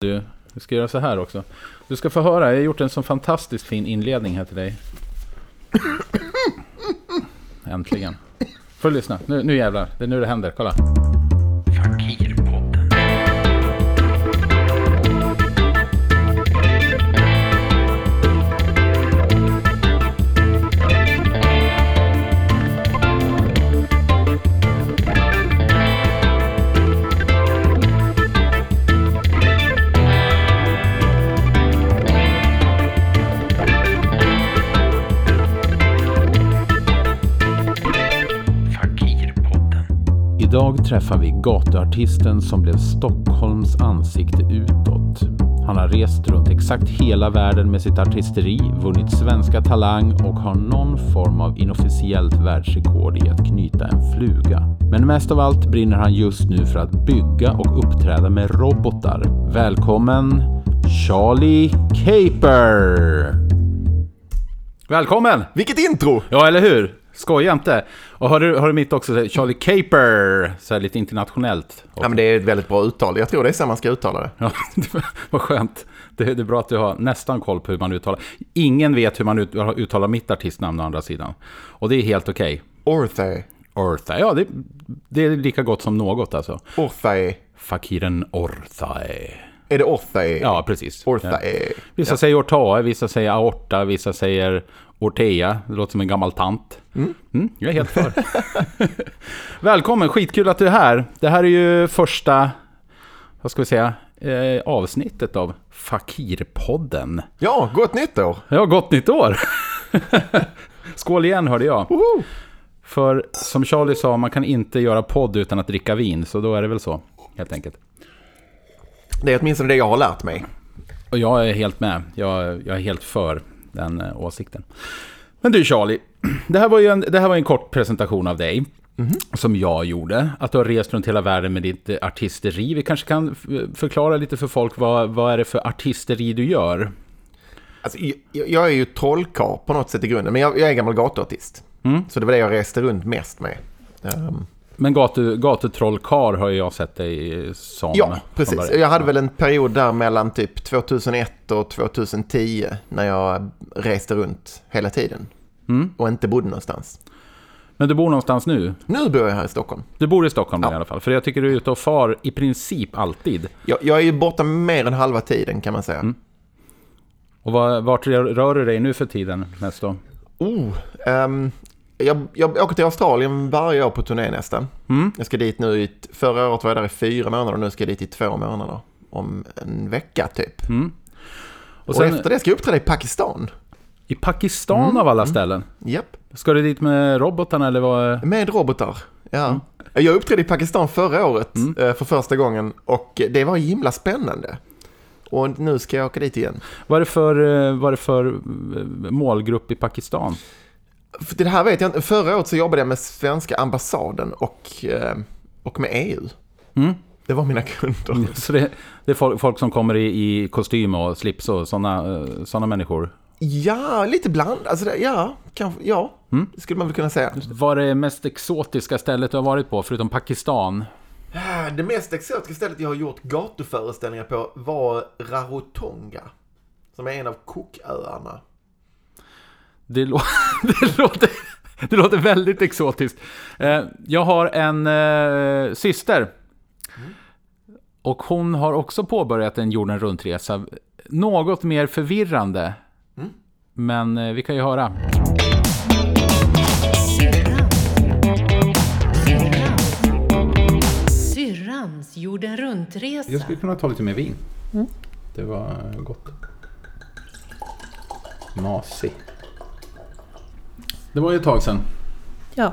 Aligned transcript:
Du, 0.00 0.22
vi 0.54 0.60
ska 0.60 0.74
göra 0.74 0.88
så 0.88 0.98
här 0.98 1.18
också. 1.18 1.44
Du 1.88 1.96
ska 1.96 2.10
få 2.10 2.20
höra, 2.20 2.50
jag 2.50 2.56
har 2.56 2.62
gjort 2.62 2.80
en 2.80 2.88
sån 2.88 3.02
fantastiskt 3.02 3.66
fin 3.66 3.86
inledning 3.86 4.36
här 4.36 4.44
till 4.44 4.56
dig. 4.56 4.76
Äntligen. 7.64 8.16
Får 8.78 8.90
du 8.90 8.96
lyssna, 8.96 9.18
nu, 9.26 9.42
nu 9.42 9.56
jävlar. 9.56 9.88
Det 9.98 10.04
är 10.04 10.08
nu 10.08 10.20
det 10.20 10.26
händer, 10.26 10.52
kolla. 10.56 10.72
Fakir. 11.76 12.27
Idag 40.68 40.86
träffar 40.86 41.18
vi 41.18 41.30
gatuartisten 41.30 42.42
som 42.42 42.62
blev 42.62 42.76
Stockholms 42.76 43.80
ansikte 43.80 44.42
utåt. 44.42 45.20
Han 45.66 45.76
har 45.76 45.88
rest 45.88 46.28
runt 46.28 46.48
exakt 46.48 46.88
hela 46.88 47.30
världen 47.30 47.70
med 47.70 47.82
sitt 47.82 47.98
artisteri, 47.98 48.58
vunnit 48.82 49.10
svenska 49.10 49.62
Talang 49.62 50.12
och 50.12 50.34
har 50.34 50.54
någon 50.54 51.12
form 51.12 51.40
av 51.40 51.58
inofficiellt 51.58 52.34
världsrekord 52.34 53.26
i 53.26 53.28
att 53.28 53.46
knyta 53.46 53.86
en 53.86 54.12
fluga. 54.12 54.76
Men 54.90 55.06
mest 55.06 55.30
av 55.30 55.40
allt 55.40 55.66
brinner 55.66 55.96
han 55.96 56.14
just 56.14 56.50
nu 56.50 56.66
för 56.66 56.78
att 56.78 57.06
bygga 57.06 57.52
och 57.52 57.78
uppträda 57.78 58.30
med 58.30 58.50
robotar. 58.50 59.22
Välkommen 59.52 60.42
Charlie 61.06 61.68
Caper! 62.04 63.34
Välkommen! 64.88 65.44
Vilket 65.54 65.78
intro! 65.78 66.22
Ja, 66.30 66.48
eller 66.48 66.60
hur? 66.60 66.97
Skoja 67.18 67.52
inte. 67.52 67.84
Och 68.10 68.28
har 68.28 68.40
du, 68.40 68.56
har 68.56 68.66
du 68.66 68.72
mitt 68.72 68.92
också, 68.92 69.28
Charlie 69.28 69.54
Caper, 69.54 70.52
så 70.60 70.74
här 70.74 70.80
lite 70.80 70.98
internationellt. 70.98 71.84
Ja, 71.94 72.08
men 72.08 72.16
det 72.16 72.22
är 72.22 72.36
ett 72.36 72.44
väldigt 72.44 72.68
bra 72.68 72.84
uttal. 72.84 73.18
Jag 73.18 73.28
tror 73.28 73.42
det 73.42 73.48
är 73.48 73.52
så 73.52 73.66
man 73.66 73.76
ska 73.76 73.90
uttala 73.90 74.20
det. 74.20 74.30
Ja, 74.38 74.52
vad 75.30 75.40
skönt. 75.40 75.86
Det, 76.16 76.24
det 76.24 76.42
är 76.42 76.44
bra 76.44 76.60
att 76.60 76.68
du 76.68 76.76
har 76.76 76.94
nästan 76.94 77.40
koll 77.40 77.60
på 77.60 77.72
hur 77.72 77.78
man 77.78 77.92
uttalar. 77.92 78.20
Ingen 78.54 78.94
vet 78.94 79.20
hur 79.20 79.24
man 79.24 79.38
ut, 79.38 79.54
uttalar 79.76 80.08
mitt 80.08 80.30
artistnamn 80.30 80.80
å 80.80 80.82
andra 80.82 81.02
sidan. 81.02 81.34
Och 81.50 81.88
det 81.88 81.96
är 81.96 82.02
helt 82.02 82.28
okej. 82.28 82.62
Orthe. 82.84 83.44
Ortha, 83.74 84.18
ja 84.18 84.34
det, 84.34 84.46
det 85.08 85.24
är 85.24 85.36
lika 85.36 85.62
gott 85.62 85.82
som 85.82 85.98
något 85.98 86.34
alltså. 86.34 86.60
Orthe. 86.76 87.34
Fakiren 87.56 88.24
Orthae. 88.32 89.47
Är 89.68 89.78
det 89.78 89.84
Orthe? 89.84 90.38
Ja, 90.38 90.62
precis. 90.66 91.06
Orthe. 91.06 91.28
Ja. 91.28 91.74
Vissa 91.94 92.16
säger 92.16 92.40
Ortae, 92.40 92.82
vissa 92.82 93.08
säger 93.08 93.30
aorta, 93.30 93.84
vissa 93.84 94.12
säger 94.12 94.64
Ortea. 94.98 95.58
Det 95.66 95.74
låter 95.74 95.90
som 95.92 96.00
en 96.00 96.08
gammal 96.08 96.32
tant. 96.32 96.78
Mm, 96.94 97.48
jag 97.58 97.68
är 97.68 97.72
helt 97.72 97.90
för. 97.90 98.12
Välkommen, 99.64 100.08
skitkul 100.08 100.48
att 100.48 100.58
du 100.58 100.66
är 100.66 100.70
här. 100.70 101.04
Det 101.20 101.28
här 101.28 101.44
är 101.44 101.48
ju 101.48 101.88
första, 101.88 102.50
vad 103.42 103.52
ska 103.52 103.62
vi 103.62 103.66
säga, 103.66 103.94
eh, 104.20 104.62
avsnittet 104.66 105.36
av 105.36 105.54
Fakirpodden. 105.70 107.22
Ja, 107.38 107.70
gott 107.74 107.94
nytt 107.94 108.18
år! 108.18 108.36
Ja, 108.48 108.64
gott 108.64 108.90
nytt 108.90 109.08
år! 109.08 109.38
Skål 110.94 111.24
igen 111.24 111.48
hörde 111.48 111.64
jag. 111.64 111.86
Woho! 111.88 112.22
För 112.82 113.26
som 113.32 113.64
Charlie 113.64 113.94
sa, 113.94 114.16
man 114.16 114.30
kan 114.30 114.44
inte 114.44 114.80
göra 114.80 115.02
podd 115.02 115.36
utan 115.36 115.58
att 115.58 115.66
dricka 115.66 115.94
vin, 115.94 116.26
så 116.26 116.40
då 116.40 116.54
är 116.54 116.62
det 116.62 116.68
väl 116.68 116.80
så, 116.80 117.00
helt 117.36 117.52
enkelt. 117.52 117.74
Det 119.22 119.32
är 119.34 119.38
åtminstone 119.40 119.68
det 119.68 119.76
jag 119.76 119.88
har 119.88 119.96
lärt 119.96 120.22
mig. 120.22 120.44
Och 121.10 121.18
jag 121.18 121.48
är 121.48 121.52
helt 121.52 121.80
med. 121.80 122.02
Jag, 122.14 122.62
jag 122.66 122.76
är 122.76 122.80
helt 122.80 123.04
för 123.04 123.42
den 123.72 124.00
eh, 124.00 124.16
åsikten. 124.20 124.62
Men 125.40 125.52
du 125.52 125.64
Charlie, 125.64 125.98
det 126.46 126.58
här 126.58 126.68
var 126.68 126.78
ju 126.78 126.86
en, 126.86 127.00
det 127.00 127.20
här 127.20 127.28
var 127.28 127.36
en 127.36 127.44
kort 127.44 127.70
presentation 127.70 128.26
av 128.26 128.36
dig. 128.36 128.64
Som 129.34 129.56
jag 129.56 129.84
gjorde. 129.84 130.30
Att 130.40 130.52
du 130.52 130.58
har 130.58 130.64
rest 130.64 130.94
runt 130.94 131.08
hela 131.08 131.20
världen 131.20 131.52
med 131.52 131.62
ditt 131.62 131.88
eh, 131.88 131.96
artisteri. 132.02 132.74
Vi 132.74 132.82
kanske 132.82 133.08
kan 133.08 133.32
f- 133.32 133.68
förklara 133.74 134.16
lite 134.16 134.36
för 134.36 134.46
folk 134.46 134.78
vad, 134.78 135.10
vad 135.10 135.32
är 135.32 135.38
det 135.38 135.44
för 135.44 135.66
artisteri 135.66 136.32
du 136.32 136.44
gör? 136.44 136.92
Alltså, 137.82 137.98
jag, 138.32 138.48
jag 138.48 138.64
är 138.66 138.72
ju 138.72 138.84
trollkarl 138.84 139.56
på 139.66 139.72
något 139.72 139.90
sätt 139.90 140.04
i 140.04 140.08
grunden, 140.08 140.32
men 140.32 140.42
jag, 140.42 140.58
jag 140.58 140.68
är 140.70 140.74
gammal 140.74 140.94
gatuartist. 140.94 141.64
Så 142.08 142.20
det 142.20 142.26
var 142.26 142.32
det 142.32 142.38
jag 142.38 142.50
reste 142.52 142.82
runt 142.82 143.04
mest 143.04 143.40
med. 143.40 143.56
Ehm, 144.02 144.46
Men 144.80 144.92
gatu, 144.92 145.36
gatutrollkar 145.36 146.32
har 146.32 146.50
jag 146.50 146.72
sett 146.72 146.96
dig 146.96 147.50
som. 147.54 147.92
ja, 147.94 148.20
precis. 148.34 148.70
Jag 148.78 148.88
hade 148.88 149.04
väl 149.04 149.16
en 149.16 149.28
period 149.28 149.70
där 149.70 149.92
mellan 149.92 150.30
typ 150.30 150.64
2001 150.64 151.50
och 151.50 151.70
2010 151.70 152.66
när 152.88 153.04
jag 153.06 153.50
reste 153.76 154.14
runt 154.14 154.62
hela 154.70 154.90
tiden. 154.90 155.26
Och 155.96 156.08
inte 156.08 156.28
bodde 156.28 156.46
någonstans. 156.48 157.00
Men 157.76 157.88
du 157.88 157.94
bor 157.94 158.10
någonstans 158.10 158.46
nu? 158.46 158.74
Nu 158.86 159.08
bor 159.08 159.28
jag 159.28 159.34
här 159.34 159.44
i 159.44 159.48
Stockholm. 159.48 159.82
Du 159.98 160.06
bor 160.06 160.26
i 160.26 160.30
Stockholm 160.30 160.62
Ja. 160.66 160.72
i 160.72 160.74
alla 160.74 160.84
fall. 160.84 161.00
För 161.00 161.10
jag 161.10 161.24
tycker 161.24 161.42
du 161.42 161.48
är 161.52 161.56
ute 161.56 161.70
och 161.70 161.78
far 161.78 162.16
i 162.22 162.30
princip 162.30 162.98
alltid. 162.98 163.48
Jag, 163.66 163.78
jag 163.82 163.98
är 163.98 164.02
ju 164.02 164.12
borta 164.12 164.44
mer 164.44 164.84
än 164.86 164.92
halva 164.92 165.20
tiden 165.20 165.60
kan 165.60 165.72
man 165.72 165.82
säga. 165.82 166.14
Och 167.42 167.52
var, 167.52 167.80
vart 167.80 168.06
rör 168.06 168.54
du 168.54 168.64
dig 168.64 168.80
nu 168.80 168.94
för 168.94 169.06
tiden 169.06 169.46
mest 169.60 169.80
då? 169.80 169.96
Oh, 170.38 170.76
ehm, 171.06 171.50
jag, 171.98 172.28
jag 172.34 172.56
åker 172.56 172.74
till 172.74 172.84
Australien 172.84 173.50
varje 173.50 173.84
år 173.84 173.90
på 173.90 174.02
turné 174.02 174.30
nästan. 174.30 174.66
Jag 175.16 175.26
ska 175.26 175.36
dit 175.36 175.58
nu, 175.58 175.82
i, 175.82 175.90
förra 176.12 176.48
året 176.48 176.64
var 176.64 176.70
jag 176.70 176.76
där 176.76 176.84
i 176.84 176.88
fyra 176.88 177.30
månader 177.30 177.52
och 177.52 177.60
nu 177.60 177.70
ska 177.70 177.84
jag 177.84 177.88
dit 177.88 178.02
i 178.02 178.06
två 178.06 178.36
månader. 178.36 178.78
Om 179.10 179.44
en 179.56 179.90
vecka 179.90 180.28
typ. 180.34 180.62
Och 180.70 181.88
Och, 181.88 181.94
sen 181.96 182.14
efter 182.14 182.30
det 182.30 182.38
ska 182.38 182.50
jag 182.50 182.54
uppträda 182.58 182.76
i 182.76 182.80
Pakistan. 182.80 183.50
i 184.06 184.14
Pakistan 184.14 184.96
av 184.96 185.08
alla 185.08 185.26
ställen. 185.26 185.64
Japp, 185.78 186.16
Ska 186.34 186.52
du 186.52 186.62
dit 186.62 186.80
med 186.80 187.20
robotarna 187.20 187.66
eller 187.66 187.80
vad? 187.80 188.24
med 188.24 188.48
robotar. 188.48 188.96
Ja. 189.30 189.60
Jag 189.94 190.14
uppträdde 190.14 190.42
i 190.42 190.44
Pakistan 190.44 190.88
förra 190.88 191.26
året 191.26 191.56
eh, 191.56 191.92
för 191.92 192.04
första 192.04 192.36
gången 192.36 192.72
och 192.84 193.22
det 193.30 193.44
var 193.44 193.56
himla 193.56 193.92
spännande. 193.92 194.58
Och 195.30 195.58
nu 195.58 195.78
ska 195.78 195.96
jag 195.96 196.06
åka 196.06 196.20
dit 196.20 196.36
igen. 196.36 196.60
Vad 196.86 196.96
är 196.96 197.00
det 197.00 197.06
för, 197.10 197.66
eh, 197.68 197.76
vad 197.76 197.88
är 197.88 197.90
det 197.90 197.96
för 197.96 198.26
eh, 198.26 199.10
målgrupp 199.10 199.70
i 199.70 199.74
Pakistan? 199.74 200.34
För 201.20 201.34
det 201.36 201.48
här 201.48 201.64
vet 201.64 201.80
jag 201.80 201.88
inte. 201.88 202.00
Förra 202.00 202.36
året 202.36 202.46
så 202.46 202.56
jobbade 202.56 202.80
jag 202.80 202.88
med 202.88 202.98
svenska 202.98 203.56
ambassaden 203.56 204.32
och, 204.32 204.84
eh, 204.84 205.16
och 205.62 205.80
med 205.80 205.90
EU. 205.92 206.28
Det 207.26 207.34
var 207.34 207.44
mina 207.44 207.62
kunder. 207.62 208.34
Så 208.34 208.52
det, 208.52 208.70
det 209.04 209.10
är 209.10 209.14
folk, 209.14 209.40
folk 209.40 209.58
som 209.58 209.70
kommer 209.70 209.96
i, 209.96 210.06
i 210.44 210.48
kostym 210.48 210.94
och 210.94 211.18
slips 211.18 211.48
och 211.48 211.68
sådana 211.68 212.26
såna 212.44 212.66
människor. 212.66 213.14
Ja, 213.38 214.04
lite 214.04 214.30
bland. 214.30 214.66
Alltså, 214.66 214.84
det- 214.84 214.96
ja, 214.96 215.36
kanske, 215.54 215.80
ja. 215.84 216.12
Det 216.54 216.60
skulle 216.60 216.78
man 216.78 216.86
väl 216.86 216.94
kunna 216.94 217.10
säga. 217.10 217.32
Vad 217.50 217.78
är 217.78 217.82
det 217.86 217.94
mest 217.94 218.24
exotiska 218.24 218.98
stället 218.98 219.30
du 219.30 219.36
har 219.36 219.44
varit 219.44 219.70
på, 219.70 219.82
förutom 219.82 220.08
Pakistan? 220.08 220.84
Det 221.76 221.82
mest 221.82 222.12
exotiska 222.12 222.54
stället 222.54 222.80
jag 222.80 222.88
har 222.88 222.94
gjort 222.94 223.22
gatuföreställningar 223.22 224.24
på 224.24 224.50
var 224.54 225.04
Rarotonga. 225.18 226.22
Som 226.96 227.06
är 227.06 227.10
en 227.12 227.26
av 227.26 227.34
Cooköarna. 227.44 228.40
Det, 229.88 230.04
lå- 230.04 230.20
det, 230.62 230.98
låter, 230.98 231.30
det 231.88 231.96
låter 231.96 232.16
väldigt 232.16 232.62
exotiskt. 232.62 233.18
Eh, 233.58 233.84
Jag 234.06 234.24
har 234.24 234.46
en 234.46 234.86
eh, 234.86 235.74
syster. 235.74 236.30
Och 238.02 238.22
hon 238.22 238.54
har 238.54 238.72
också 238.72 239.04
påbörjat 239.04 239.58
en 239.58 239.70
jorden 239.70 239.98
runt-resa. 239.98 240.66
Något 241.06 241.62
mer 241.62 241.86
förvirrande. 241.86 242.72
Men 243.72 244.18
eh, 244.18 244.32
vi 244.32 244.42
kan 244.42 244.54
ju 244.56 244.62
höra. 244.62 244.92
Syrran. 247.18 247.70
Syrran. 249.26 250.82
Syrrans 251.34 252.16
jorden 252.16 252.56
runt-resa. 252.56 253.32
Jag 253.32 253.40
skulle 253.40 253.58
kunna 253.58 253.74
ta 253.74 253.88
lite 253.88 254.02
mer 254.02 254.14
vin. 254.14 254.34
Det 255.34 255.42
var 255.44 255.74
gott. 255.98 256.26
Masig. 258.54 259.12
Det 261.18 261.22
var 261.22 261.30
ju 261.32 261.36
ett 261.36 261.44
tag 261.44 261.62
sedan. 261.62 261.80
Ja, 262.54 262.72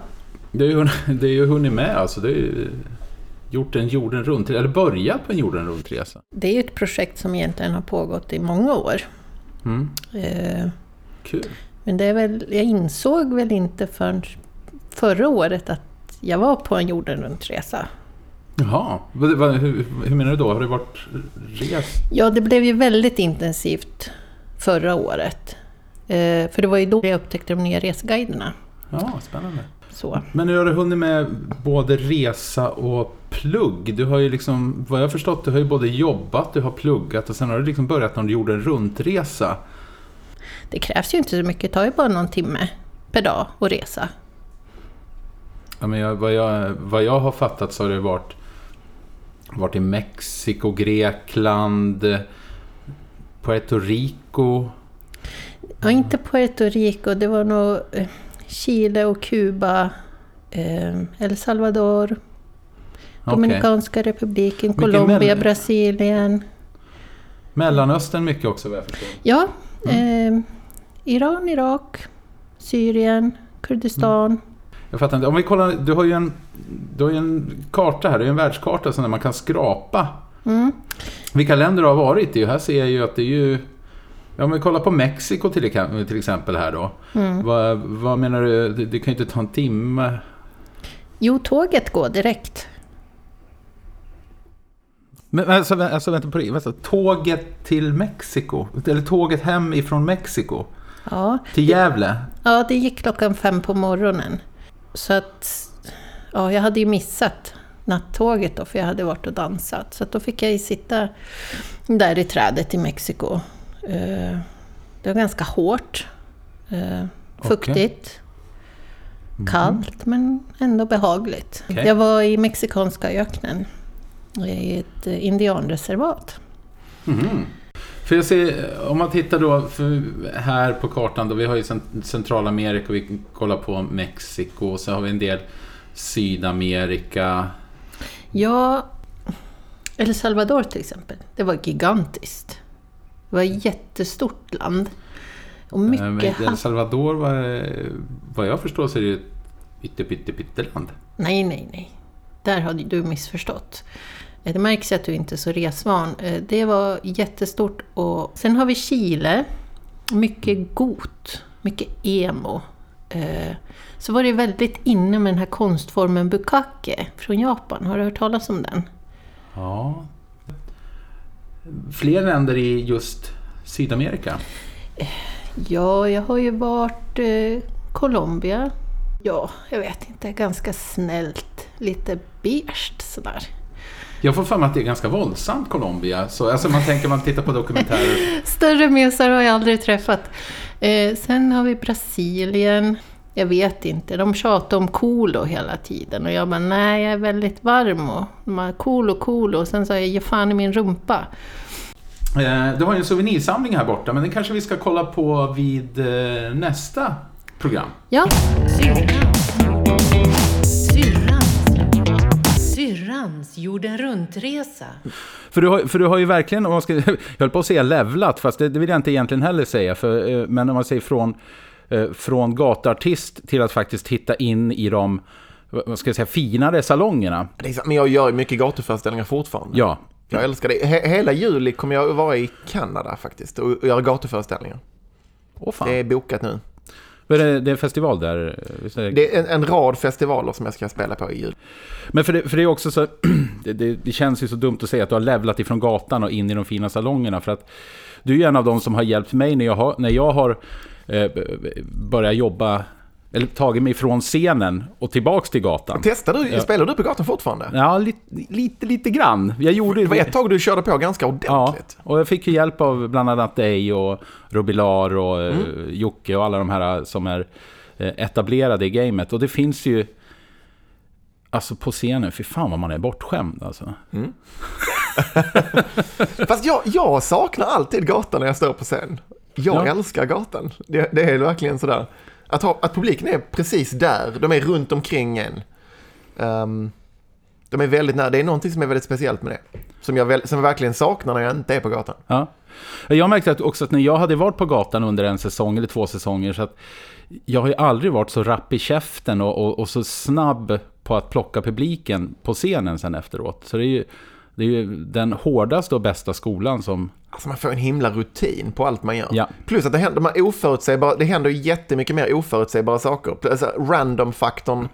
Det 0.51 0.65
är 0.65 0.69
ju, 0.69 0.87
det 1.19 1.27
är 1.27 1.31
ju 1.31 1.45
hunnit 1.45 1.73
med 1.73 1.97
alltså. 1.97 2.21
Det 2.21 2.27
är 2.27 2.31
ju 2.31 2.69
gjort 3.49 3.75
en 3.75 3.87
jorden 3.87 4.23
runt 4.23 4.49
eller 4.49 4.67
börjat 4.67 5.27
på 5.27 5.31
en 5.31 5.37
jorden 5.37 5.67
runt-resa. 5.67 6.21
det 6.29 6.47
är 6.47 6.53
ju 6.53 6.59
ett 6.59 6.75
projekt 6.75 7.17
som 7.17 7.35
egentligen 7.35 7.71
har 7.71 7.81
pågått 7.81 8.33
i 8.33 8.39
många 8.39 8.73
år. 8.73 9.01
Mm. 9.65 9.89
Eh, 10.13 10.69
Kul. 11.23 11.45
Men 11.83 11.97
det 11.97 12.05
är 12.05 12.13
väl, 12.13 12.45
jag 12.49 12.63
insåg 12.63 13.33
väl 13.33 13.51
inte 13.51 13.87
förrän 13.87 14.21
förra 14.89 15.29
året 15.29 15.69
att 15.69 16.17
jag 16.21 16.37
var 16.37 16.55
på 16.55 16.75
en 16.75 16.87
jorden 16.87 17.23
runt-resa. 17.23 17.87
Jaha, 18.55 18.99
hur, 19.13 19.85
hur 20.05 20.15
menar 20.15 20.31
du 20.31 20.37
då? 20.37 20.53
Har 20.53 20.59
du 20.59 20.67
varit 20.67 20.97
rest? 21.53 21.97
Ja, 22.11 22.29
det 22.29 22.41
blev 22.41 22.63
ju 22.63 22.73
väldigt 22.73 23.19
intensivt 23.19 24.11
förra 24.57 24.95
året. 24.95 25.55
Eh, 26.07 26.51
För 26.51 26.61
det 26.61 26.67
var 26.67 26.77
ju 26.77 26.85
då 26.85 27.01
jag 27.03 27.15
upptäckte 27.15 27.53
de 27.55 27.63
nya 27.63 27.79
reseguiderna. 27.79 28.53
Ja, 28.89 29.19
spännande. 29.21 29.63
så. 29.89 30.21
Men 30.31 30.49
hur 30.49 30.57
har 30.57 30.65
du 30.65 30.73
hunnit 30.73 30.97
med 30.97 31.35
både 31.63 31.97
resa 31.97 32.69
och 32.69 33.17
plugg? 33.29 33.95
Du 33.95 34.05
har 34.05 34.17
ju 34.17 34.29
liksom, 34.29 34.85
vad 34.89 35.03
jag 35.03 35.11
förstått, 35.11 35.45
du 35.45 35.51
har 35.51 35.57
ju 35.59 35.65
både 35.65 35.87
jobbat, 35.87 36.53
du 36.53 36.61
har 36.61 36.71
pluggat 36.71 37.29
och 37.29 37.35
sen 37.35 37.49
har 37.49 37.59
du 37.59 37.65
liksom 37.65 37.87
börjat 37.87 38.15
när 38.15 38.23
du 38.23 38.33
gjorde 38.33 38.53
en 38.53 38.61
runtresa. 38.61 39.57
Det 40.69 40.79
krävs 40.79 41.13
ju 41.13 41.17
inte 41.17 41.29
så 41.29 41.43
mycket, 41.43 41.61
det 41.61 41.67
tar 41.67 41.85
ju 41.85 41.91
bara 41.91 42.07
någon 42.07 42.27
timme 42.27 42.69
per 43.11 43.21
dag 43.21 43.47
att 43.59 43.71
resa. 43.71 44.09
Ja, 45.79 45.87
men 45.87 45.99
jag, 45.99 46.15
vad, 46.15 46.33
jag, 46.33 46.69
vad 46.79 47.03
jag 47.03 47.19
har 47.19 47.31
fattat 47.31 47.73
så 47.73 47.83
har 47.83 47.89
det 47.89 47.99
varit, 47.99 48.33
varit 49.49 49.75
i 49.75 49.79
Mexiko, 49.79 50.71
Grekland, 50.71 52.17
Puerto 53.41 53.79
Rico. 53.79 54.69
Ja, 55.85 55.91
inte 55.91 56.17
Puerto 56.17 56.63
Rico, 56.63 57.13
det 57.13 57.27
var 57.27 57.43
nog 57.43 57.79
eh, 57.91 58.07
Chile 58.47 59.05
och 59.05 59.21
Kuba, 59.21 59.89
eh, 60.51 60.99
El 61.17 61.37
Salvador. 61.37 62.15
Dominikanska 63.23 64.01
republiken, 64.01 64.69
Mycket 64.69 64.83
Colombia, 64.83 65.19
mell- 65.35 65.39
Brasilien. 65.39 66.43
Mellanöstern 67.53 68.23
mycket 68.23 68.45
också 68.45 68.69
vad 68.69 68.77
jag 68.77 68.85
förstår. 68.85 69.07
Ja, 69.23 69.47
Mm. 69.89 70.37
eh, 70.37 70.41
Iran, 71.03 71.49
Irak, 71.49 71.97
Syrien, 72.57 73.31
Kurdistan. 73.61 74.37
Jag 74.91 74.99
fattar 74.99 75.17
inte. 75.17 75.27
Om 75.27 75.35
vi 75.35 75.43
kollar, 75.43 75.71
du 75.71 75.93
har 75.93 76.03
ju 76.03 76.11
en, 76.11 76.31
du 76.97 77.03
har 77.03 77.11
ju 77.11 77.17
en 77.17 77.51
karta 77.71 78.09
här, 78.09 78.19
du 78.19 78.25
har 78.25 78.29
en 78.29 78.35
världskart 78.35 78.93
som 78.95 79.01
där 79.03 79.09
man 79.09 79.19
kan 79.19 79.33
skrapa. 79.33 80.07
Mm. 80.45 80.71
Vilka 81.33 81.55
länder 81.55 81.83
du 81.83 81.89
har 81.89 81.95
varit 81.95 82.35
i? 82.35 82.45
Här 82.45 82.57
ser 82.57 82.79
jag 82.79 82.89
ju 82.89 83.03
att 83.03 83.15
det 83.15 83.21
är 83.21 83.25
ju... 83.25 83.57
Om 84.37 84.51
vi 84.51 84.59
kollar 84.59 84.79
på 84.79 84.91
Mexiko 84.91 85.49
till, 85.49 85.65
ex- 85.65 86.07
till 86.07 86.17
exempel 86.17 86.55
här 86.55 86.71
då. 86.71 86.91
Mm. 87.15 87.43
Vad, 87.45 87.77
vad 87.77 88.19
menar 88.19 88.41
du? 88.41 88.73
Det, 88.73 88.85
det 88.85 88.99
kan 88.99 89.13
ju 89.13 89.19
inte 89.19 89.33
ta 89.33 89.39
en 89.39 89.47
timme. 89.47 90.19
Jo, 91.19 91.39
tåget 91.39 91.89
går 91.93 92.09
direkt. 92.09 92.67
Men 95.29 95.51
alltså, 95.51 95.81
alltså 95.83 96.11
vänta 96.11 96.31
på 96.31 96.37
det. 96.37 96.51
Vänta, 96.51 96.71
tåget 96.71 97.63
till 97.63 97.93
Mexiko? 97.93 98.67
Eller 98.87 99.01
tåget 99.01 99.41
hem 99.41 99.73
ifrån 99.73 100.05
Mexiko? 100.05 100.65
Ja, 101.11 101.37
Till 101.53 101.69
Gävle? 101.69 102.15
ja, 102.43 102.65
det 102.69 102.75
gick 102.75 102.97
klockan 102.99 103.33
fem 103.35 103.61
på 103.61 103.73
morgonen. 103.73 104.39
Så 104.93 105.13
att, 105.13 105.69
ja, 106.33 106.51
jag 106.51 106.61
hade 106.61 106.79
ju 106.79 106.85
missat 106.85 107.53
nattåget 107.85 108.55
då, 108.55 108.65
för 108.65 108.79
jag 108.79 108.85
hade 108.85 109.03
varit 109.03 109.27
och 109.27 109.33
dansat. 109.33 109.93
Så 109.93 110.05
då 110.11 110.19
fick 110.19 110.43
jag 110.43 110.51
ju 110.51 110.59
sitta 110.59 111.07
där 111.87 112.17
i 112.19 112.23
trädet 112.23 112.73
i 112.73 112.77
Mexiko. 112.77 113.39
Eh, 113.87 114.37
Det 115.01 115.09
var 115.09 115.13
ganska 115.13 115.43
hårt. 115.43 116.07
eh, 116.69 117.05
Fuktigt. 117.43 118.19
Kallt, 119.51 120.05
men 120.05 120.39
ändå 120.59 120.85
behagligt. 120.85 121.63
Okej. 121.69 121.87
Jag 121.87 121.95
var 121.95 122.21
i 122.21 122.37
mexikanska 122.37 123.09
öknen. 123.11 123.65
I 124.47 124.79
ett 124.79 125.07
eh, 125.07 125.25
indianreservat. 125.25 126.39
Mhm. 127.05 127.45
För 128.05 128.15
jag 128.15 128.25
ser, 128.25 128.77
om 128.87 128.97
man 128.97 129.11
tittar 129.11 129.39
då 129.39 129.69
här 130.35 130.73
på 130.73 130.87
kartan 130.87 131.29
då, 131.29 131.35
vi 131.35 131.45
har 131.45 131.55
ju 131.55 131.61
cent- 131.63 132.01
Centralamerika, 132.05 132.93
vi 132.93 133.19
kollar 133.33 133.57
på 133.57 133.81
Mexiko, 133.81 134.67
och 134.67 134.79
så 134.79 134.91
har 134.91 135.01
vi 135.01 135.09
en 135.09 135.19
del 135.19 135.39
Sydamerika. 135.93 137.47
Ja, 138.31 138.85
El 139.97 140.15
Salvador 140.15 140.63
till 140.63 140.79
exempel. 140.81 141.17
Det 141.35 141.43
var 141.43 141.57
gigantiskt. 141.63 142.59
Det 143.35 143.47
var 143.49 143.55
ett 143.57 143.65
jättestort 143.65 144.53
land. 144.53 144.89
Och 145.69 145.79
Eh, 145.79 145.85
mycket... 146.09 146.39
El 146.41 146.57
Salvador, 146.57 147.13
var, 147.15 147.65
vad 148.35 148.47
jag 148.47 148.59
förstår 148.59 148.87
så 148.87 148.97
är 148.97 149.01
det 149.03 149.13
ett 149.13 149.21
pytte, 149.81 150.03
pytte, 150.03 150.31
pytteland. 150.33 150.87
Nej, 151.15 151.43
nej, 151.43 151.67
nej. 151.71 151.91
Där 152.43 152.61
hade 152.61 152.83
du 152.83 153.03
missförstått. 153.03 153.83
Eh, 154.43 154.53
Det 154.53 154.59
märks 154.59 154.91
att 154.91 155.03
du 155.03 155.13
inte 155.13 155.35
är 155.35 155.37
så 155.37 155.51
resvan. 155.51 156.15
Eh, 156.19 156.41
Det 156.47 156.65
var 156.65 156.99
jättestort. 157.03 157.81
Och 157.93 158.31
sen 158.35 158.55
har 158.55 158.65
vi 158.65 158.75
Chile. 158.75 159.43
Mycket 160.13 160.75
got. 160.75 161.41
Mycket 161.61 161.87
emo. 162.03 162.61
Så 163.97 164.13
var 164.13 164.23
det 164.23 164.31
väldigt 164.33 164.79
inne 164.83 165.19
med 165.19 165.33
den 165.33 165.39
här 165.39 165.45
konstformen 165.45 166.29
bukake 166.29 167.07
från 167.17 167.39
Japan. 167.39 167.85
Har 167.85 167.97
du 167.97 168.03
hört 168.03 168.17
talas 168.17 168.49
om 168.49 168.61
den? 168.61 168.81
Ja. 169.53 170.05
Fler 171.91 172.21
länder 172.21 172.57
i 172.57 172.81
just 172.81 173.31
Sydamerika. 173.63 174.37
Ja, 175.67 176.09
jag 176.09 176.21
har 176.21 176.37
ju 176.37 176.51
varit 176.51 177.19
eh, 177.19 177.69
Colombia. 177.93 178.71
Ja, 179.23 179.49
jag 179.69 179.79
vet 179.79 180.09
inte, 180.09 180.31
ganska 180.31 180.73
snällt. 180.73 181.67
Lite 181.77 182.19
beige 182.41 182.93
sådär. 182.99 183.43
Jag 184.21 184.35
får 184.35 184.43
för 184.43 184.57
mig 184.57 184.67
att 184.67 184.73
det 184.73 184.79
är 184.79 184.83
ganska 184.83 185.07
våldsamt 185.07 185.69
Colombia. 185.69 186.29
Så, 186.29 186.51
alltså 186.51 186.69
man 186.69 186.83
tänker 186.85 187.07
man 187.07 187.21
tittar 187.21 187.41
på 187.41 187.51
dokumentärer. 187.51 188.41
Större 188.43 188.89
mesar 188.89 189.29
har 189.29 189.41
jag 189.41 189.55
aldrig 189.55 189.81
träffat. 189.81 190.21
Eh, 190.79 191.15
sen 191.15 191.51
har 191.51 191.63
vi 191.63 191.75
Brasilien. 191.75 192.97
Jag 193.37 193.45
vet 193.45 193.85
inte, 193.85 194.17
de 194.17 194.33
tjatar 194.33 194.77
om 194.77 194.87
Colo 194.87 195.43
hela 195.43 195.77
tiden 195.77 196.25
och 196.25 196.31
jag 196.31 196.47
bara 196.47 196.59
nej, 196.59 197.03
jag 197.03 197.13
är 197.13 197.17
väldigt 197.17 197.63
varm 197.63 198.09
och 198.09 198.23
de 198.45 198.55
bara 198.55 198.71
Colo, 198.71 199.15
Colo 199.15 199.59
och 199.59 199.67
sen 199.67 199.85
sa 199.85 199.93
jag 199.93 200.07
ge 200.07 200.19
fan 200.19 200.51
i 200.51 200.53
min 200.53 200.73
rumpa. 200.73 201.25
Eh, 202.37 202.77
Du 202.77 202.85
har 202.85 202.93
ju 202.93 202.99
en 202.99 203.05
souvenirsamling 203.05 203.75
här 203.77 203.85
borta 203.85 204.13
men 204.13 204.23
den 204.23 204.31
kanske 204.31 204.53
vi 204.53 204.61
ska 204.61 204.75
kolla 204.77 205.05
på 205.05 205.53
vid 205.57 205.99
eh, 205.99 206.05
nästa 206.53 207.15
program. 207.59 207.87
Ja, 208.09 208.25
Syrrans. 212.75 213.57
Jorden 213.57 213.97
runt-resa. 213.97 214.85
För 215.51 215.61
du 215.61 215.67
har, 215.67 215.79
för 215.79 215.99
du 215.99 216.05
har 216.07 216.17
ju 216.17 216.25
verkligen, 216.25 216.65
om 216.65 216.71
man 216.71 216.81
ska, 216.81 216.93
jag 217.05 217.17
höll 217.39 217.49
på 217.49 217.59
att 217.59 217.65
säga 217.65 217.83
levlat, 217.83 218.39
fast 218.39 218.59
det, 218.59 218.69
det 218.69 218.79
vill 218.79 218.89
jag 218.89 218.95
inte 218.95 219.11
egentligen 219.11 219.41
heller 219.41 219.65
säga. 219.65 219.95
För, 219.95 220.29
eh, 220.29 220.47
men 220.47 220.69
om 220.69 220.75
man 220.75 220.83
säger 220.85 221.01
från, 221.01 221.33
från 222.13 222.55
gatuartist 222.55 223.47
till 223.47 223.61
att 223.61 223.71
faktiskt 223.71 224.07
hitta 224.07 224.35
in 224.35 224.71
i 224.71 224.89
de 224.89 225.21
vad 225.69 225.99
ska 225.99 226.09
jag 226.09 226.15
säga, 226.15 226.25
finare 226.25 226.81
salongerna. 226.83 227.47
Men 227.85 227.95
jag 227.95 228.07
gör 228.07 228.27
ju 228.27 228.33
mycket 228.33 228.59
gatuföreställningar 228.59 229.23
fortfarande. 229.25 229.77
Ja, 229.77 229.97
Jag 230.29 230.43
älskar 230.43 230.69
det. 230.69 230.83
He- 230.85 231.07
hela 231.07 231.31
juli 231.31 231.71
kommer 231.71 231.95
jag 231.95 232.09
att 232.09 232.15
vara 232.15 232.37
i 232.37 232.49
Kanada 232.67 233.15
faktiskt 233.15 233.59
och 233.59 233.71
och 233.71 233.87
göra 233.87 234.01
gatuföreställningar. 234.01 234.79
åh 235.59 235.71
fan. 235.73 235.87
Det 235.87 235.93
är 235.99 236.03
bokat 236.03 236.41
nu. 236.41 236.59
Men 237.27 237.39
det, 237.39 237.59
det 237.59 237.71
är 237.71 237.75
festival 237.75 238.19
där. 238.19 238.59
det- 238.95 239.35
är 239.35 239.39
en, 239.39 239.45
en 239.45 239.65
rad 239.65 239.97
festivaler 239.97 240.51
som 240.53 240.65
jag 240.65 240.73
ska 240.73 240.89
spela 240.89 241.15
på 241.15 241.31
i 241.31 241.39
juli. 241.39 241.53
Men 242.09 242.23
för 242.23 242.33
det, 242.33 242.49
för 242.49 242.57
det 242.57 242.63
är 242.63 242.67
också 242.67 242.91
så, 242.91 243.07
det, 243.63 243.73
det, 243.73 243.95
det 244.03 244.11
känns 244.11 244.43
ju 244.43 244.47
så 244.47 244.55
dumt 244.55 244.77
att 244.83 244.89
säga 244.89 245.03
att 245.03 245.09
du 245.09 245.15
har 245.15 245.19
levlat 245.19 245.59
ifrån 245.59 245.79
gatan 245.79 246.23
och 246.23 246.31
in 246.31 246.49
i 246.51 246.53
de 246.53 246.65
fina 246.65 246.89
salongerna. 246.89 247.41
För 247.41 247.51
att 247.51 247.69
du 248.23 248.33
är 248.33 248.37
ju 248.37 248.43
en 248.43 248.55
av 248.55 248.63
de 248.63 248.79
som 248.79 248.95
har 248.95 249.03
hjälpt 249.03 249.33
mig 249.33 249.55
när 249.55 249.65
jag 249.65 249.75
har, 249.75 249.95
när 249.97 250.09
jag 250.09 250.31
har 250.31 250.57
eh, 251.07 251.31
börjat 252.09 252.35
jobba, 252.35 252.83
eller 253.31 253.47
tagit 253.47 253.83
mig 253.83 253.93
från 253.93 254.21
scenen 254.21 254.83
och 254.99 255.11
tillbaks 255.11 255.49
till 255.49 255.61
gatan. 255.61 255.99
Testar 256.03 256.33
du, 256.33 256.49
Ja. 256.49 256.59
spelar 256.59 256.85
du 256.85 256.93
på 256.93 257.03
gatan 257.03 257.25
fortfarande? 257.25 257.69
Ja, 257.73 257.97
lite, 257.97 258.19
lite, 258.49 258.85
lite 258.85 259.09
grann. 259.09 259.53
Jag 259.59 259.73
gjorde 259.73 260.01
Det 260.01 260.07
var 260.07 260.15
ett 260.15 260.31
tag 260.33 260.49
du 260.49 260.59
körde 260.59 260.81
på 260.81 260.97
ganska 260.97 261.25
Ja, 261.25 261.63
ordentligt. 261.63 261.97
och 262.03 262.19
jag 262.19 262.27
fick 262.27 262.47
ju 262.47 262.53
hjälp 262.53 262.81
av 262.81 263.09
bland 263.09 263.29
annat 263.29 263.55
dig 263.55 263.93
och 263.93 264.21
Robilar 264.49 265.15
och 265.15 265.41
mm. 265.41 265.89
Jocke 265.89 266.35
och 266.35 266.45
alla 266.45 266.57
de 266.57 266.69
här 266.69 267.03
som 267.03 267.27
är 267.27 267.47
eh, 267.97 268.11
etablerade 268.17 268.85
i 268.85 268.89
gamet. 268.89 269.33
Och 269.33 269.39
det 269.39 269.47
finns 269.47 269.85
ju... 269.85 270.05
Alltså 271.49 271.75
på 271.75 271.91
scenen, 271.91 272.31
fy 272.31 272.43
fan 272.43 272.69
vad 272.69 272.79
man 272.79 272.91
är 272.91 272.97
bortskämd 272.97 273.63
alltså. 273.63 273.93
Fast 276.47 276.65
jag, 276.65 276.81
jag 276.85 277.23
saknar 277.23 277.65
alltid 277.65 278.07
gatan 278.07 278.39
när 278.41 278.47
jag 278.47 278.55
står 278.55 278.73
på 278.73 278.83
scen. 278.83 279.19
Jag 279.55 279.87
Ja. 279.87 279.91
älskar 279.91 280.25
gatan. 280.25 280.71
Det, 280.87 281.09
det 281.11 281.23
är 281.23 281.37
verkligen 281.37 281.79
sådär. 281.79 282.05
Att, 282.47 282.61
ha, 282.63 282.79
att 282.81 282.93
publiken 282.95 283.27
är 283.27 283.37
precis 283.51 283.91
där, 283.91 284.33
de 284.39 284.51
är 284.51 284.59
runt 284.59 284.91
omkring 284.91 285.37
en. 285.37 285.61
Ehm, 286.37 286.91
de 287.69 287.81
är 287.81 287.87
väldigt 287.87 288.15
nära, 288.15 288.29
det 288.29 288.39
är 288.39 288.43
någonting 288.43 288.71
som 288.71 288.81
är 288.81 288.85
väldigt 288.85 289.03
speciellt 289.03 289.41
med 289.41 289.51
det. 289.51 289.79
Som 290.01 290.17
jag, 290.17 290.47
som 290.49 290.57
jag 290.57 290.63
verkligen 290.63 290.93
saknar 290.93 291.33
när 291.33 291.41
jag 291.41 291.51
inte 291.55 291.75
är 291.75 291.79
på 291.79 291.89
gatan. 291.89 292.15
Ja. 292.27 292.47
Jag 293.07 293.29
märkte 293.29 293.51
att 293.51 293.61
också 293.61 293.85
att 293.85 293.91
när 293.91 293.99
jag 293.99 294.17
hade 294.17 294.35
varit 294.35 294.57
på 294.57 294.65
gatan 294.65 295.03
under 295.03 295.23
en 295.23 295.37
säsong 295.37 295.77
eller 295.77 295.87
två 295.87 296.07
säsonger 296.07 296.53
så 296.53 296.61
att 296.61 296.75
jag 297.45 297.61
har 297.61 297.67
ju 297.67 297.75
aldrig 297.75 298.11
varit 298.11 298.29
så 298.29 298.43
rapp 298.43 298.73
i 298.73 298.79
käften 298.79 299.41
och, 299.41 299.65
och, 299.65 299.79
och 299.79 299.89
så 299.89 300.03
snabb 300.03 300.79
på 301.03 301.15
att 301.15 301.29
plocka 301.29 301.61
publiken 301.61 302.35
på 302.43 302.53
scenen 302.53 302.99
sen 302.99 303.15
efteråt. 303.15 303.61
Så 303.65 303.77
det 303.77 303.83
är 303.83 303.87
ju, 303.87 304.03
det 304.55 304.63
är 304.63 304.67
ju 304.67 305.05
den 305.05 305.33
hårdaste 305.33 305.95
och 305.95 306.01
bästa 306.01 306.33
skolan 306.33 306.83
som... 306.83 307.11
Alltså 307.29 307.47
man 307.47 307.57
får 307.57 307.71
en 307.71 307.77
himla 307.77 308.09
rutin 308.09 308.71
på 308.71 308.87
allt 308.87 309.03
man 309.03 309.17
gör. 309.17 309.27
Ja. 309.31 309.49
Plus 309.65 309.85
att 309.85 309.91
det 309.91 309.97
händer, 309.97 310.15
de 310.15 310.25
här 310.25 310.41
oförutsägbara, 310.41 311.15
det 311.15 311.25
händer 311.25 311.49
ju 311.49 311.57
jättemycket 311.57 312.15
mer 312.15 312.33
oförutsägbara 312.33 312.99
saker. 312.99 313.49
Alltså, 313.49 313.65
random-faktorn 313.65 314.89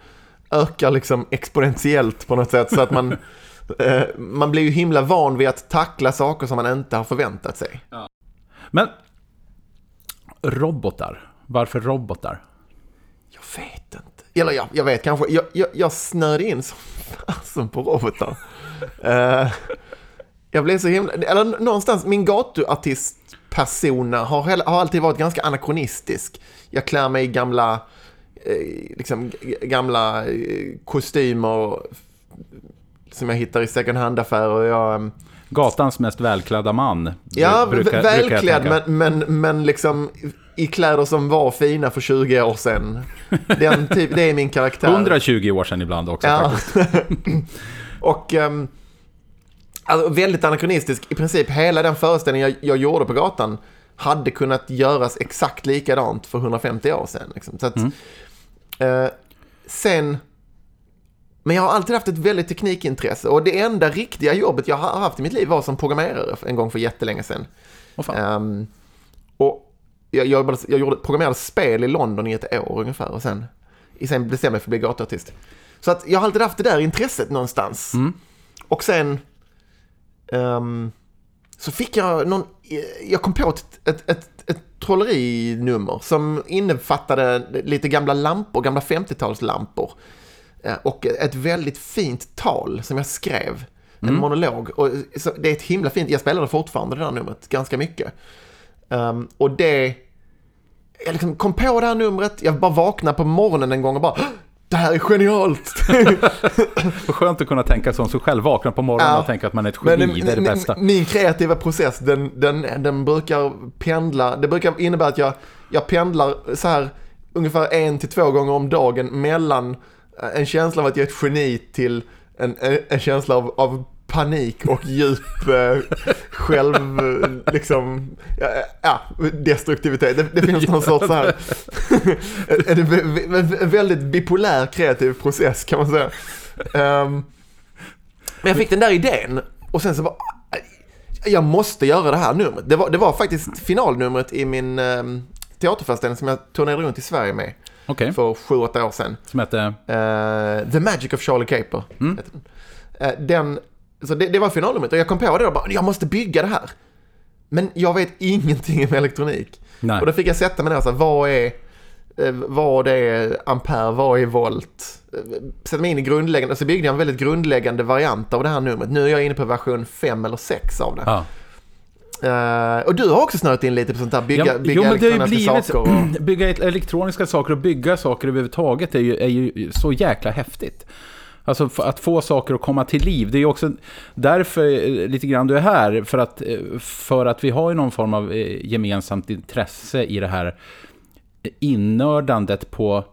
ökar 0.51 0.91
liksom 0.91 1.25
exponentiellt 1.31 2.27
på 2.27 2.35
något 2.35 2.51
sätt. 2.51 2.73
Så 2.73 2.81
att 2.81 2.91
man, 2.91 3.11
eh, 3.79 4.03
man 4.17 4.51
blir 4.51 4.61
ju 4.63 4.69
himla 4.69 5.01
van 5.01 5.37
vid 5.37 5.47
att 5.47 5.69
tackla 5.69 6.11
saker 6.11 6.47
som 6.47 6.55
man 6.55 6.71
inte 6.71 6.97
har 6.97 7.03
förväntat 7.03 7.57
sig. 7.57 7.81
Men 8.71 8.87
robotar. 10.41 11.31
Varför 11.47 11.79
robotar? 11.79 12.43
Jag 13.29 13.63
vet 13.63 13.93
inte. 13.93 14.39
eller 14.41 14.51
ja, 14.51 14.67
jag 14.73 14.83
vet 14.83 15.03
kanske, 15.03 15.25
jag, 15.29 15.45
jag, 15.53 15.67
jag 15.73 15.91
snöade 15.91 16.43
in 16.43 16.63
som 16.63 16.77
fasen 16.77 17.69
på 17.69 17.83
robotar. 17.83 18.37
Eh, 19.03 19.47
jag 20.51 20.63
blev 20.63 20.77
så 20.77 20.87
himla, 20.87 21.13
eller 21.13 21.59
någonstans, 21.59 22.05
min 22.05 22.25
gatuartist-persona 22.25 24.17
har, 24.23 24.41
har 24.65 24.79
alltid 24.81 25.01
varit 25.01 25.17
ganska 25.17 25.41
anakronistisk. 25.41 26.41
Jag 26.69 26.85
klär 26.87 27.09
mig 27.09 27.23
i 27.23 27.27
gamla, 27.27 27.73
eh, 28.45 28.95
liksom, 28.97 29.31
gamla 29.61 30.25
eh, 30.25 30.33
kostymer 30.85 31.79
som 33.11 33.29
jag 33.29 33.35
hittar 33.35 33.61
i 33.61 33.67
second 33.67 33.97
hand-affärer. 33.97 34.63
Jag, 34.65 34.95
ehm, 34.95 35.11
Gatans 35.49 35.99
mest 35.99 36.21
välklädda 36.21 36.73
man. 36.73 37.11
Ja, 37.29 37.67
brukar- 37.69 37.83
brukar 37.91 38.01
välklädd 38.03 38.63
tänka. 38.63 38.81
men, 38.85 38.97
men, 39.19 39.41
men 39.41 39.63
liksom 39.65 40.09
i 40.55 40.67
kläder 40.67 41.05
som 41.05 41.29
var 41.29 41.51
fina 41.51 41.89
för 41.89 42.01
20 42.01 42.41
år 42.41 42.53
sedan. 42.53 42.99
Den 43.59 43.87
typ, 43.87 44.15
det 44.15 44.21
är 44.29 44.33
min 44.33 44.49
karaktär. 44.49 44.87
120 44.93 45.51
år 45.51 45.63
sedan 45.63 45.81
ibland 45.81 46.09
också 46.09 46.27
Ja. 46.27 46.49
faktiskt. 46.49 46.75
och 48.01 48.33
um, 48.33 48.67
alltså, 49.83 50.09
väldigt 50.09 50.43
anakronistisk. 50.43 51.11
I 51.11 51.15
princip 51.15 51.49
hela 51.49 51.81
den 51.81 51.95
föreställningen 51.95 52.49
jag, 52.49 52.57
jag 52.61 52.77
gjorde 52.77 53.05
på 53.05 53.13
gatan 53.13 53.57
hade 53.95 54.31
kunnat 54.31 54.69
göras 54.69 55.17
exakt 55.19 55.65
likadant 55.65 56.25
för 56.25 56.37
150 56.37 56.91
år 56.91 57.05
sedan. 57.05 57.31
Liksom. 57.35 57.59
Så 57.59 57.65
att, 57.65 57.77
eh, 58.79 59.07
sen... 59.65 60.17
Men 61.43 61.55
jag 61.55 61.63
har 61.63 61.69
alltid 61.69 61.95
haft 61.95 62.07
ett 62.07 62.17
väldigt 62.17 62.47
teknikintresse 62.47 63.27
och 63.27 63.43
det 63.43 63.59
enda 63.59 63.89
riktiga 63.89 64.33
jobbet 64.33 64.67
jag 64.67 64.77
har 64.77 64.99
haft 64.99 65.19
i 65.19 65.21
mitt 65.21 65.33
liv 65.33 65.47
var 65.47 65.61
som 65.61 65.77
programmerare 65.77 66.35
en 66.45 66.55
gång 66.55 66.71
för 66.71 66.79
jättelänge 66.79 67.23
sedan. 67.23 67.45
Fan. 67.97 68.15
Ehm, 68.15 68.67
och 69.37 69.73
jag, 70.11 70.25
jag, 70.25 70.57
jag 70.67 70.79
gjorde, 70.79 70.95
programmerade 70.95 71.35
spel 71.35 71.83
i 71.83 71.87
London 71.87 72.27
i 72.27 72.33
ett 72.33 72.53
år 72.53 72.79
ungefär 72.79 73.11
och 73.11 73.21
sen, 73.21 73.45
sen 74.07 74.29
bestämde 74.29 74.55
jag 74.55 74.61
för 74.61 74.67
att 74.67 74.69
bli 74.69 74.79
gatuartist. 74.79 75.33
Så 75.81 75.91
att 75.91 76.03
jag 76.07 76.19
har 76.19 76.25
alltid 76.25 76.41
haft 76.41 76.57
det 76.57 76.63
där 76.63 76.79
intresset 76.79 77.29
någonstans. 77.29 77.93
Och 78.67 78.83
sen 78.83 79.19
ehm, 80.31 80.91
så 81.57 81.71
fick 81.71 81.97
jag 81.97 82.27
någon, 82.27 82.43
jag 83.07 83.21
kom 83.21 83.33
på 83.33 83.49
ett, 83.49 83.65
ett, 83.87 84.09
ett, 84.09 84.29
ett 84.49 84.59
trollerinummer 84.85 85.99
som 86.03 86.43
innefattade 86.47 87.47
lite 87.63 87.87
gamla 87.87 88.13
lampor, 88.13 88.61
gamla 88.61 88.79
50-talslampor. 88.79 89.91
Eh, 90.63 90.73
Och 90.83 91.05
ett 91.05 91.35
väldigt 91.35 91.77
fint 91.77 92.35
tal 92.35 92.81
som 92.83 92.97
jag 92.97 93.05
skrev. 93.05 93.65
En 93.99 94.13
monolog. 94.19 94.69
Och 94.75 94.89
det 95.39 95.49
är 95.49 95.53
ett 95.53 95.61
himla 95.61 95.89
fint, 95.89 96.09
jag 96.09 96.21
spelade 96.21 96.47
fortfarande 96.47 96.95
det 96.95 97.03
där 97.03 97.11
numret 97.11 97.49
ganska 97.49 97.77
mycket. 97.77 98.13
Ehm, 98.89 99.27
och 99.37 99.51
det, 99.51 99.95
jag 101.05 101.13
liksom 101.13 101.35
kom 101.35 101.53
på 101.53 101.79
det 101.81 101.87
här 101.87 101.95
numret, 101.95 102.41
jag 102.43 102.59
bara 102.59 102.71
vaknade 102.71 103.17
på 103.17 103.23
morgonen 103.23 103.71
en 103.71 103.81
gång 103.81 103.95
och 103.95 104.01
bara 104.01 104.11
"Åh, 104.17 104.25
det 104.71 104.77
här 104.77 104.93
är 104.93 104.99
genialt! 104.99 105.73
Vad 107.07 107.15
skönt 107.15 107.41
att 107.41 107.47
kunna 107.47 107.63
tänka 107.63 107.93
så, 107.93 108.05
så 108.05 108.19
själv 108.19 108.43
vakna 108.43 108.71
på 108.71 108.81
morgonen 108.81 109.13
Ja. 109.13 109.19
och 109.19 109.25
tänka 109.25 109.47
att 109.47 109.53
man 109.53 109.65
är 109.65 109.69
ett 109.69 109.79
geni, 109.85 110.07
Men 110.07 110.25
det 110.25 110.31
är 110.31 110.35
det 110.35 110.41
bästa. 110.41 110.75
Min 110.77 111.05
kreativa 111.05 111.55
process, 111.55 111.99
den, 111.99 112.31
den, 112.39 112.83
den 112.83 113.05
brukar 113.05 113.51
pendla, 113.79 114.35
det 114.35 114.47
brukar 114.47 114.81
innebära 114.81 115.07
att 115.07 115.17
jag, 115.17 115.33
jag 115.69 115.87
pendlar 115.87 116.55
så 116.55 116.67
här 116.67 116.89
ungefär 117.33 117.73
en 117.73 117.99
till 117.99 118.09
två 118.09 118.31
gånger 118.31 118.51
om 118.51 118.69
dagen 118.69 119.05
mellan 119.21 119.75
eh, 120.21 120.39
en 120.39 120.45
känsla 120.45 120.81
av 120.81 120.87
att 120.87 120.97
jag 120.97 121.03
är 121.03 121.07
ett 121.07 121.17
geni 121.23 121.57
till 121.57 122.03
en, 122.37 122.55
en, 122.59 122.77
en 122.89 122.99
känsla 122.99 123.35
av, 123.35 123.53
av 123.57 123.83
panik 124.11 124.65
och 124.65 124.85
djup 124.85 125.47
eh, 125.47 125.97
själv, 126.31 127.01
liksom, 127.53 128.09
ja, 128.39 128.47
ja, 128.81 129.01
destruktivitet. 129.31 130.17
Det, 130.17 130.23
det 130.23 130.41
finns 130.41 130.67
någon 130.67 130.81
sorts 130.81 131.07
så 131.07 131.13
här, 131.13 131.35
en, 132.67 132.79
en, 132.79 133.35
en, 133.35 133.53
en 133.61 133.69
väldigt 133.69 133.99
bipolär 133.99 134.65
kreativ 134.65 135.13
process 135.13 135.63
kan 135.63 135.79
man 135.79 135.89
säga. 135.89 136.09
Ehm, 136.73 137.11
men 138.41 138.49
jag 138.49 138.57
fick 138.57 138.69
den 138.69 138.79
där 138.79 138.91
idén 138.91 139.41
och 139.71 139.81
sen 139.81 139.95
så 139.95 140.03
bara, 140.03 140.15
jag 141.25 141.43
måste 141.43 141.85
göra 141.85 142.11
det 142.11 142.17
här 142.17 142.33
numret. 142.33 142.69
Det 142.69 142.75
var, 142.75 142.89
det 142.89 142.97
var 142.97 143.13
faktiskt 143.13 143.59
finalnumret 143.59 144.33
i 144.33 144.45
min 144.45 144.79
um, 144.79 145.27
teaterföreställning 145.59 146.17
som 146.17 146.27
jag 146.27 146.53
turnerade 146.53 146.83
runt 146.83 146.97
i 146.97 147.01
Sverige 147.01 147.33
med 147.33 147.53
Okej, 147.85 148.13
för 148.13 148.33
sju, 148.33 148.55
åtta 148.55 148.85
år 148.85 148.91
sedan. 148.91 149.17
som 149.25 149.39
heter... 149.39 149.65
Eh, 149.67 150.71
The 150.71 150.79
Magic 150.79 151.13
of 151.13 151.21
Charlie 151.21 151.45
Caper. 151.45 151.83
Den, 151.97 152.19
Eh, 153.01 153.11
den, 153.19 153.59
så 154.03 154.15
det, 154.15 154.27
det 154.27 154.39
var 154.39 154.49
finalnumret 154.49 154.93
och 154.93 154.99
jag 154.99 155.07
kom 155.07 155.17
på 155.17 155.37
det 155.37 155.47
och 155.47 155.53
bara, 155.53 155.71
jag 155.71 155.83
måste 155.83 156.05
bygga 156.05 156.41
det 156.41 156.47
här. 156.47 156.69
Men 157.49 157.69
jag 157.73 157.93
vet 157.93 158.09
ingenting 158.17 158.87
om 158.87 158.93
elektronik. 158.93 159.61
Nej. 159.79 159.99
Och 159.99 160.05
då 160.05 160.13
fick 160.13 160.27
jag 160.27 160.35
sätta 160.35 160.63
mig 160.63 160.69
ner 160.69 160.77
och 160.77 160.83
säga, 160.83 160.95
vad 160.95 161.29
är, 161.29 161.45
eh, 162.17 162.31
vad 162.31 162.87
är 162.87 163.37
ampere, 163.45 163.91
vad 163.91 164.19
är 164.19 164.25
volt? 164.25 164.99
Eh, 165.13 165.19
Sätta 165.63 165.81
mig 165.81 165.91
in 165.91 165.97
i 165.97 166.01
grundläggande, 166.01 166.55
så 166.55 166.65
byggde 166.65 166.85
jag 166.85 166.93
en 166.93 166.97
väldigt 166.97 167.17
grundläggande 167.17 167.83
variant 167.83 168.33
av 168.33 168.43
det 168.43 168.49
här 168.49 168.61
numret. 168.61 168.89
Nu 168.91 169.03
är 169.03 169.07
jag 169.07 169.25
inne 169.25 169.35
på 169.35 169.45
version 169.45 169.85
5 169.85 170.25
eller 170.25 170.37
6 170.37 170.81
av 170.81 170.95
det. 170.95 171.03
Ja. 171.05 171.25
Eh, 172.23 172.85
och 172.85 172.95
du 172.95 173.09
har 173.09 173.21
också 173.23 173.37
snöat 173.37 173.63
in 173.63 173.75
lite 173.75 173.93
på 173.93 173.99
sånt 173.99 174.11
där, 174.11 174.21
bygga, 174.21 174.45
Ja, 174.45 174.57
bygga 174.57 174.73
jo, 174.73 174.83
men 174.83 174.99
det 174.99 175.05
har 175.05 175.11
ju 175.11 175.15
elektroniska 175.15 175.51
blivit 175.51 175.65
saker. 175.65 175.79
Och, 176.15 176.21
Bygga 176.21 176.49
elektroniska 176.49 177.25
saker 177.25 177.51
och 177.51 177.57
bygga 177.57 177.97
saker 177.97 178.27
överhuvudtaget 178.27 178.95
är 178.95 178.99
ju, 178.99 179.17
är 179.17 179.27
ju 179.27 179.71
så 179.71 179.93
jäkla 179.93 180.31
häftigt. 180.31 180.85
Alltså 181.45 181.69
att 181.77 181.99
få 181.99 182.21
saker 182.21 182.53
att 182.53 182.61
komma 182.61 182.85
till 182.85 183.03
liv. 183.03 183.31
Det 183.31 183.37
är 183.37 183.39
ju 183.39 183.45
också 183.45 183.71
därför 184.15 184.65
eh, 184.65 185.07
lite 185.07 185.27
grann 185.27 185.47
du 185.47 185.57
är 185.57 185.61
här. 185.61 186.03
För 186.03 186.17
att, 186.17 186.41
eh, 186.41 186.79
för 186.79 187.25
att 187.25 187.43
vi 187.43 187.49
har 187.49 187.69
ju 187.69 187.75
någon 187.75 187.91
form 187.91 188.13
av 188.13 188.31
eh, 188.31 188.65
gemensamt 188.65 189.29
intresse 189.29 190.03
i 190.03 190.19
det 190.19 190.27
här 190.27 190.55
innördandet 191.59 192.71
på 192.71 193.05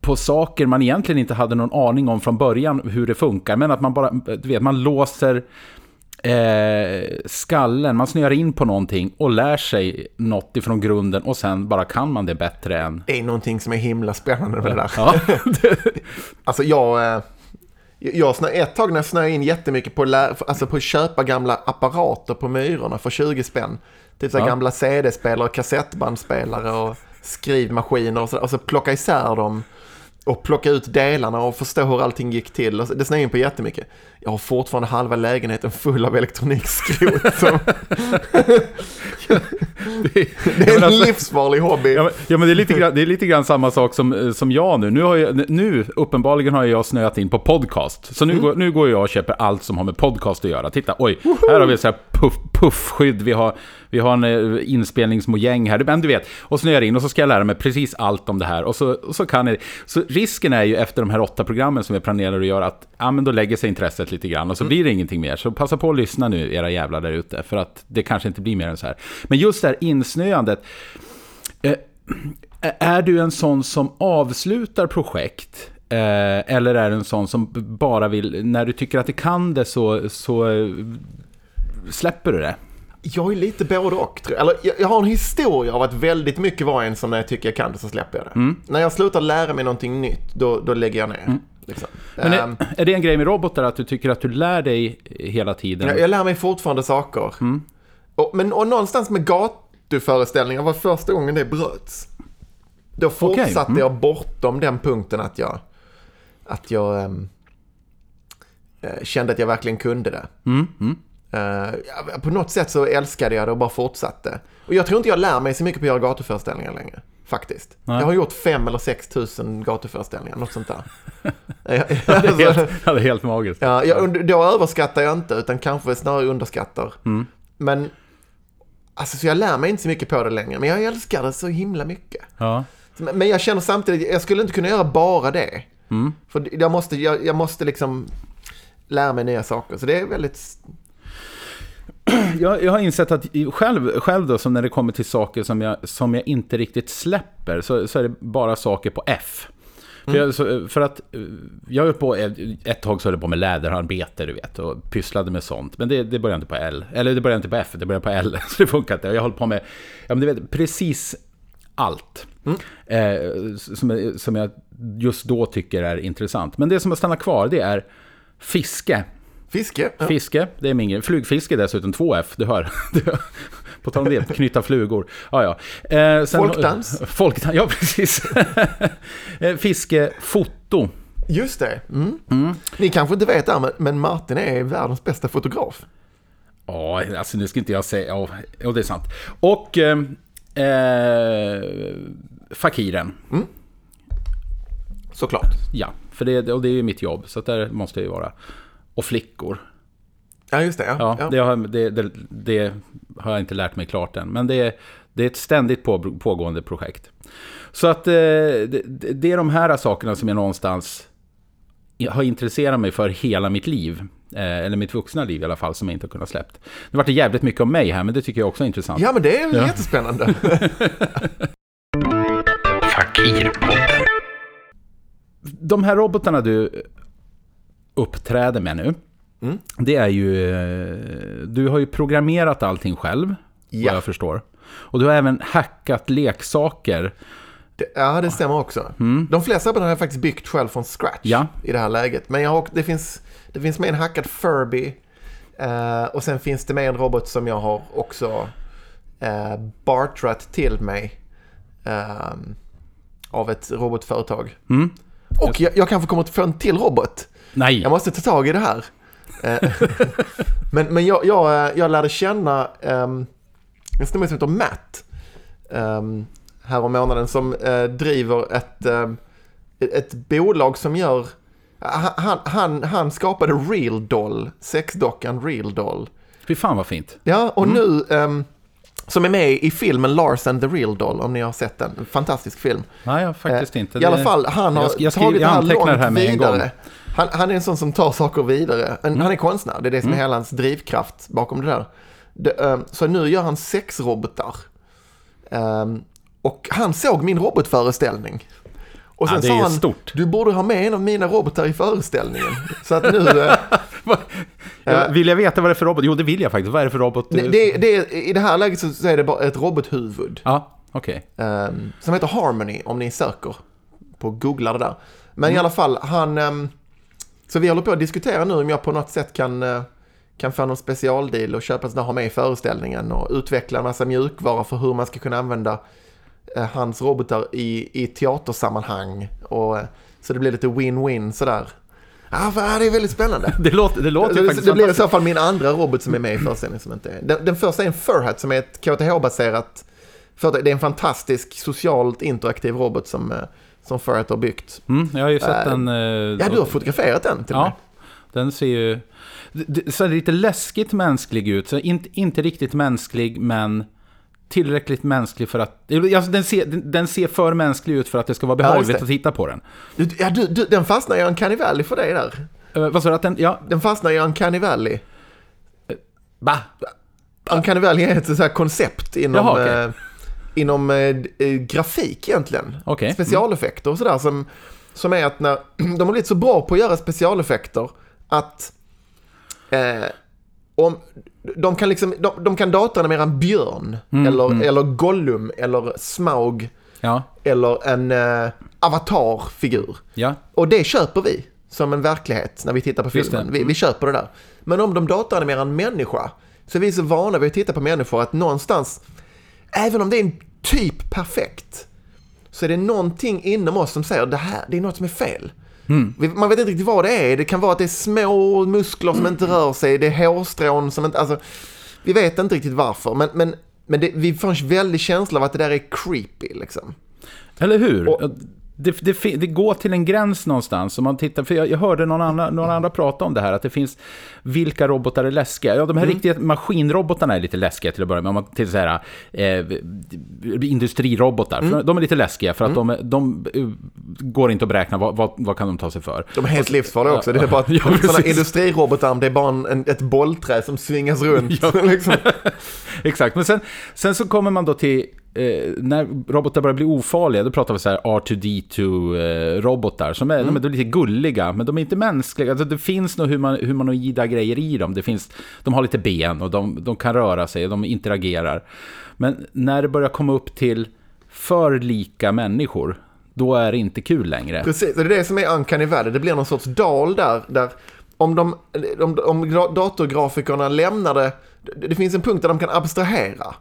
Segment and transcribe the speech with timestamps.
[0.00, 3.56] på saker man egentligen inte hade någon aning om från början hur det funkar.
[3.56, 5.42] Men att man bara, du vet, man låser
[6.22, 11.68] eh, skallen, man snöar in på någonting och lär sig något ifrån grunden och sen
[11.68, 13.04] bara kan man det bättre än...
[13.06, 14.92] det är någonting som är himla spännande med det där.
[14.96, 15.14] Ja,
[16.44, 17.20] Alltså jag, eh,
[17.98, 21.22] jag snö, ett tag när jag snöade in jättemycket på, lä, alltså på att köpa
[21.24, 23.78] gamla apparater på Myrorna för 20 spänn.
[24.18, 24.46] Typ så Ja.
[24.46, 29.62] gamla CD-spelare, kassettbandspelare och skrivmaskiner och så, och så plocka isär dem
[30.26, 32.80] och plocka ut delarna och förstå hur allting gick till.
[32.80, 33.86] Och så- Det snöade in på jättemycket.
[34.20, 37.34] Jag har fortfarande halva lägenheten full av elektronikskrot.
[37.38, 37.58] Som,
[40.14, 40.20] det
[40.70, 41.94] är en alltså- livsfarlig hobby.
[41.94, 44.12] Ja, men, ja, men det är, lite grann, det är lite grann samma sak som,
[44.12, 44.90] eh, som jag nu.
[44.90, 48.16] Nu, har jag, nu, uppenbarligen har jag snöat in på podcast.
[48.16, 50.70] Så nu, går, nu går jag och köper allt som har med podcast att göra.
[50.70, 53.54] Titta, oj, här har vi så här puff, puffskydd, vi har,
[53.90, 55.78] vi har en eh, inspelningsmojäng här.
[55.78, 58.38] Men du vet, och snöar in och så ska jag lära mig precis allt om
[58.38, 58.64] det här.
[58.64, 61.84] Och så, och så kan jag, Så risken är ju efter de här åtta programmen
[61.84, 64.58] som jag planerar att göra att ja, men då lägger sig intresset lite grann och
[64.58, 65.36] så blir det ingenting mer.
[65.36, 68.40] Så passa på att lyssna nu, era jävlar där ute, för att det kanske inte
[68.40, 68.96] blir mer än så här.
[69.24, 70.62] Men just det här insnöandet,
[72.60, 75.70] Eh, är du en sån som avslutar projekt?
[75.88, 79.54] Eh, eller är du en sån som bara vill, när du tycker att du kan
[79.54, 80.68] det så, så eh,
[81.90, 82.54] släpper du det?
[83.14, 84.30] Jag är lite både och.
[84.30, 87.28] Eller, jag, jag har en historia av att väldigt mycket vara en som när jag
[87.28, 88.32] tycker jag kan det så släpper jag det.
[88.34, 88.56] Mm.
[88.66, 91.38] När jag slutar lära mig någonting nytt, då, då lägger jag ner.
[91.66, 91.88] Liksom.
[92.16, 94.62] Men Ehm, är, är det en grej med robotar att du tycker att du lär
[94.62, 95.88] dig hela tiden?
[95.88, 97.34] jag, jag lär mig fortfarande saker.
[97.40, 97.62] Mm.
[98.14, 102.08] Och, men och någonstans med gatuföreställningar var första gången det bröts.
[102.94, 103.78] Då fortsatte mm.
[103.78, 105.58] jag bortom den punkten att jag,
[106.44, 107.04] att jag
[108.80, 110.26] eh, kände att jag verkligen kunde det.
[110.46, 110.96] Mm, mm.
[111.30, 111.72] Ja,
[112.22, 114.40] på något sätt så älskade jag det och bara fortsatte.
[114.66, 117.02] Och jag tror inte jag lär mig så mycket på att göra gatuföreställningar längre.
[117.26, 117.76] faktiskt.
[117.84, 117.98] Nej.
[117.98, 120.82] Jag har gjort fem eller sex tusen gatuföreställningar, något sånt där.
[121.64, 121.74] Det
[122.06, 123.62] är helt, ja, det är helt magiskt.
[123.62, 126.94] Ja, jag, då överskattar jag inte, utan kanske snarare underskattar.
[127.04, 127.26] Mm.
[127.56, 127.90] Men,
[128.94, 131.32] alltså så jag lär mig inte så mycket på det längre, men jag älskar det
[131.32, 132.24] så himla mycket.
[132.38, 132.64] Ja.
[132.96, 135.62] Men jag känner samtidigt, jag skulle inte kunna göra bara det.
[135.90, 136.12] Mm.
[136.28, 138.06] För jag måste, jag, jag måste liksom
[138.88, 139.76] lära mig nya saker.
[139.76, 140.58] Så det är väldigt...
[142.40, 145.60] Jag, jag har insett att själv, själv då, som när det kommer till saker som
[145.60, 149.48] jag, som jag inte riktigt släpper, så, så är det bara saker på F.
[150.04, 151.20] För, jag, så, för att eh,
[151.68, 155.30] jag höll på, ett, tag så höll jag på med läderarbete, du vet, och pysslade
[155.30, 155.78] med sånt.
[155.78, 158.04] Men det, det började inte på L, eller det började inte på F, det började
[158.04, 159.08] på L, så det funkar inte.
[159.08, 159.60] Jag höll på med,
[160.06, 161.16] ja men du vet, precis
[161.74, 162.26] allt.
[162.86, 164.50] Eh, som, som jag
[165.00, 166.58] just då tycker är intressant.
[166.58, 167.84] Men det som har stannat kvar, det är
[168.38, 169.04] fiske.
[169.48, 169.90] Fiske.
[169.98, 170.06] Ja.
[170.06, 171.02] Fiske, det är min grej.
[171.02, 172.70] Flugfiske dessutom, 2F, du hör.
[172.92, 173.18] Du hör.
[173.82, 175.06] På tal om det, knyta flugor.
[175.32, 175.58] Ja, ja.
[175.96, 177.02] Eh, sen- Folkdans.
[177.06, 178.22] Folkdans, ja precis.
[179.40, 180.88] Eh, Fiske, foto.
[181.28, 181.80] Just det.
[181.92, 182.18] Mm.
[182.76, 185.84] Ni kanske inte vet det här, men- Martin är världens bästa fotograf.
[186.66, 188.06] Ja, alltså nu ska inte jag säga...
[188.08, 188.28] Ja,
[188.58, 189.04] ja, det är sant.
[189.40, 189.98] Och eh,
[190.54, 191.62] eh,
[192.50, 193.12] Fakiren.
[195.12, 195.50] Såklart.
[195.72, 198.32] Ja, för det, och det är ju mitt jobb, så där måste jag ju vara.
[198.98, 199.58] Och flickor.
[200.50, 200.84] Ja, just det.
[200.86, 200.96] Ja.
[200.98, 201.28] Ja, Ja.
[201.30, 202.72] Det, har, det, det, det
[203.18, 204.28] har jag inte lärt mig klart än.
[204.28, 204.72] Men det är,
[205.12, 207.10] det är ett ständigt på, pågående projekt.
[207.72, 211.08] Så att eh, det, är de här sakerna som jag någonstans
[212.10, 214.02] har intresserat mig för hela mitt liv.
[214.34, 216.60] Eh, eller mitt vuxna liv i alla fall, som jag inte har kunnat släppt.
[216.90, 219.00] Nu vart det jävligt mycket om mig här, men det tycker jag också är intressant.
[219.00, 219.66] ja, men det är Ja.
[219.66, 220.34] jättespännande.
[222.82, 224.06] Fakirpodden.
[225.60, 226.82] De här robotarna du
[227.98, 228.94] uppträder med nu,
[229.40, 229.58] Mm.
[229.78, 230.50] det är ju...
[230.50, 233.34] eh, Du har ju programmerat allting själv,
[233.68, 233.90] Ja.
[233.90, 234.42] vad jag förstår.
[234.68, 237.14] Och du har även hackat leksaker.
[237.76, 238.92] Det, ja, det stämmer också.
[239.30, 241.46] De flesta robotar har jag faktiskt byggt själv från scratch Ja.
[241.64, 242.28] i det här läget.
[242.28, 244.94] Men jag har, det, finns, det finns med en hackad Furby.
[245.58, 248.48] eh, och sen finns det med en robot som jag har också
[249.22, 251.20] uh, bartrat till mig.
[251.84, 252.32] eh,
[253.30, 254.56] av ett robotföretag.
[254.70, 254.90] Mm.
[255.40, 257.28] Och jag, jag kanske kommer att få en till robot.
[257.54, 258.84] Nej, Jag måste ta tag i det här.
[259.42, 259.70] Eh,
[260.72, 263.26] men men jag, jag, eh, jag lärde känna um,
[264.00, 265.04] en snubbe som heter Matt
[265.70, 266.26] um,
[266.62, 269.16] här om månaden som eh, driver ett, um,
[269.78, 271.26] ett, bolag som gör
[271.80, 276.08] han, han, han, skapade Real Doll, sexdockan Real Doll.
[276.46, 277.18] fy fan vad fint.
[277.22, 278.44] Ja, och nu ehm,
[279.06, 281.90] som är med i filmen Lars and the Real Doll, om ni har sett den.
[281.98, 282.82] En fantastisk film.
[283.04, 283.98] Nej, jag faktiskt inte.
[283.98, 286.24] I alla fall, han har jag, jag, skriver, tagit jag det här långt här med
[286.24, 286.60] en gång.
[287.18, 288.96] Han, han är en sån som tar saker vidare.
[289.02, 291.84] En, Han är konstnär, det är det som är hela hans drivkraft bakom det där.
[292.34, 294.54] Det, ehm, så nu gör han sex robotar.
[295.50, 296.02] Ehm,
[296.42, 298.48] och han såg min robotföreställning.
[299.04, 300.12] Och Ja, sen det är sa han, stort.
[300.14, 302.48] du borde ha med en av mina robotar i föreställningen.
[302.84, 303.28] Så att nu...
[303.28, 303.54] eh,
[304.84, 306.04] Ja, vill jag veta vad det är för robot?
[306.04, 306.72] Jo, det vill jag faktiskt.
[306.72, 307.26] Vad är det för robot?
[307.30, 310.40] det, det, det, I det här läget så, är det bara ett robothuvud.
[310.44, 311.26] Ja, okej.
[311.36, 313.56] Um, som heter Harmony om ni söker
[314.18, 314.94] på googla det där.
[315.34, 316.38] Men i alla fall, han...
[316.38, 316.68] ehm,
[317.48, 319.82] så vi håller på att diskutera nu om jag på något sätt kan, eh,
[320.36, 324.04] kan få någon specialdeal och köpa sådana ha med i föreställningen och utveckla en massa
[324.04, 325.80] mjukvara för hur man ska kunna använda
[326.56, 329.28] eh, hans robotar i, i teatersammanhang.
[329.42, 329.84] Och, eh,
[330.20, 331.68] så det blir lite win-win sådär.
[332.30, 333.54] Ja, ja, det är väldigt spännande.
[333.60, 336.14] Det låter, det låter Det, faktiskt det blir i så fall min andra robot som
[336.14, 337.22] är med i föreställningen som inte är.
[337.22, 339.84] Den, den första är en Furhat som är ett KTH-baserat
[340.36, 340.64] företag.
[340.64, 343.32] Det är en fantastisk socialt interaktiv robot som,
[343.88, 344.80] som Furhat har byggt.
[344.88, 345.88] Mm, jag har ju sett Äh, den.
[345.88, 347.72] eh, Ja, du har fotograferat den till och med.
[347.72, 347.76] Ja,
[348.32, 348.98] den ser ju...
[349.90, 351.68] Så lite läskigt mänsklig ut.
[351.68, 353.84] Så inte, inte riktigt mänsklig, men
[354.48, 355.92] tillräckligt mänsklig för att...
[356.16, 358.96] Alltså, den, ser, den, ser för mänsklig ut för att det ska vara Ja, behagligt
[358.98, 359.02] det.
[359.02, 359.60] att titta på den.
[360.18, 362.46] Ja, du, du, den fastnar i en Uncanny Valley för dig där.
[362.82, 363.14] Uh, vad sa du?
[363.14, 363.36] Att den...
[363.38, 364.98] Ja, Den fastnar i Uncanny Valley.
[366.38, 366.58] va?
[367.50, 369.92] Uncanny Valley är ett sånt här koncept inom, Jaha, okej.
[370.58, 370.96] Inom eh,
[371.38, 372.76] eh, grafik egentligen.
[372.84, 373.14] Okej.
[373.14, 374.44] Specialeffekter och sådär som,
[374.94, 377.90] som är att när de har blivit så bra på att göra specialeffekter
[378.28, 378.72] att
[379.70, 380.04] eh,
[380.74, 380.96] om,
[381.56, 387.22] de kan liksom, de, de kan dataanimera en björn eller, eller Gollum eller Smaug Ja,
[387.44, 389.96] eller en eh, avatarfigur.
[390.14, 390.34] ja.
[390.54, 393.52] Och det köper vi som en verklighet när vi tittar på filmen.
[393.52, 394.28] Vi, vi köper det där.
[394.60, 396.30] Men om de datanimerar en människa
[396.66, 399.00] så är vi så vana vid att titta på människor att någonstans,
[399.72, 400.32] även om det är en
[400.70, 401.86] typ perfekt,
[402.50, 405.10] så är det någonting inom oss som säger det här, det är något som är
[405.10, 405.52] fel.
[406.18, 407.36] Vi- Man vet inte riktigt vad det är.
[407.36, 410.90] Det kan vara att det är små muskler som inte rör sig, det är hårstrån
[410.90, 411.38] som inte, alltså,
[412.02, 413.14] vi vet inte riktigt varför.
[413.14, 413.54] Men, men,
[413.86, 416.94] men det, vi får en väldig känsla av att det där är creepy liksom.
[417.58, 418.08] Eller hur?
[418.08, 418.30] Och-
[418.80, 420.98] det, det, det går till en gräns någonstans.
[420.98, 423.52] Om man tittar, för jag, jag hörde någon annan, någon andra prata om det här,
[423.52, 423.98] att det finns
[424.42, 425.76] vilka robotar är läskiga.
[425.76, 428.28] Ja, de här riktiga maskinrobotarna är lite läskiga till att börja med.
[428.28, 429.00] Om man tittar så här,
[429.32, 429.66] eh,
[430.70, 433.68] industrirobotar, för de är lite läskiga för att de, de eh,
[434.20, 436.24] går inte att beräkna vad, vad, vad kan de ta sig för.
[436.34, 437.32] De är helt livsfarliga också.
[437.32, 441.62] Det är bara Ja, sådana industrirobotar, det är bara en, ett bollträ som svingas runt.
[441.84, 442.14] liksom.
[443.04, 443.60] Exakt, men sen,
[443.94, 445.06] sen så kommer man då till
[445.38, 450.56] eh, när robotar börjar bli ofarliga, då pratar vi så här R2D2-robotar, som är, de
[450.56, 452.50] är lite gulliga, men de är inte mänskliga.
[452.50, 454.94] Alltså, det finns nog human, humanoida grejer i dem.
[454.94, 455.30] Det finns,
[455.64, 458.62] de har lite ben och de, de kan röra sig och de interagerar.
[459.16, 460.88] Men när det börjar komma upp till
[461.28, 463.02] för lika människor,
[463.34, 464.64] då är det inte kul längre.
[464.64, 466.12] Precis, och det är det som är uncanny valley.
[466.12, 467.68] Det blir någon sorts dal där, där
[468.16, 468.54] om, de,
[469.00, 471.32] om, om gra- datorgrafikerna det
[471.76, 473.54] det finns en punkt där de kan abstrahera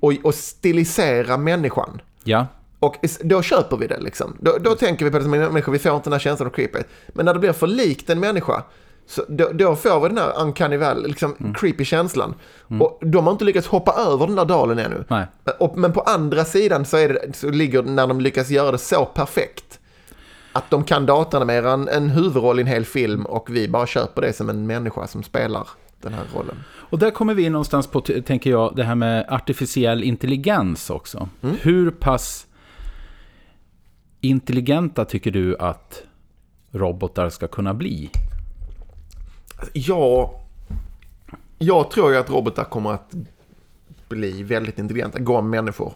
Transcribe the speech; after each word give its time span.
och, 0.00 0.12
och 0.22 0.34
stilisera 0.34 1.36
människan. 1.36 2.00
Ja, 2.24 2.46
Och 2.78 2.96
då 3.22 3.42
köper 3.42 3.76
vi 3.76 3.86
det 3.86 4.00
liksom. 4.00 4.36
Då, 4.40 4.56
då 4.60 4.74
tänker 4.74 5.04
vi 5.04 5.10
på 5.10 5.18
det 5.18 5.24
som 5.24 5.34
en 5.34 5.40
människa, 5.40 5.70
vi 5.70 5.78
får 5.78 5.94
inte 5.96 6.04
den 6.04 6.12
här 6.12 6.20
känslan 6.20 6.46
av 6.46 6.52
creepy. 6.52 6.78
Men 7.08 7.24
när 7.26 7.34
det 7.34 7.40
blir 7.40 7.52
för 7.52 7.66
likt 7.66 8.10
en 8.10 8.20
människa, 8.20 8.62
så 9.06 9.24
då, 9.28 9.48
då 9.52 9.76
får 9.76 10.00
vi 10.00 10.08
den 10.08 10.18
här 10.18 10.32
uncanny 10.42 10.76
valley, 10.76 11.08
liksom 11.08 11.54
creepy 11.58 11.84
känslan. 11.84 12.34
Och 12.80 12.98
de 13.02 13.24
har 13.24 13.32
inte 13.32 13.44
lyckats 13.44 13.66
hoppa 13.66 13.92
över 13.92 14.26
den 14.26 14.36
där 14.36 14.44
dalen 14.44 14.78
ännu. 14.78 15.04
nej. 15.08 15.26
Och, 15.58 15.78
men 15.78 15.92
på 15.92 16.00
andra 16.00 16.44
sidan 16.44 16.84
så, 16.84 16.96
är 16.96 17.08
det, 17.08 17.36
så 17.36 17.50
ligger 17.50 17.82
när 17.82 18.06
de 18.06 18.20
lyckas 18.20 18.50
göra 18.50 18.72
det 18.72 18.78
så 18.78 19.04
perfekt 19.04 19.78
att 20.52 20.70
de 20.70 20.84
kan 20.84 21.06
datanimera 21.06 21.72
en, 21.72 21.88
en 21.88 22.10
huvudroll 22.10 22.58
i 22.58 22.62
en 22.62 22.68
hel 22.68 22.84
film 22.84 23.26
och 23.26 23.50
vi 23.50 23.68
bara 23.68 23.86
köper 23.86 24.22
det 24.22 24.32
som 24.32 24.50
en 24.50 24.66
människa 24.66 25.06
som 25.06 25.22
spelar 25.22 25.68
den 26.00 26.14
här 26.14 26.24
rollen. 26.34 26.56
Och 26.70 26.98
där 26.98 27.10
kommer 27.10 27.34
vi 27.34 27.42
in 27.42 27.52
någonstans 27.52 27.86
på, 27.86 28.00
tänker 28.00 28.50
jag, 28.50 28.76
det 28.76 28.84
här 28.84 28.94
med 28.94 29.26
artificiell 29.28 30.04
intelligens 30.04 30.90
också. 30.90 31.28
Hur 31.60 31.90
pass 31.90 32.46
intelligenta 34.20 35.04
tycker 35.04 35.30
du 35.30 35.56
att 35.58 36.02
robotar 36.70 37.28
ska 37.28 37.48
kunna 37.48 37.74
bli? 37.74 38.10
Ja, 39.72 40.40
jag 41.58 41.90
tror 41.90 42.12
ju 42.12 42.18
att 42.18 42.30
robotar 42.30 42.64
kommer 42.64 42.92
att 42.92 43.14
bli 44.08 44.42
väldigt 44.42 44.78
intelligenta, 44.78 45.18
gå 45.18 45.38
om 45.38 45.50
människor. 45.50 45.92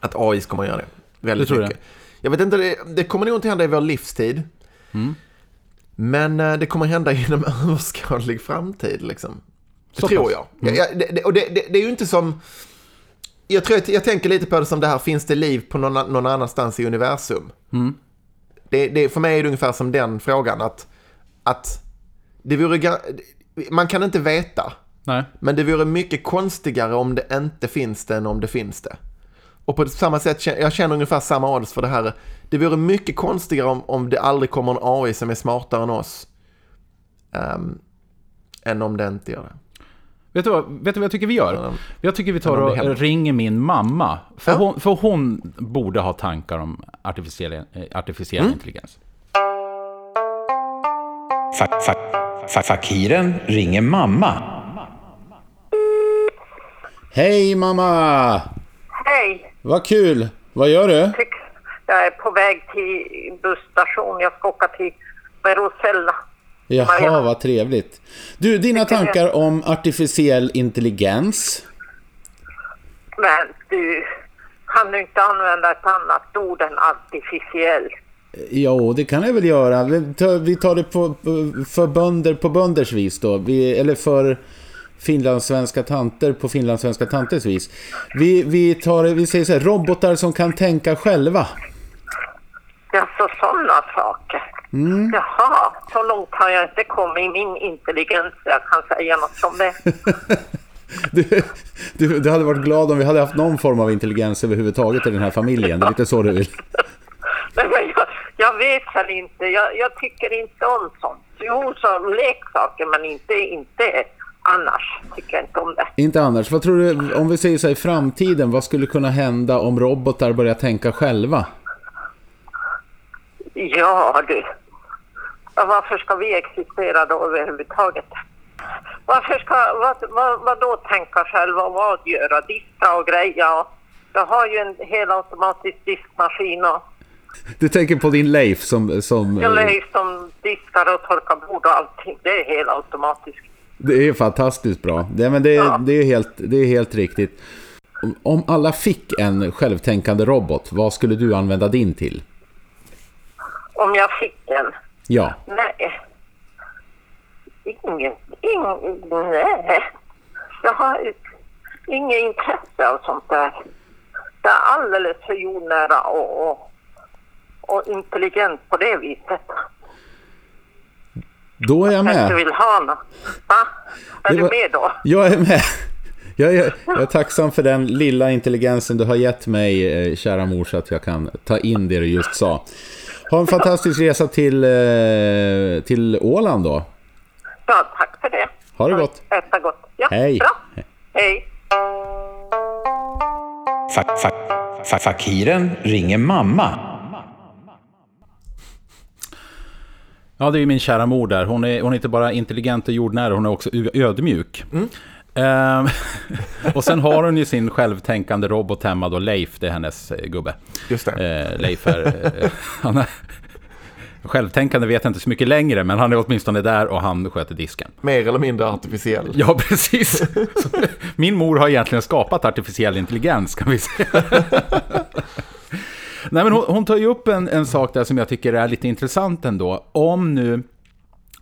Att 0.00 0.14
AI 0.16 0.40
kommer 0.40 0.62
att 0.62 0.68
göra 0.68 0.78
det 0.78 0.86
väldigt 1.20 1.48
Det 1.48 1.58
mycket. 1.58 1.78
Jag 2.20 2.30
vet 2.30 2.40
inte, 2.40 2.56
det, 2.56 2.76
det 2.86 3.04
kommer 3.04 3.26
nog 3.26 3.34
inte 3.34 3.48
hända 3.48 3.64
i 3.64 3.66
vår 3.66 3.80
livstid. 3.80 4.42
Men 6.02 6.40
eh, 6.40 6.52
det 6.58 6.66
kommer 6.66 6.86
hända 6.86 7.12
inom 7.26 7.44
överskådlig 7.44 8.40
framtid 8.40 9.02
liksom. 9.02 9.40
Det 9.94 10.00
Så 10.00 10.08
tror 10.08 10.22
pass. 10.22 10.32
jag. 10.32 10.46
Ja, 10.60 10.86
ja, 10.90 11.06
det, 11.10 11.24
och 11.24 11.32
det, 11.32 11.54
det, 11.54 11.64
det 11.70 11.78
är 11.78 11.82
ju 11.82 11.90
inte 11.90 12.06
som... 12.06 12.40
Jag, 13.46 13.64
tror, 13.64 13.80
jag 13.86 14.04
tänker 14.04 14.28
lite 14.28 14.46
på 14.46 14.60
det 14.60 14.66
som 14.66 14.80
det 14.80 14.86
här, 14.86 14.98
finns 14.98 15.24
det 15.24 15.34
liv 15.34 15.62
på 15.70 15.78
någon, 15.78 16.12
någon 16.12 16.26
annanstans 16.26 16.80
i 16.80 16.86
universum? 16.86 17.52
Det, 18.68 18.88
det, 18.88 19.08
för 19.08 19.20
mig 19.20 19.38
är 19.38 19.42
det 19.42 19.48
ungefär 19.48 19.72
som 19.72 19.92
den 19.92 20.20
frågan 20.20 20.60
att, 20.60 20.86
att 21.42 21.82
det 22.42 22.56
vore, 22.56 22.98
man 23.70 23.86
kan 23.86 24.02
inte 24.02 24.18
veta, 24.18 24.72
Nej. 25.04 25.24
men 25.40 25.56
det 25.56 25.64
vore 25.64 25.84
mycket 25.84 26.24
konstigare 26.24 26.94
om 26.94 27.14
det 27.14 27.26
inte 27.32 27.68
finns 27.68 28.04
det 28.04 28.16
än 28.16 28.26
om 28.26 28.40
det 28.40 28.48
finns 28.48 28.80
det. 28.80 28.96
Och 29.70 29.76
på 29.76 29.86
samma 29.88 30.18
sätt, 30.20 30.46
jag 30.46 30.72
känner 30.72 30.94
ungefär 30.94 31.20
samma 31.20 31.56
odds 31.56 31.72
för 31.72 31.82
det 31.82 31.88
här. 31.88 32.12
Det 32.48 32.58
vore 32.58 32.76
mycket 32.76 33.16
konstigare 33.16 33.68
om, 33.68 33.82
om 33.86 34.08
det 34.10 34.20
aldrig 34.20 34.50
kommer 34.50 34.72
en 34.72 34.78
AI 34.82 35.14
som 35.14 35.30
är 35.30 35.34
smartare 35.34 35.82
än 35.82 35.90
oss. 35.90 36.26
ehm, 37.32 37.78
än 38.64 38.82
om 38.82 38.96
det 38.96 39.06
inte 39.06 39.32
gör 39.32 39.42
det. 39.42 39.54
Vet 40.32 40.44
du, 40.44 40.50
vad, 40.50 40.64
vet 40.64 40.94
du 40.94 41.00
vad 41.00 41.04
jag 41.04 41.10
tycker 41.10 41.26
vi 41.26 41.34
gör? 41.34 41.72
Jag 42.00 42.14
tycker 42.14 42.32
vi 42.32 42.40
tar 42.40 42.56
och 42.56 42.96
ringer 42.98 43.32
min 43.32 43.60
mamma. 43.60 44.18
För, 44.36 44.52
Ja. 44.52 44.58
hon, 44.58 44.80
för 44.80 44.90
hon 44.90 45.40
borde 45.58 46.00
ha 46.00 46.12
tankar 46.12 46.58
om 46.58 46.82
artificiell, 47.02 47.52
eh, 47.52 47.62
artificiell 47.94 48.42
Mm. 48.42 48.52
intelligens. 48.52 48.98
Fa- 51.58 51.80
fa- 51.86 52.46
fa- 52.48 52.62
Fakiren 52.62 53.34
ringer 53.46 53.80
mamma. 53.80 54.42
Hej 57.12 57.54
mamma! 57.54 58.42
Hej! 59.04 59.49
Vad 59.62 59.84
kul! 59.84 60.28
Vad 60.52 60.68
gör 60.68 60.88
du? 60.88 61.12
Jag 61.86 62.06
är 62.06 62.10
på 62.10 62.30
väg 62.30 62.62
till 62.72 63.32
busstation. 63.42 64.20
Jag 64.20 64.32
ska 64.38 64.48
åka 64.48 64.68
till 64.68 64.92
Rosella. 65.42 66.14
Jaha, 66.66 66.86
Maria. 66.86 67.20
vad 67.20 67.40
trevligt. 67.40 68.00
Du, 68.38 68.58
dina 68.58 68.84
tankar 68.84 69.36
om 69.36 69.62
artificiell 69.66 70.50
intelligens? 70.54 71.66
Men 73.16 73.48
du, 73.68 74.04
kan 74.66 74.92
du 74.92 75.00
inte 75.00 75.20
använda 75.22 75.70
ett 75.70 75.86
annat 75.86 76.36
ord 76.36 76.62
än 76.62 76.78
artificiell? 76.78 77.88
Jo, 78.50 78.92
det 78.92 79.04
kan 79.04 79.22
jag 79.22 79.32
väl 79.32 79.44
göra. 79.44 79.84
Vi 79.84 80.14
tar, 80.14 80.38
vi 80.38 80.56
tar 80.56 80.74
det 80.74 80.84
på, 80.84 81.14
för 81.68 81.86
bönder 81.86 82.34
på 82.34 82.48
bönders 82.48 82.92
vis 82.92 83.20
då. 83.20 83.38
Vi, 83.38 83.78
eller 83.78 83.94
för 83.94 84.38
finlandssvenska 85.00 85.82
tanter 85.82 86.32
på 86.32 86.48
finlandssvenska 86.48 87.06
tanters 87.06 87.46
vis. 87.46 87.70
Vi, 88.14 88.42
vi, 88.42 88.74
tar, 88.74 89.04
vi 89.04 89.26
säger 89.26 89.44
så 89.44 89.52
här, 89.52 89.60
robotar 89.60 90.14
som 90.14 90.32
kan 90.32 90.52
tänka 90.52 90.96
själva. 90.96 91.46
Alltså 92.92 93.28
sådana 93.40 93.82
saker. 93.94 94.42
Mm. 94.72 95.10
Jaha, 95.12 95.72
så 95.92 96.02
långt 96.02 96.28
har 96.30 96.50
jag 96.50 96.64
inte 96.64 96.84
kommit 96.84 97.24
i 97.24 97.28
min 97.28 97.56
intelligens. 97.56 98.34
Jag 98.44 98.60
kan 98.64 98.96
säga 98.96 99.16
något 99.16 99.44
om 99.44 99.58
det. 99.58 99.74
Du, 101.12 101.42
du, 101.92 102.20
du 102.20 102.30
hade 102.30 102.44
varit 102.44 102.64
glad 102.64 102.90
om 102.90 102.98
vi 102.98 103.04
hade 103.04 103.20
haft 103.20 103.36
någon 103.36 103.58
form 103.58 103.80
av 103.80 103.90
intelligens 103.90 104.44
överhuvudtaget 104.44 105.06
i 105.06 105.10
den 105.10 105.22
här 105.22 105.30
familjen. 105.30 105.80
Det 105.80 105.86
är 105.86 105.88
lite 105.88 106.06
så 106.06 106.22
du 106.22 106.32
vill. 106.32 106.48
Nej, 107.56 107.66
men 107.70 107.92
jag, 107.96 108.06
jag 108.36 108.58
vet 108.58 108.82
väl 108.94 109.10
inte. 109.10 109.44
Jag, 109.46 109.78
jag 109.78 109.96
tycker 109.96 110.40
inte 110.40 110.66
om 110.66 110.90
sånt. 111.00 111.22
Jo, 111.38 111.74
som 111.76 112.14
leksaker, 112.14 112.86
men 112.86 113.04
inte, 113.04 113.34
inte 113.34 114.04
annars. 114.54 115.00
Tycker 115.16 115.36
jag 115.36 115.44
inte 115.44 115.60
om 115.60 115.74
det. 115.74 116.02
Inte 116.02 116.22
annars. 116.22 116.50
Vad 116.50 116.62
tror 116.62 116.76
du, 116.76 117.14
om 117.14 117.28
vi 117.28 117.36
säger 117.36 117.58
så 117.58 117.66
här 117.66 117.72
i 117.72 117.76
framtiden, 117.76 118.50
vad 118.50 118.64
skulle 118.64 118.86
kunna 118.86 119.10
hända 119.10 119.58
om 119.58 119.80
robotar 119.80 120.32
börjar 120.32 120.54
tänka 120.54 120.92
själva? 120.92 121.46
Ja, 123.54 124.22
du. 124.28 124.42
Ja, 125.54 125.64
varför 125.66 125.98
ska 125.98 126.16
vi 126.16 126.34
existera 126.34 127.06
då 127.06 127.24
överhuvudtaget? 127.24 128.04
Varför 129.06 129.38
ska, 129.38 129.54
vad, 129.54 129.96
vad, 130.10 130.40
vad 130.40 130.60
då 130.60 130.76
tänka 130.76 131.24
själva 131.24 131.62
och 131.62 131.72
vad 131.72 131.98
göra? 132.06 132.40
Diska 132.40 132.96
och 132.96 133.06
greja 133.06 133.60
och 133.60 133.66
jag 134.12 134.26
har 134.26 134.46
ju 134.46 134.56
en 134.56 134.76
helautomatisk 134.78 135.78
diskmaskin 135.84 136.64
och 136.64 136.82
Du 137.58 137.68
tänker 137.68 137.96
på 137.96 138.10
din 138.10 138.32
Leif 138.32 138.60
som... 138.60 139.02
som 139.02 139.38
jag 139.42 139.54
lägger 139.54 139.86
som 139.92 140.30
diskar 140.42 140.94
och 140.94 141.02
torkar 141.02 141.36
bord 141.36 141.66
och 141.66 141.76
allting. 141.76 142.18
Det 142.22 142.40
är 142.40 142.44
helautomatiskt. 142.56 143.49
Det 143.82 144.08
är 144.08 144.12
fantastiskt 144.12 144.82
bra. 144.82 145.06
Det, 145.14 145.30
men 145.30 145.42
det, 145.42 145.56
är- 145.56 145.78
det, 145.78 145.92
är 145.92 146.04
helt, 146.04 146.30
det 146.36 146.56
är 146.56 146.66
helt 146.66 146.94
riktigt. 146.94 147.40
Om- 148.02 148.14
Om 148.22 148.42
alla 148.48 148.72
fick 148.72 149.20
en 149.20 149.52
självtänkande 149.52 150.24
robot, 150.24 150.68
vad 150.72 150.92
skulle 150.92 151.14
du 151.14 151.34
använda 151.34 151.68
din 151.68 151.94
till? 151.94 152.22
Om 153.74 153.94
jag 153.94 154.10
fick 154.20 154.36
en. 154.46 154.66
Ja, 155.08 155.34
Nej. 155.46 156.00
Ingen, 157.64 158.12
ingen, 158.40 159.00
nej. 159.30 159.82
Jag 160.62 160.72
har 160.72 161.12
inget 161.86 162.22
intresse 162.22 162.88
av 162.88 162.98
sånt 163.04 163.28
där. 163.28 163.52
Det 164.42 164.48
är 164.48 164.60
alldeles 164.74 165.16
för 165.26 165.34
jordnära 165.34 166.00
och, 166.00 166.50
och, 166.50 166.70
och 167.60 167.82
intelligent 167.86 168.60
på 168.68 168.76
det 168.76 168.96
viset. 168.96 169.40
Då 171.68 171.84
är 171.84 171.90
jag 171.90 171.98
Jag 171.98 172.04
med. 172.04 172.34
vill 172.36 172.46
ha 172.52 172.80
något. 172.86 172.98
Va? 173.46 173.54
Är 174.22 174.30
Det 174.30 174.36
du 174.36 174.42
var- 174.42 174.50
med 174.50 174.70
då? 174.72 174.92
Jag 175.04 175.26
är 175.26 175.38
med. 175.38 175.62
Jag 176.36 176.54
är, 176.54 176.74
jag 176.86 177.02
är 177.02 177.06
tacksam 177.06 177.52
för 177.52 177.62
den 177.62 177.86
lilla 177.86 178.30
intelligensen 178.30 178.96
du 178.96 179.04
har 179.04 179.14
gett 179.14 179.46
mig, 179.46 179.92
eh, 180.10 180.16
kära 180.16 180.46
mor, 180.46 180.64
så 180.64 180.76
att 180.76 180.90
jag 180.90 181.02
kan 181.02 181.30
ta 181.44 181.58
in 181.58 181.88
det 181.88 181.98
du 182.00 182.06
just 182.06 182.34
sa. 182.34 182.64
Ha 183.30 183.40
en 183.40 183.46
fantastisk 183.46 184.00
resa 184.00 184.26
till, 184.26 184.64
eh, 184.64 185.82
till 185.84 186.18
Åland 186.20 186.64
då. 186.64 186.82
Ja, 187.66 187.86
tack 187.98 188.20
för 188.20 188.30
det. 188.30 188.48
Ha 188.76 188.88
det 188.88 188.94
gott. 188.94 189.22
Äta 189.30 189.58
gott. 189.58 189.90
Ja, 189.96 190.08
Hej. 190.10 190.38
Bra. 190.38 190.48
Hej. 191.14 191.46
Fa- 193.96 194.16
fa- 194.22 194.84
Fa- 194.84 194.98
Fakiren 194.98 195.70
ringer 195.82 196.18
mamma. 196.18 196.78
Ja, 200.42 200.50
det 200.50 200.58
är 200.58 200.60
ju 200.60 200.66
min 200.66 200.78
kära 200.78 201.06
mor 201.06 201.26
där. 201.26 201.44
Hon 201.44 201.64
är, 201.64 201.82
hon 201.82 201.92
är 201.92 201.96
inte 201.96 202.08
bara 202.08 202.32
intelligent 202.32 202.88
och 202.88 202.94
jordnära, 202.94 203.34
hon 203.34 203.46
är 203.46 203.50
också 203.50 203.70
ödmjuk. 203.94 204.64
Ehm, 205.34 205.88
och 206.74 206.84
sen 206.84 207.00
har 207.00 207.22
hon 207.22 207.36
ju 207.36 207.44
sin 207.44 207.70
självtänkande 207.70 208.48
robot 208.48 208.84
hemma 208.84 209.08
då, 209.08 209.18
Leif, 209.18 209.58
det 209.58 209.66
är 209.66 209.70
hennes 209.70 210.10
eh, 210.10 210.26
gubbe. 210.26 210.54
Just 210.88 211.06
det. 211.06 211.50
Eh, 211.52 211.60
Leif 211.60 211.86
är... 211.86 212.06
Eh, 212.42 212.50
han 212.80 212.96
är 212.96 213.06
självtänkande 214.22 214.86
vet 214.86 215.04
jag 215.04 215.10
inte 215.10 215.20
så 215.20 215.28
mycket 215.28 215.48
längre, 215.48 215.84
men 215.84 215.98
han 215.98 216.12
är 216.12 216.24
åtminstone 216.26 216.62
där 216.62 216.86
och 216.86 217.00
han 217.00 217.30
sköter 217.30 217.54
disken. 217.54 217.90
Mer 218.00 218.28
eller 218.28 218.38
mindre 218.38 218.66
artificiell. 218.66 219.32
Ja, 219.34 219.54
precis. 219.68 220.22
Min 221.16 221.34
mor 221.34 221.56
har 221.56 221.68
egentligen 221.68 222.02
skapat 222.02 222.44
artificiell 222.44 222.96
intelligens, 222.96 223.54
kan 223.54 223.70
vi 223.70 223.78
säga. 223.78 224.24
Nej, 226.30 226.44
men 226.44 226.52
hon, 226.52 226.64
hon 226.66 226.84
tar 226.84 226.96
ju 226.96 227.06
upp 227.06 227.28
en, 227.28 227.48
en 227.48 227.66
sak 227.66 227.94
där 227.94 228.04
som 228.04 228.18
jag 228.18 228.28
tycker 228.28 228.52
är 228.52 228.68
lite 228.68 228.88
intressant 228.88 229.44
ändå. 229.44 229.84
Om 229.92 230.34
nu 230.34 230.62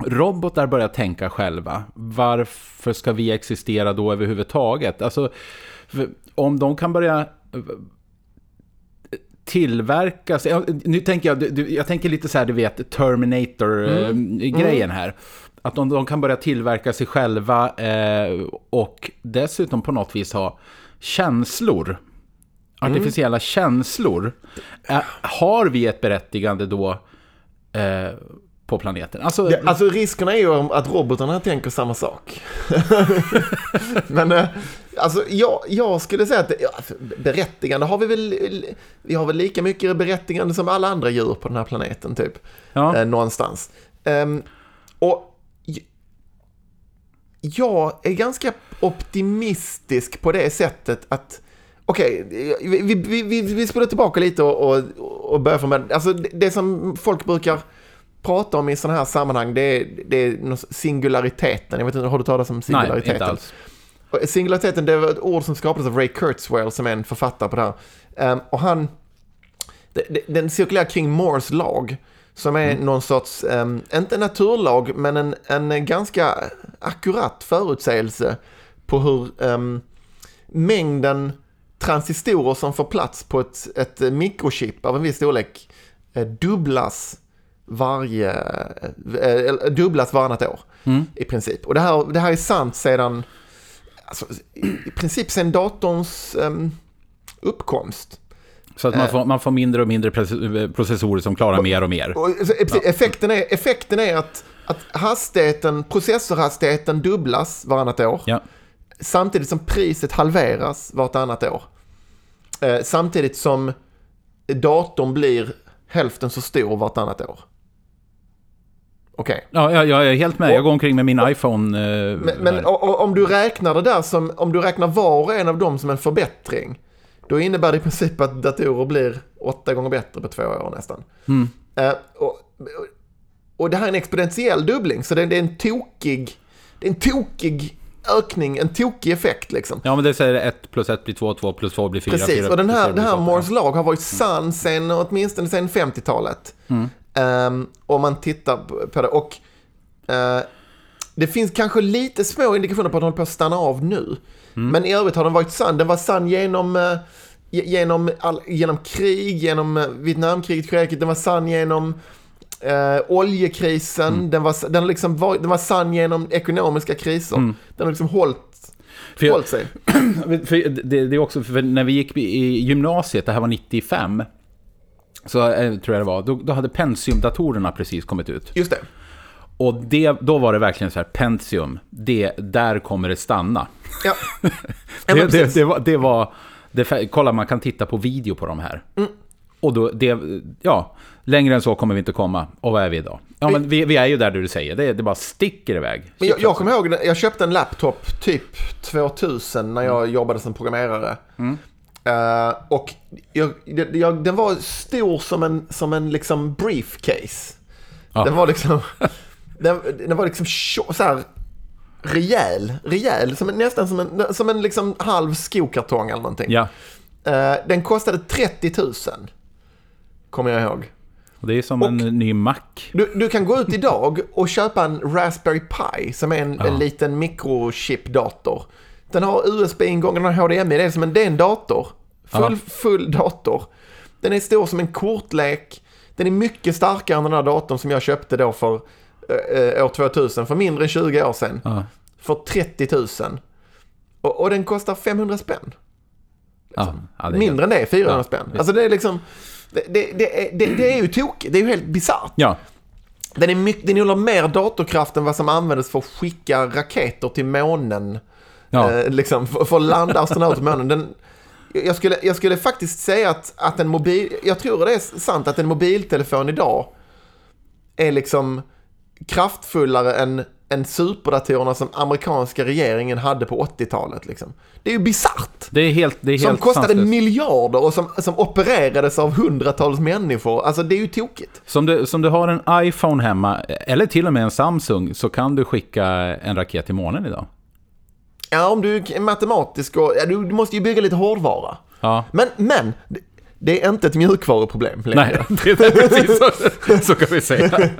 robotar 0.06 0.66
börjar 0.66 0.88
tänka 0.88 1.30
själva, 1.30 1.84
varför 1.94 2.92
ska 2.92 3.12
vi 3.12 3.30
existera 3.30 3.92
då 3.92 4.12
överhuvudtaget? 4.12 5.02
Alltså, 5.02 5.32
om 6.34 6.58
de 6.58 6.76
kan 6.76 6.92
börja 6.92 7.20
eh, 7.20 7.60
tillverkas, 9.44 10.46
nu 10.84 11.00
tänker 11.00 11.28
jag, 11.28 11.58
jag 11.70 11.86
tänker 11.86 12.08
lite 12.08 12.28
så 12.28 12.38
här, 12.38 12.46
du 12.46 12.52
vet, 12.52 12.90
Terminator-grejen 12.90 14.90
här. 14.90 15.16
Att 15.62 15.78
om 15.78 15.88
de 15.88 16.06
kan 16.06 16.20
börja 16.20 16.36
tillverka 16.36 16.92
sig 16.92 17.06
själva 17.06 17.68
eh, 17.68 18.40
och 18.70 19.10
dessutom 19.22 19.82
på 19.82 19.92
något 19.92 20.16
vis 20.16 20.32
ha 20.32 20.58
känslor, 21.00 21.98
artificiella 22.80 23.40
känslor, 23.40 24.32
eh, 24.84 25.02
har 25.22 25.66
vi 25.66 25.86
ett 25.86 26.00
berättigande 26.00 26.66
då 26.66 26.90
eh, 27.72 28.10
på 28.66 28.78
planeten? 28.78 29.22
Alltså, 29.22 29.50
Ja, 29.50 29.58
alltså 29.64 29.84
riskerna 29.90 30.32
är 30.32 30.38
ju 30.38 30.52
att 30.52 30.92
robotarna 30.92 31.40
tänker 31.40 31.70
samma 31.70 31.94
sak. 31.94 32.40
Men 34.06 34.32
eh, 34.32 34.44
alltså 34.96 35.24
jag, 35.28 35.60
jag 35.68 36.02
skulle 36.02 36.26
säga 36.26 36.40
att 36.40 36.52
ja, 36.60 36.70
berättigande 37.18 37.86
har 37.86 37.98
vi 37.98 38.06
väl, 38.06 38.64
vi 39.02 39.14
har 39.14 39.26
väl 39.26 39.36
lika 39.36 39.62
mycket 39.62 39.96
berättigande 39.96 40.54
som 40.54 40.68
alla 40.68 40.88
andra 40.88 41.10
djur 41.10 41.34
på 41.34 41.48
den 41.48 41.56
här 41.56 41.64
planeten 41.64 42.14
typ. 42.14 42.38
Ja. 42.72 42.96
Eh, 42.96 43.06
någonstans. 43.06 43.70
Ehm, 44.04 44.42
och 44.98 45.34
jag 47.40 48.00
är 48.02 48.12
ganska 48.12 48.52
optimistisk 48.80 50.20
på 50.20 50.32
det 50.32 50.50
sättet 50.50 51.06
att 51.08 51.40
Okej, 51.90 52.26
vi, 52.30 52.54
vi, 52.82 52.94
vi, 52.94 53.22
vi, 53.22 53.42
vi 53.54 53.66
spolar 53.66 53.86
tillbaka 53.86 54.20
lite 54.20 54.42
och, 54.42 54.70
och, 54.70 54.82
och 55.32 55.40
börjar 55.40 55.58
från 55.58 55.70
början. 55.70 55.88
Alltså 55.92 56.12
det, 56.12 56.28
det 56.32 56.50
som 56.50 56.96
folk 56.96 57.24
brukar 57.24 57.58
prata 58.22 58.58
om 58.58 58.68
i 58.68 58.76
sådana 58.76 58.98
här 58.98 59.04
sammanhang, 59.04 59.54
det 59.54 59.60
är, 59.60 59.88
det 60.06 60.16
är 60.16 60.56
singulariteten. 60.74 61.78
Jag 61.78 61.86
vet 61.86 61.94
inte, 61.94 62.06
har 62.08 62.18
du 62.18 62.24
talat 62.24 62.50
om 62.50 62.56
nej, 62.56 62.62
singulariteten? 62.62 63.12
inte 63.14 63.24
alls. 63.24 63.52
Singulariteten, 64.24 64.84
det 64.86 64.96
var 64.96 65.10
ett 65.10 65.18
ord 65.18 65.42
som 65.42 65.54
skapades 65.54 65.86
av 65.86 65.96
Ray 65.96 66.08
Kurzweil 66.08 66.70
som 66.70 66.86
är 66.86 66.92
en 66.92 67.04
författare 67.04 67.48
på 67.48 67.56
det 67.56 67.62
här. 67.62 67.72
Ehm, 68.16 68.40
och 68.50 68.58
han, 68.58 68.88
det- 69.92 70.24
den 70.26 70.50
cirkulerar 70.50 70.84
kring 70.84 71.10
Moores 71.10 71.50
lag. 71.50 71.96
Som 72.34 72.56
är 72.56 72.78
någon 72.78 73.02
sorts, 73.02 73.44
ehm, 73.44 73.80
inte 73.94 74.18
naturlag, 74.18 74.96
men 74.96 75.16
en, 75.16 75.34
en 75.46 75.84
ganska 75.86 76.34
akkurat 76.78 77.44
förutsägelse 77.44 78.36
på 78.86 78.98
hur 78.98 79.42
ehm, 79.44 79.80
mängden 80.46 81.32
transistorer 81.78 82.54
som 82.54 82.72
får 82.72 82.84
plats 82.84 83.24
på 83.24 83.40
ett, 83.40 83.68
ett 83.76 84.00
mikrochip 84.12 84.86
av 84.86 84.96
en 84.96 85.02
viss 85.02 85.16
storlek 85.16 85.70
eh, 86.14 86.26
dubblas 86.26 87.16
varje, 87.66 88.32
eh, 89.22 89.54
dubblas 89.70 90.12
varannat 90.12 90.42
år 90.42 90.60
i 91.14 91.24
princip. 91.24 91.66
Och 91.66 91.74
det 91.74 91.80
här, 91.80 92.12
det 92.12 92.20
här 92.20 92.32
är 92.32 92.36
sant 92.36 92.76
sedan, 92.76 93.22
alltså, 94.04 94.26
i 94.86 94.90
princip 94.90 95.30
sedan 95.30 95.52
datorns 95.52 96.34
ehm, 96.34 96.70
uppkomst. 97.40 98.20
Så 98.76 98.88
att 98.88 98.96
man 98.96 99.08
får, 99.08 99.24
man 99.24 99.40
får 99.40 99.50
mindre 99.50 99.82
och 99.82 99.88
mindre 99.88 100.10
proce- 100.10 100.72
processorer 100.72 101.20
som 101.20 101.34
klarar 101.36 101.62
mer 101.62 101.82
och 101.82 101.90
mer. 101.90 102.18
Och, 102.18 102.30
så, 102.46 102.52
precis, 102.52 102.84
effekten, 102.84 103.30
är, 103.30 103.44
effekten 103.54 104.00
är 104.00 104.16
att, 104.16 104.44
att 104.66 104.78
hastigheten, 104.92 105.84
processorhastigheten 105.84 107.02
dubblas 107.02 107.64
varannat 107.64 108.00
år. 108.00 108.20
Ja. 108.24 108.40
Samtidigt 109.00 109.48
som 109.48 109.58
priset 109.58 110.12
halveras 110.12 110.94
vartannat 110.94 111.42
år. 111.42 111.62
Eh, 112.60 112.82
samtidigt 112.82 113.36
som 113.36 113.72
datorn 114.46 115.14
blir 115.14 115.54
hälften 115.86 116.30
så 116.30 116.40
stor 116.40 116.76
vartannat 116.76 117.20
år. 117.20 117.40
Okej. 119.16 119.46
Ja, 119.50 119.72
jag, 119.72 119.86
jag 119.86 120.06
är 120.06 120.14
helt 120.14 120.38
med. 120.38 120.54
Jag 120.54 120.64
går 120.64 120.70
omkring 120.70 120.96
med 120.96 121.04
min 121.04 121.20
iPhone. 121.28 121.78
Eh, 121.78 122.18
Men, 122.18 122.36
men 122.40 122.64
och, 122.64 122.82
och, 122.82 123.00
om 123.00 123.14
du 123.14 123.26
räknar 123.26 123.74
det 123.74 123.82
där 123.82 124.02
som, 124.02 124.32
om 124.36 124.52
du 124.52 124.60
räknar 124.60 124.86
var 124.86 125.22
och 125.22 125.34
en 125.34 125.48
av 125.48 125.58
dem 125.58 125.78
som 125.78 125.90
en 125.90 125.98
förbättring, 125.98 126.80
då 127.28 127.40
innebär 127.40 127.72
det 127.72 127.78
i 127.78 127.80
princip 127.80 128.20
att 128.20 128.42
datorer 128.42 128.86
blir 128.86 129.20
åtta 129.40 129.74
gånger 129.74 129.90
bättre 129.90 130.20
på 130.20 130.28
två 130.28 130.42
år 130.42 130.72
nästan. 130.76 131.04
Eh, 131.74 131.92
och, 132.16 132.40
och 133.56 133.70
det 133.70 133.76
här 133.76 133.84
är 133.84 133.88
en 133.88 133.94
exponentiell 133.94 134.66
dubbling, 134.66 135.04
så 135.04 135.14
det, 135.14 135.26
det 135.26 135.36
är 135.36 135.40
en 135.40 135.56
tokig, 135.56 136.30
det 136.78 136.86
är 136.86 136.90
en 136.90 137.00
tokig 137.00 137.77
ökning, 138.18 138.58
en 138.58 138.68
tokig 138.68 139.12
effekt 139.12 139.52
liksom. 139.52 139.80
Ja, 139.84 139.94
men 139.94 140.04
det 140.04 140.14
säger 140.14 140.34
1 140.34 140.70
plus 140.70 140.88
1 140.88 141.04
blir 141.04 141.14
2, 141.14 141.34
2 141.34 141.52
plus 141.52 141.72
2 141.72 141.88
blir 141.88 142.00
4. 142.00 142.12
Precis, 142.12 142.48
och 142.48 142.56
den 142.56 142.70
här, 142.70 142.92
det 142.92 143.02
här 143.02 143.16
Moores 143.16 143.50
lag 143.50 143.72
har 143.72 143.82
varit 143.82 144.00
sann 144.00 144.52
sen 144.52 144.90
åtminstone 144.90 145.48
sen 145.48 145.68
50-talet. 145.68 146.54
Ehm, 147.14 147.66
om 147.86 148.00
man 148.00 148.20
tittar 148.20 148.56
på 148.86 149.02
det. 149.02 149.08
Och 149.08 149.36
eh, 150.14 150.40
det 151.14 151.26
finns 151.26 151.50
kanske 151.50 151.80
lite 151.80 152.24
små 152.24 152.56
indikationer 152.56 152.88
på 152.90 152.96
att 152.96 153.00
den 153.00 153.06
håller 153.06 153.16
på 153.16 153.22
att 153.22 153.28
stanna 153.28 153.56
av 153.56 153.84
nu. 153.84 154.16
Men 154.54 154.84
i 154.84 154.92
övrigt 154.94 155.16
har 155.16 155.24
den 155.24 155.32
varit 155.32 155.52
sann. 155.52 155.78
Den 155.78 155.86
var 155.86 155.96
sann 155.96 156.28
genom, 156.28 156.98
ge- 157.50 157.64
genom, 157.66 158.10
all, 158.20 158.40
genom 158.46 158.76
krig, 158.76 159.36
genom 159.38 159.76
eh, 159.76 159.86
Vietnamkriget, 159.88 160.70
kriget. 160.70 160.98
Den 161.00 161.08
var 161.08 161.14
sann 161.14 161.48
genom 161.48 161.94
eh, 162.60 163.00
oljekrisen. 163.08 164.30
Den, 164.30 164.42
var, 164.42 164.70
den, 164.70 164.86
liksom 164.86 165.16
varit, 165.16 165.40
den 165.40 165.50
var 165.50 165.58
sann 165.58 165.94
genom 165.94 166.26
ekonomiska 166.30 166.94
kriser. 166.94 167.36
Den 167.36 167.54
har 167.78 167.86
liksom 167.86 168.08
hållit, 168.08 168.72
För 169.16 169.26
jag, 169.26 169.32
hållit 169.32 169.48
sig. 169.48 169.66
för 170.44 170.68
det, 170.68 171.06
det 171.06 171.16
är 171.16 171.18
också 171.18 171.42
för 171.42 171.62
när 171.62 171.84
vi 171.84 171.92
gick 171.92 172.16
i 172.16 172.58
gymnasiet, 172.58 173.26
det 173.26 173.32
här 173.32 173.40
var 173.40 173.48
95, 173.48 174.22
så 175.26 175.50
eh, 175.50 175.78
tror 175.78 175.96
jag 175.96 176.06
det 176.06 176.10
var, 176.10 176.22
då, 176.22 176.40
då 176.44 176.52
hade 176.52 176.68
Pentium-datorerna 176.68 177.72
precis 177.72 178.04
kommit 178.04 178.28
ut. 178.28 178.50
Just 178.54 178.70
det. 178.70 178.78
Och 179.56 179.74
det, 179.74 180.12
då 180.20 180.38
var 180.38 180.52
det 180.52 180.58
verkligen 180.58 180.90
så 180.90 180.98
här, 180.98 181.04
Pentium, 181.04 181.78
det, 181.90 182.32
där 182.38 182.78
kommer 182.78 183.08
det 183.08 183.16
stanna. 183.16 183.66
Ja. 184.04 184.14
Det, 185.06 185.32
det, 185.32 185.54
det 185.54 185.64
var, 185.64 185.80
det 185.80 185.96
var 185.96 186.32
det, 186.72 187.08
kolla, 187.10 187.32
man 187.32 187.46
kan 187.46 187.60
titta 187.60 187.86
på 187.86 187.96
video 187.96 188.34
på 188.34 188.46
de 188.46 188.58
här. 188.58 188.82
Mm. 188.96 189.10
Och 189.60 189.72
då, 189.72 189.90
det, 189.90 190.18
ja, 190.60 190.96
längre 191.24 191.54
än 191.54 191.62
så 191.62 191.74
kommer 191.74 191.94
vi 191.94 191.98
inte 191.98 192.12
komma. 192.12 192.46
Och 192.60 192.72
vad 192.72 192.82
är 192.82 192.88
vi 192.88 192.96
idag? 192.96 193.18
Ja, 193.38 193.48
men 193.48 193.68
vi, 193.68 193.84
vi 193.84 193.96
är 193.96 194.06
ju 194.06 194.16
där 194.16 194.30
du 194.30 194.48
säger, 194.48 194.76
det, 194.76 194.92
det 194.92 195.02
bara 195.02 195.14
sticker 195.14 195.76
iväg. 195.76 196.12
Men 196.18 196.28
jag, 196.28 196.40
jag 196.40 196.56
kommer 196.56 196.72
ihåg, 196.72 196.96
jag 197.04 197.16
köpte 197.16 197.44
en 197.44 197.50
laptop 197.50 198.20
typ 198.20 198.82
2000 198.82 199.74
när 199.74 199.82
jag 199.82 200.08
jobbade 200.08 200.40
som 200.40 200.54
programmerare. 200.54 201.16
Eh, 202.04 202.54
och 202.68 202.94
jag, 203.32 203.50
jag, 203.92 204.24
den 204.24 204.36
var 204.36 204.54
stor 204.54 205.18
som 205.18 205.42
en, 205.42 205.66
som 205.70 205.92
en 205.92 206.10
liksom 206.10 206.54
briefcase. 206.54 207.54
Ja. 208.12 208.24
Den 208.24 208.34
var 208.36 208.46
liksom, 208.46 208.80
den, 209.60 209.80
den 210.06 210.16
var 210.16 210.24
liksom 210.24 210.46
så 210.94 211.02
här 211.02 211.22
rejäl, 212.02 212.72
rejäl, 212.84 213.36
som 213.36 213.48
en, 213.48 213.54
nästan 213.54 213.88
som 213.88 214.00
en, 214.00 214.34
som 214.34 214.48
en 214.48 214.62
liksom 214.62 214.94
halv 214.98 215.34
skokartong 215.34 216.10
eller 216.10 216.22
någonting. 216.22 216.50
Ja, 216.50 216.68
Eh, 217.28 217.54
den 217.66 217.82
kostade 217.82 218.18
30 218.18 218.72
000. 218.76 218.92
Kommer 220.30 220.50
jag 220.50 220.62
ihåg. 220.62 220.92
och 221.40 221.46
det 221.46 221.54
är 221.54 221.62
som 221.62 221.82
en 221.82 221.96
ny 221.96 222.34
Mac. 222.34 222.56
Du, 222.92 223.12
du 223.14 223.28
kan 223.28 223.44
gå 223.44 223.60
ut 223.60 223.72
idag 223.74 224.20
och 224.32 224.48
köpa 224.48 224.84
en 224.84 225.00
Raspberry 225.00 225.60
Pi 225.60 226.12
som 226.12 226.32
är 226.32 226.42
en, 226.42 226.60
en 226.60 226.78
liten 226.78 227.18
mikrochip-dator. 227.18 228.62
Den 229.10 229.22
har 229.22 229.42
USB-ingång, 229.46 230.14
den 230.14 230.24
har 230.24 230.32
HDMI, 230.32 230.76
det 230.76 230.84
är 230.84 230.90
som 230.90 231.02
en, 231.02 231.12
det 231.12 231.22
är 231.22 231.26
en 231.26 231.36
dator. 231.36 231.86
Full, 232.24 232.56
full 232.56 233.10
dator. 233.10 233.62
Den 234.20 234.32
är 234.32 234.40
stor 234.40 234.66
som 234.66 234.80
en 234.80 234.92
kortlek. 234.92 235.82
Den 236.16 236.26
är 236.26 236.30
mycket 236.30 236.76
starkare 236.76 237.18
än 237.18 237.24
den 237.24 237.32
här 237.32 237.42
datorn 237.42 237.78
som 237.78 237.90
jag 237.90 238.02
köpte 238.02 238.36
då 238.36 238.52
för 238.52 238.80
eh, 239.54 239.84
år 239.84 239.88
2000, 239.88 240.46
för 240.46 240.54
mindre 240.54 240.84
än 240.84 240.88
20 240.88 241.22
år 241.22 241.32
sedan. 241.32 241.60
Ja. 241.64 241.84
För 242.18 242.34
30 242.34 242.88
000. 242.96 243.40
Och, 244.20 244.40
och 244.40 244.50
den 244.50 244.64
kostar 244.64 244.94
500 244.94 245.38
spänn. 245.38 245.74
Ja, 246.74 246.94
ja, 247.18 247.30
Mindre 247.30 247.64
än 247.64 247.70
det, 247.70 247.86
400 247.86 248.16
Ja, 248.16 248.24
spänn. 248.24 248.52
Alltså 248.58 248.72
det 248.72 248.84
är 248.84 248.88
liksom... 248.88 249.18
Det, 249.70 249.84
det, 249.88 250.12
det, 250.12 250.48
är, 250.48 250.58
det, 250.58 250.66
det 250.66 250.92
är 250.92 250.96
ju 251.02 251.08
tokigt, 251.08 251.52
det 251.52 251.58
är 251.58 251.62
ju 251.62 251.68
helt 251.68 251.84
bisarrt. 251.84 252.32
Ja, 252.36 252.56
Den, 253.34 253.50
är 253.50 253.54
mycket, 253.54 253.86
den 253.86 253.96
innehåller 253.96 254.16
mer 254.22 254.48
datorkraft 254.48 255.16
än 255.16 255.24
vad 255.24 255.36
som 255.36 255.48
användes 255.48 255.90
för 255.90 255.98
att 255.98 256.04
skicka 256.04 256.66
raketer 256.66 257.28
till 257.28 257.44
månen. 257.44 258.18
ja. 258.70 258.92
Eh, 258.92 259.10
liksom, 259.10 259.46
för, 259.46 259.64
för 259.64 259.76
att 259.76 259.82
landa 259.82 260.20
astronauter 260.20 260.56
på 260.56 260.64
månen. 260.64 260.88
Den, 260.88 261.14
jag 261.72 261.96
skulle, 261.96 262.16
jag 262.22 262.36
skulle 262.36 262.56
faktiskt 262.56 263.00
säga 263.00 263.30
att, 263.30 263.52
att 263.56 263.80
en 263.80 263.88
mobil, 263.88 264.32
jag 264.42 264.58
tror 264.58 264.86
det 264.86 264.94
är 264.94 265.18
sant 265.18 265.48
att 265.48 265.58
en 265.58 265.66
mobiltelefon 265.66 266.48
idag 266.48 266.86
är 267.96 268.12
liksom 268.12 268.62
kraftfullare 269.26 270.14
än, 270.14 270.44
än 270.68 270.84
superdatorerna 270.84 271.74
som 271.74 271.88
amerikanska 271.92 272.64
regeringen 272.64 273.18
hade 273.18 273.46
på 273.46 273.64
80-talet. 273.78 274.26
Liksom. 274.26 274.52
Det 274.82 274.90
är 274.90 274.92
ju 274.92 274.98
bisarrt! 274.98 275.66
Det 275.70 275.80
är 275.80 275.92
helt, 275.92 276.18
det 276.20 276.32
är 276.32 276.38
Som 276.38 276.48
helt 276.48 276.60
kostade 276.60 276.86
sanslöst. 276.86 277.08
miljarder 277.10 277.84
och 277.84 277.94
som, 277.94 278.08
som 278.18 278.38
opererades 278.38 279.18
av 279.18 279.32
hundratals 279.32 280.00
människor. 280.00 280.64
Alltså 280.66 280.82
det 280.82 280.94
är 280.94 280.98
ju 280.98 281.06
tokigt. 281.06 281.62
Som 281.66 281.86
du, 281.86 282.06
som 282.06 282.22
du 282.22 282.28
har 282.28 282.48
en 282.48 282.86
iPhone 282.86 283.22
hemma, 283.22 283.60
eller 283.60 284.06
till 284.06 284.26
och 284.26 284.32
med 284.32 284.42
en 284.42 284.50
Samsung, 284.50 285.14
så 285.14 285.28
kan 285.28 285.54
du 285.56 285.64
skicka 285.64 286.06
en 286.42 286.56
raket 286.56 286.86
till 286.86 286.94
månen 286.94 287.26
idag. 287.26 287.46
Ja, 288.50 288.68
om 288.68 288.80
du 288.80 288.96
är 288.96 289.20
matematisk 289.20 289.96
och... 289.96 290.12
Ja, 290.16 290.26
du 290.26 290.36
måste 290.36 290.76
ju 290.76 290.82
bygga 290.82 291.02
lite 291.02 291.16
hårdvara. 291.16 291.76
Ja. 292.00 292.24
Men, 292.32 292.48
men! 292.56 292.92
Det- 293.58 293.84
är 293.84 293.88
inte 293.88 294.06
ett 294.06 294.14
mjukvaruproblem 294.14 295.02
längre. 295.04 295.44
Nej, 295.48 295.58
det 295.64 295.70
är 295.70 295.90
precis 296.08 296.38
så, 296.38 296.98
så 297.04 297.14
kan 297.14 297.28
vi 297.30 297.40
säga. 297.40 297.90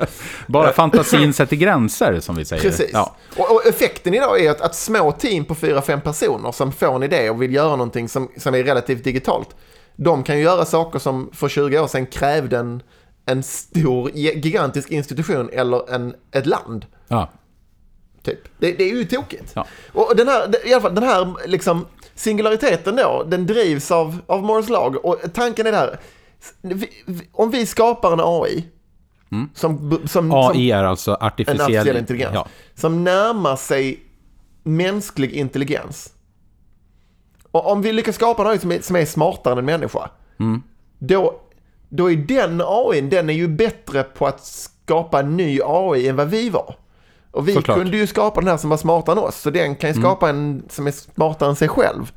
Bara 0.46 0.72
fantasin 0.72 1.32
sätter 1.32 1.56
gränser, 1.56 2.20
som 2.20 2.36
vi 2.36 2.44
säger. 2.44 2.62
Precis. 2.62 2.90
Ja. 2.92 3.16
Och, 3.36 3.50
och 3.54 3.66
effekten 3.66 4.14
idag 4.14 4.40
är 4.40 4.50
att, 4.50 4.60
att 4.60 4.74
små 4.74 5.12
team 5.12 5.44
på 5.44 5.54
fyra 5.54 5.82
fem 5.82 6.00
personer 6.00 6.52
som 6.52 6.72
får 6.72 6.96
en 6.96 7.02
idé 7.02 7.30
och 7.30 7.42
vill 7.42 7.54
göra 7.54 7.70
någonting 7.70 8.08
som, 8.08 8.28
som 8.36 8.54
är 8.54 8.64
relativt 8.64 9.04
digitalt, 9.04 9.56
de 9.96 10.22
kan 10.22 10.36
ju 10.36 10.42
göra 10.42 10.64
saker 10.64 10.98
som 10.98 11.30
för 11.32 11.48
20 11.48 11.78
år 11.80 11.86
sedan 11.86 12.06
krävde 12.06 12.58
en, 12.58 12.82
en 13.26 13.42
stor, 13.42 14.10
gigantisk 14.14 14.90
institution 14.90 15.50
eller 15.52 15.94
en, 15.94 16.14
ett 16.32 16.46
land. 16.46 16.86
Ja. 17.08 17.30
Typ. 18.22 18.38
Det, 18.58 18.72
det 18.72 18.84
är 18.84 18.94
ju 18.94 19.04
tokigt. 19.04 19.52
Ja. 19.54 19.66
Och 19.92 20.16
den 20.16 20.28
här, 20.28 20.68
i 20.68 20.72
alla 20.72 20.82
fall, 20.82 20.94
den 20.94 21.04
här 21.04 21.34
liksom, 21.46 21.86
singulariteten 22.18 22.96
då, 22.96 23.24
den 23.28 23.46
drivs 23.46 23.90
av, 23.90 24.18
av 24.26 24.42
Moores 24.42 24.68
lag. 24.68 25.04
Och 25.04 25.16
tanken 25.34 25.66
är 25.66 25.72
där, 25.72 25.98
vi, 26.60 26.90
vi, 27.06 27.28
om 27.32 27.50
vi 27.50 27.66
skapar 27.66 28.12
en 28.12 28.20
AI, 28.22 28.64
som, 29.54 29.90
som, 29.90 30.08
som, 30.08 30.32
AI 30.34 30.70
är 30.70 30.84
alltså 30.84 31.14
artificiell, 31.20 31.60
artificiell 31.60 31.96
intelligens, 31.96 32.34
Ja. 32.34 32.46
som 32.74 33.04
närmar 33.04 33.56
sig 33.56 34.02
mänsklig 34.62 35.32
intelligens. 35.32 36.12
Och 37.50 37.70
om 37.72 37.82
vi 37.82 37.92
lyckas 37.92 38.14
skapa 38.14 38.42
en 38.42 38.48
AI 38.48 38.58
som 38.58 38.72
är, 38.72 38.80
som 38.80 38.96
är 38.96 39.04
smartare 39.04 39.52
än 39.52 39.58
en 39.58 39.64
människa, 39.64 40.10
då, 40.98 41.40
då 41.88 42.10
är 42.10 42.16
den 42.16 42.62
AI, 42.64 43.00
den 43.00 43.30
är 43.30 43.34
ju 43.34 43.48
bättre 43.48 44.02
på 44.02 44.26
att 44.26 44.44
skapa 44.44 45.20
en 45.20 45.36
ny 45.36 45.60
AI 45.64 46.08
än 46.08 46.16
vad 46.16 46.28
vi 46.28 46.50
var. 46.50 46.74
Och 47.38 47.48
vi 47.48 47.54
Såklart. 47.54 47.76
kunde 47.78 47.96
ju 47.96 48.06
skapa 48.06 48.40
den 48.40 48.48
här 48.50 48.56
som 48.56 48.70
var 48.70 48.76
smartare 48.76 49.12
än 49.18 49.24
oss, 49.24 49.36
så 49.40 49.50
den 49.50 49.74
kan 49.76 49.90
ju 49.94 50.00
skapa 50.00 50.28
en 50.28 50.62
som 50.70 50.86
är 50.86 50.90
smartare 50.90 51.48
än 51.48 51.56
sig 51.56 51.68
själv. 51.68 52.12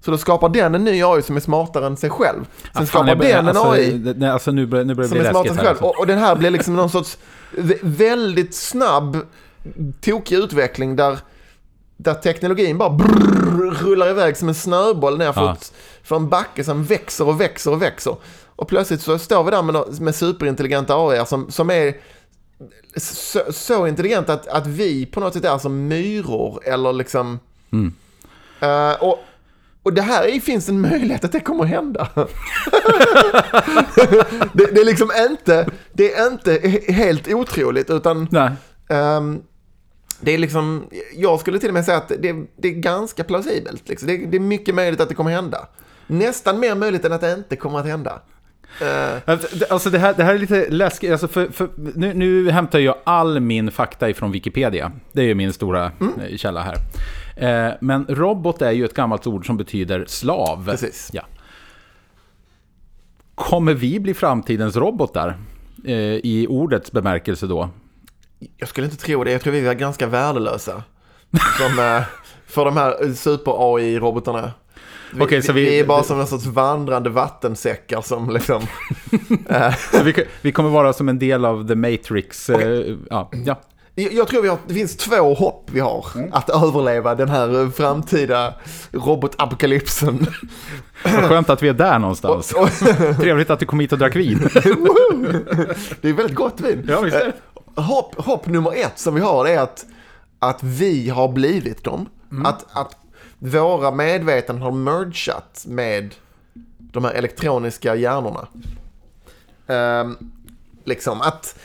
Så 0.00 0.10
då 0.10 0.18
skapar 0.18 0.48
den 0.48 0.74
en 0.74 0.84
ny 0.84 1.02
AI 1.02 1.22
som 1.22 1.36
är 1.36 1.40
smartare 1.40 1.86
än 1.86 1.96
sig 1.96 2.10
själv. 2.10 2.44
Sen 2.62 2.70
Ja, 2.74 2.86
skapar 2.86 3.08
jag 3.08 3.18
börjar- 3.18 3.36
den 3.36 3.48
en 3.48 3.56
alltså, 3.56 3.70
AI 3.72 3.90
det- 3.92 4.14
Nej, 4.18 4.30
alltså 4.30 4.50
nu 4.50 4.66
börjar, 4.66 4.84
nu 4.84 4.94
börjar 4.94 5.08
som 5.08 5.18
är 5.18 5.30
smartare 5.30 5.48
än 5.50 5.56
sig 5.56 5.64
själv. 5.64 5.78
Och, 5.78 5.98
och 5.98 6.06
den 6.06 6.18
här 6.18 6.36
blir 6.36 6.50
liksom 6.50 6.76
någon 6.76 6.90
sorts 6.90 7.18
vä- 7.56 7.78
väldigt 7.82 8.54
snabb, 8.54 9.16
tokig 10.00 10.36
utveckling 10.36 10.96
där, 10.96 11.18
där 11.96 12.14
teknologin 12.14 12.78
bara 12.78 12.90
brrr, 12.90 13.74
rullar 13.84 14.08
iväg 14.10 14.36
som 14.36 14.48
en 14.48 14.54
snöboll 14.54 15.18
ner 15.18 15.32
för, 15.32 15.40
Ja. 15.42 15.56
för 16.02 16.16
en 16.16 16.28
backe 16.28 16.64
som 16.64 16.84
växer 16.84 17.28
och 17.28 17.40
växer 17.40 17.70
och 17.70 17.82
växer. 17.82 18.16
Och 18.56 18.68
plötsligt 18.68 19.00
så 19.00 19.18
står 19.18 19.44
vi 19.44 19.50
där 19.50 19.62
med, 19.62 20.00
med 20.00 20.14
superintelligenta 20.14 20.94
AI 20.96 21.26
som, 21.26 21.50
som 21.50 21.70
är 21.70 21.94
så, 22.96 23.52
så 23.52 23.86
intelligenta 23.86 24.32
att, 24.32 24.48
att 24.48 24.66
vi 24.66 25.06
på 25.06 25.20
något 25.20 25.34
sätt 25.34 25.44
är 25.44 25.58
som 25.58 25.88
myror 25.88 26.60
eller 26.64 26.92
liksom... 26.92 27.40
Mm. 27.72 27.94
Eh, 28.60 29.02
och, 29.02 29.18
och 29.82 29.92
det 29.92 30.02
här 30.02 30.24
är, 30.24 30.40
finns 30.40 30.68
en 30.68 30.80
möjlighet 30.80 31.24
att 31.24 31.32
det 31.32 31.40
kommer 31.40 31.64
att 31.64 31.70
hända. 31.70 32.08
det, 34.52 34.66
det 34.72 34.80
är 34.80 34.84
liksom 34.84 35.10
inte, 35.30 35.70
det 35.92 36.14
är 36.14 36.26
inte 36.32 36.58
he- 36.58 36.92
helt 36.92 37.28
otroligt 37.28 37.90
utan 37.90 38.28
ehm, 38.88 39.42
det 40.20 40.34
är 40.34 40.38
liksom, 40.38 40.86
jag 41.14 41.40
skulle 41.40 41.58
till 41.58 41.68
och 41.68 41.74
med 41.74 41.84
säga 41.84 41.98
att 41.98 42.08
det, 42.08 42.46
det 42.56 42.68
är 42.68 42.72
ganska 42.72 43.24
plausibelt. 43.24 43.88
Liksom. 43.88 44.08
Det, 44.08 44.16
det 44.16 44.36
är 44.36 44.40
mycket 44.40 44.74
möjligt 44.74 45.00
att 45.00 45.08
det 45.08 45.14
kommer 45.14 45.30
att 45.30 45.42
hända. 45.42 45.68
Nästan 46.06 46.60
mer 46.60 46.74
möjligt 46.74 47.04
än 47.04 47.12
att 47.12 47.20
det 47.20 47.32
inte 47.32 47.56
kommer 47.56 47.78
att 47.78 47.86
hända. 47.86 48.20
Eh, 48.80 49.18
Alltså, 49.32 49.56
det- 49.56 49.70
Alltså 49.70 49.90
det 49.90 49.98
här, 49.98 50.14
det 50.16 50.24
här 50.24 50.34
är 50.34 50.38
lite 50.38 50.68
läskigt, 50.70 51.10
alltså 51.12 51.28
för, 51.28 51.48
för, 51.48 51.68
nu, 51.76 52.14
nu 52.14 52.50
hämtar 52.50 52.78
jag 52.78 52.94
all 53.04 53.40
min 53.40 53.70
fakta 53.70 54.10
ifrån 54.10 54.32
Wikipedia. 54.32 54.92
Det 55.12 55.20
är 55.22 55.26
ju 55.26 55.34
min 55.34 55.52
stora 55.52 55.92
Mm. 56.00 56.20
eh, 56.20 56.36
källa 56.36 56.62
här. 56.62 56.76
Eh, 57.68 57.72
men 57.80 58.06
robot 58.08 58.62
är 58.62 58.70
ju 58.72 58.84
ett 58.84 58.94
gammalt 58.94 59.26
ord 59.26 59.46
som 59.46 59.56
betyder 59.56 60.04
slav. 60.08 60.66
Precis. 60.70 61.10
Ja. 61.12 61.22
Kommer 63.34 63.74
vi 63.74 64.00
bli 64.00 64.14
framtidens 64.14 64.76
robotar? 64.76 65.36
I 66.22 66.46
ordets 66.46 66.92
bemärkelse 66.92 67.46
då. 67.46 67.68
Jag 68.56 68.68
skulle 68.68 68.86
inte 68.86 68.96
tro 68.96 69.24
det. 69.24 69.32
Jag 69.32 69.40
tror 69.40 69.52
vi 69.52 69.66
är 69.66 69.74
ganska 69.74 70.06
värdelösa. 70.06 70.82
Som, 71.58 72.02
för 72.46 72.64
de 72.64 72.76
här 72.76 73.14
super-AI-robotarna. 73.14 74.50
Vi, 75.14 75.24
Okej, 75.24 75.42
så 75.42 75.52
vi, 75.52 75.64
vi- 75.64 75.78
är 75.80 75.84
bara 75.86 76.02
som 76.02 76.20
en 76.20 76.26
sorts 76.26 76.46
vandrande 76.46 77.10
vattensäckar 77.10 78.00
som 78.00 78.30
liksom... 78.30 78.62
Så 79.92 80.02
vi, 80.02 80.24
vi 80.42 80.52
kommer 80.52 80.70
vara 80.70 80.92
som 80.92 81.08
en 81.08 81.18
del 81.18 81.44
av 81.44 81.68
The 81.68 81.74
Matrix. 81.74 82.50
Eh, 82.50 82.94
ja, 83.10 83.30
ja. 83.44 83.60
jag, 83.94 84.28
tror 84.28 84.42
vi 84.42 84.48
har, 84.48 84.58
det 84.68 84.74
finns 84.74 84.96
två 84.96 85.34
hopp 85.34 85.70
vi 85.72 85.80
har 85.80 86.06
att 86.32 86.50
överleva 86.50 87.14
den 87.14 87.28
här 87.28 87.60
eh, 87.62 87.70
framtida 87.70 88.54
robotapokalypsen. 88.92 90.26
Vad 91.04 91.12
skönt 91.24 91.50
att 91.50 91.62
vi 91.62 91.68
är 91.68 91.72
där 91.74 91.98
någonstans. 91.98 92.52
Och- 92.52 92.68
Trevligt 93.20 93.50
att 93.50 93.58
du 93.60 93.66
kom 93.66 93.80
hit 93.80 93.92
och 93.92 93.98
drack 93.98 94.16
vin. 94.16 94.38
det 96.00 96.08
är 96.08 96.12
väldigt 96.12 96.36
gott 96.36 96.60
vin. 96.60 96.86
Ja, 96.88 97.00
visst. 97.00 97.16
Eh, 97.16 97.84
hopp, 97.84 98.14
hopp 98.24 98.46
nummer 98.46 98.72
ett 98.76 98.98
som 98.98 99.14
vi 99.14 99.20
har 99.20 99.46
är 99.46 99.58
att, 99.58 99.84
att 100.38 100.62
vi 100.62 101.08
har 101.08 101.28
blivit 101.28 101.84
dem. 101.84 102.08
Mm. 102.30 102.46
Att, 102.46 102.66
att 102.72 102.96
våra 103.38 103.90
medvetanden 103.90 104.62
har 104.62 104.72
mergat 104.72 105.64
med 105.66 106.14
de 106.78 107.04
här 107.04 107.12
elektroniska 107.12 107.94
hjärnorna. 107.94 108.48
Um, 109.66 110.32
liksom 110.84 111.20
att, 111.20 111.58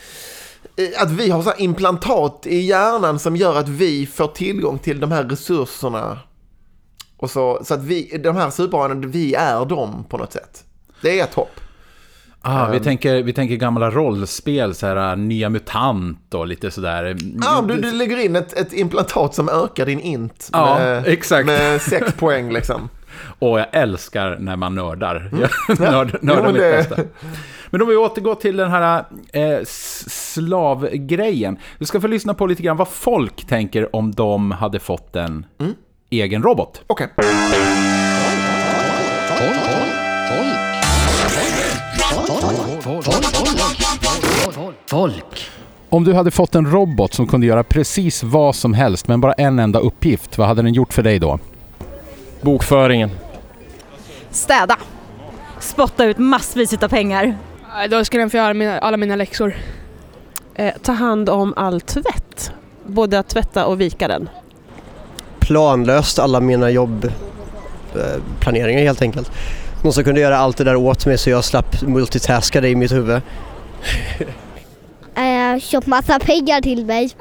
att 0.98 1.12
vi 1.12 1.30
har 1.30 1.44
så 1.44 1.50
här 1.50 1.62
implantat 1.62 2.46
i 2.46 2.58
hjärnan 2.58 3.20
som 3.20 3.36
gör 3.36 3.56
att 3.56 3.70
vi 3.70 4.08
får 4.08 4.28
tillgång 4.28 4.80
till 4.80 5.00
de 5.00 5.12
här 5.12 5.24
resurserna. 5.24 6.20
Och 7.18 7.32
så, 7.32 7.62
så 7.64 7.74
att 7.74 7.84
vi, 7.84 8.18
de 8.24 8.36
här 8.36 8.50
superhjärnorna, 8.50 9.08
vi 9.08 9.34
är 9.34 9.66
dem 9.66 10.06
på 10.10 10.18
något 10.18 10.34
sätt. 10.34 10.64
Det 11.02 11.20
är 11.20 11.24
ett 11.24 11.34
hopp. 11.34 11.60
Ah, 12.44 12.66
Ehm. 12.66 12.72
vi, 12.72 12.80
tänker, 12.80 13.24
vi 13.24 13.34
tänker 13.34 13.56
gamla 13.56 13.90
rollspel, 13.92 14.76
så 14.76 14.88
här, 14.88 15.16
Nya 15.16 15.50
MUTANT 15.50 16.34
och 16.34 16.48
lite 16.48 16.72
sådär. 16.72 17.18
Ja, 17.42 17.60
om 17.60 17.68
du, 17.68 17.82
du 17.82 17.92
lägger 17.92 18.18
in 18.26 18.36
ett, 18.36 18.54
ett 18.54 18.74
implantat 18.74 19.36
som 19.36 19.50
ökar 19.50 19.86
din 19.86 20.00
int 20.00 20.50
Ja, 20.54 20.76
med, 20.80 21.08
exakt. 21.08 21.46
med 21.46 21.82
sex 21.82 22.14
poäng 22.20 22.52
liksom. 22.54 22.90
Och 23.40 23.60
jag 23.60 23.66
älskar 23.72 24.38
när 24.40 24.56
man 24.56 24.76
nördar. 24.76 25.32
Jag 25.68 25.80
nörd, 25.92 26.10
Jo, 26.14 26.18
nördar 26.22 26.44
men 26.44 26.54
mitt 26.54 26.62
det- 26.62 26.72
bästa. 26.90 26.96
Men 27.70 27.82
om 27.82 27.88
vi 27.88 27.96
återgår 27.96 28.36
till 28.36 28.58
den 28.58 28.72
här 28.72 29.04
eh, 29.34 29.60
slavgrejen. 30.08 31.58
Du 31.80 31.86
ska 31.86 32.02
få 32.02 32.08
lyssna 32.08 32.34
på 32.34 32.46
lite 32.48 32.64
grann 32.64 32.78
vad 32.78 32.88
folk 32.88 33.48
tänker 33.48 33.96
om 33.96 34.12
de 34.12 34.52
hade 34.52 34.80
fått 34.80 35.16
en 35.16 35.46
Mm. 35.60 35.74
egen 36.10 36.44
robot. 36.44 36.82
Okej. 36.88 37.08
Om 45.90 46.04
du 46.04 46.14
hade 46.14 46.32
fått 46.32 46.56
en 46.56 46.72
robot 46.72 47.14
som 47.14 47.28
kunde 47.28 47.48
göra 47.48 47.64
precis 47.64 48.24
vad 48.24 48.56
som 48.56 48.74
helst, 48.74 49.08
men 49.08 49.22
bara 49.22 49.34
en 49.34 49.60
enda 49.60 49.80
uppgift, 49.80 50.38
vad 50.38 50.48
hade 50.48 50.62
den 50.62 50.74
gjort 50.74 50.94
för 50.94 51.04
dig 51.04 51.20
då? 51.20 51.40
Bokföringen. 52.42 53.10
Städa. 54.32 54.78
Spotta 55.60 56.06
ut 56.06 56.18
massvis 56.18 56.74
av 56.84 56.88
pengar. 56.88 57.38
Nej, 57.76 57.90
Då 57.90 58.06
skulle 58.06 58.22
den 58.22 58.30
få 58.30 58.38
göra 58.38 58.54
mina, 58.54 58.80
alla 58.80 58.98
mina 58.98 59.16
läxor. 59.16 59.56
Eh, 60.56 60.74
ta 60.82 60.92
hand 60.92 61.30
om 61.30 61.54
all 61.58 61.82
tvätt. 61.82 62.52
Både 62.86 63.20
att 63.20 63.28
tvätta 63.28 63.66
och 63.66 63.82
vika 63.82 64.08
den. 64.08 64.30
planlöst 65.40 66.20
alla 66.20 66.40
mina 66.40 66.70
jobbplaneringar 66.70 68.82
helt 68.82 69.02
enkelt. 69.02 69.32
Någon 69.84 69.94
som 69.94 70.04
kunde 70.04 70.22
göra 70.22 70.38
allt 70.38 70.58
det 70.58 70.64
där 70.64 70.76
åt 70.76 71.06
mig 71.06 71.18
så 71.18 71.30
jag 71.30 71.44
slapp 71.44 71.82
multitaska 71.82 72.62
det 72.62 72.70
i 72.70 72.76
mitt 72.76 72.92
huvud. 72.92 73.22
Eh, 75.16 75.60
köpt 75.60 75.88
massa 75.88 76.20
pengar 76.20 76.62
till 76.62 76.86
mig. 76.86 77.12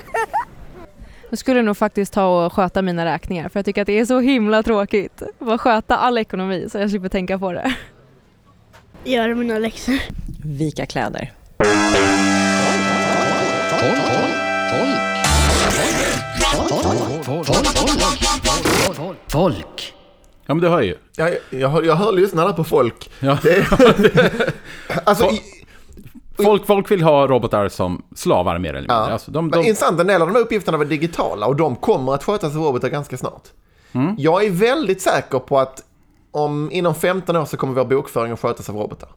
Jag 1.30 1.38
skulle 1.38 1.62
nog 1.62 1.76
faktiskt 1.76 2.12
ta 2.12 2.47
och 2.47 2.53
sköta 2.53 2.82
mina 2.82 3.05
räkningar 3.05 3.49
för 3.49 3.59
jag 3.59 3.64
tycker 3.66 3.82
att 3.82 3.86
det 3.86 3.99
är 3.99 4.05
så 4.05 4.20
himla 4.20 4.62
tråkigt. 4.62 5.22
Bara 5.38 5.59
sköta 5.59 5.97
all 5.97 6.18
ekonomi 6.18 6.68
så 6.72 6.78
jag 6.78 6.91
slipper 6.91 7.09
tänka 7.09 7.38
på 7.38 7.53
det. 7.53 7.74
Göra 9.05 9.34
mina 9.34 9.59
läxor. 9.59 9.99
Vika 10.45 10.86
kläder. 10.86 11.32
Folk. 19.28 19.95
Ja, 20.47 20.55
men 20.55 20.61
det 20.61 20.68
hör 20.68 20.82
ju. 20.82 20.97
Jag, 21.16 21.36
jag, 21.51 21.68
hör, 21.68 21.82
jag 21.82 21.95
hör 21.95 22.12
lyssnarna 22.12 22.53
på 22.53 22.64
folk. 22.64 23.11
Ja. 23.20 23.38
Det, 23.43 23.66
alltså, 25.05 25.24
i, 25.24 25.60
Folk, 26.45 26.66
folk 26.66 26.91
vill 26.91 27.03
ha 27.03 27.26
robotar 27.26 27.68
som 27.68 28.03
slavar 28.16 28.59
mer 28.59 28.68
eller 28.68 28.80
mindre. 28.80 28.97
Ja. 28.97 29.11
Alltså, 29.12 29.30
de, 29.30 29.45
Men 29.45 29.51
de, 29.51 29.68
intressant, 29.68 30.01
en 30.01 30.07
del 30.07 30.22
av 30.22 30.28
de 30.28 30.34
här 30.34 30.43
uppgifterna 30.43 30.78
var 30.78 30.84
digitala 30.84 31.47
och 31.47 31.57
de 31.57 31.76
kommer 31.76 32.14
att 32.14 32.24
skötas 32.24 32.57
av 32.57 32.62
robotar 32.62 32.88
ganska 32.88 33.16
snart. 33.16 33.43
Mm. 33.93 34.14
Jag 34.18 34.45
är 34.45 34.51
väldigt 34.51 35.03
säker 35.03 35.38
på 35.38 35.59
att 35.59 35.82
om 36.30 36.68
inom 36.72 36.95
15 36.95 37.36
år 37.36 37.45
så 37.45 37.57
kommer 37.57 37.74
vår 37.74 37.84
bokföring 37.84 38.32
att 38.32 38.41
skötas 38.41 38.68
av 38.68 38.76
robotar. 38.76 39.09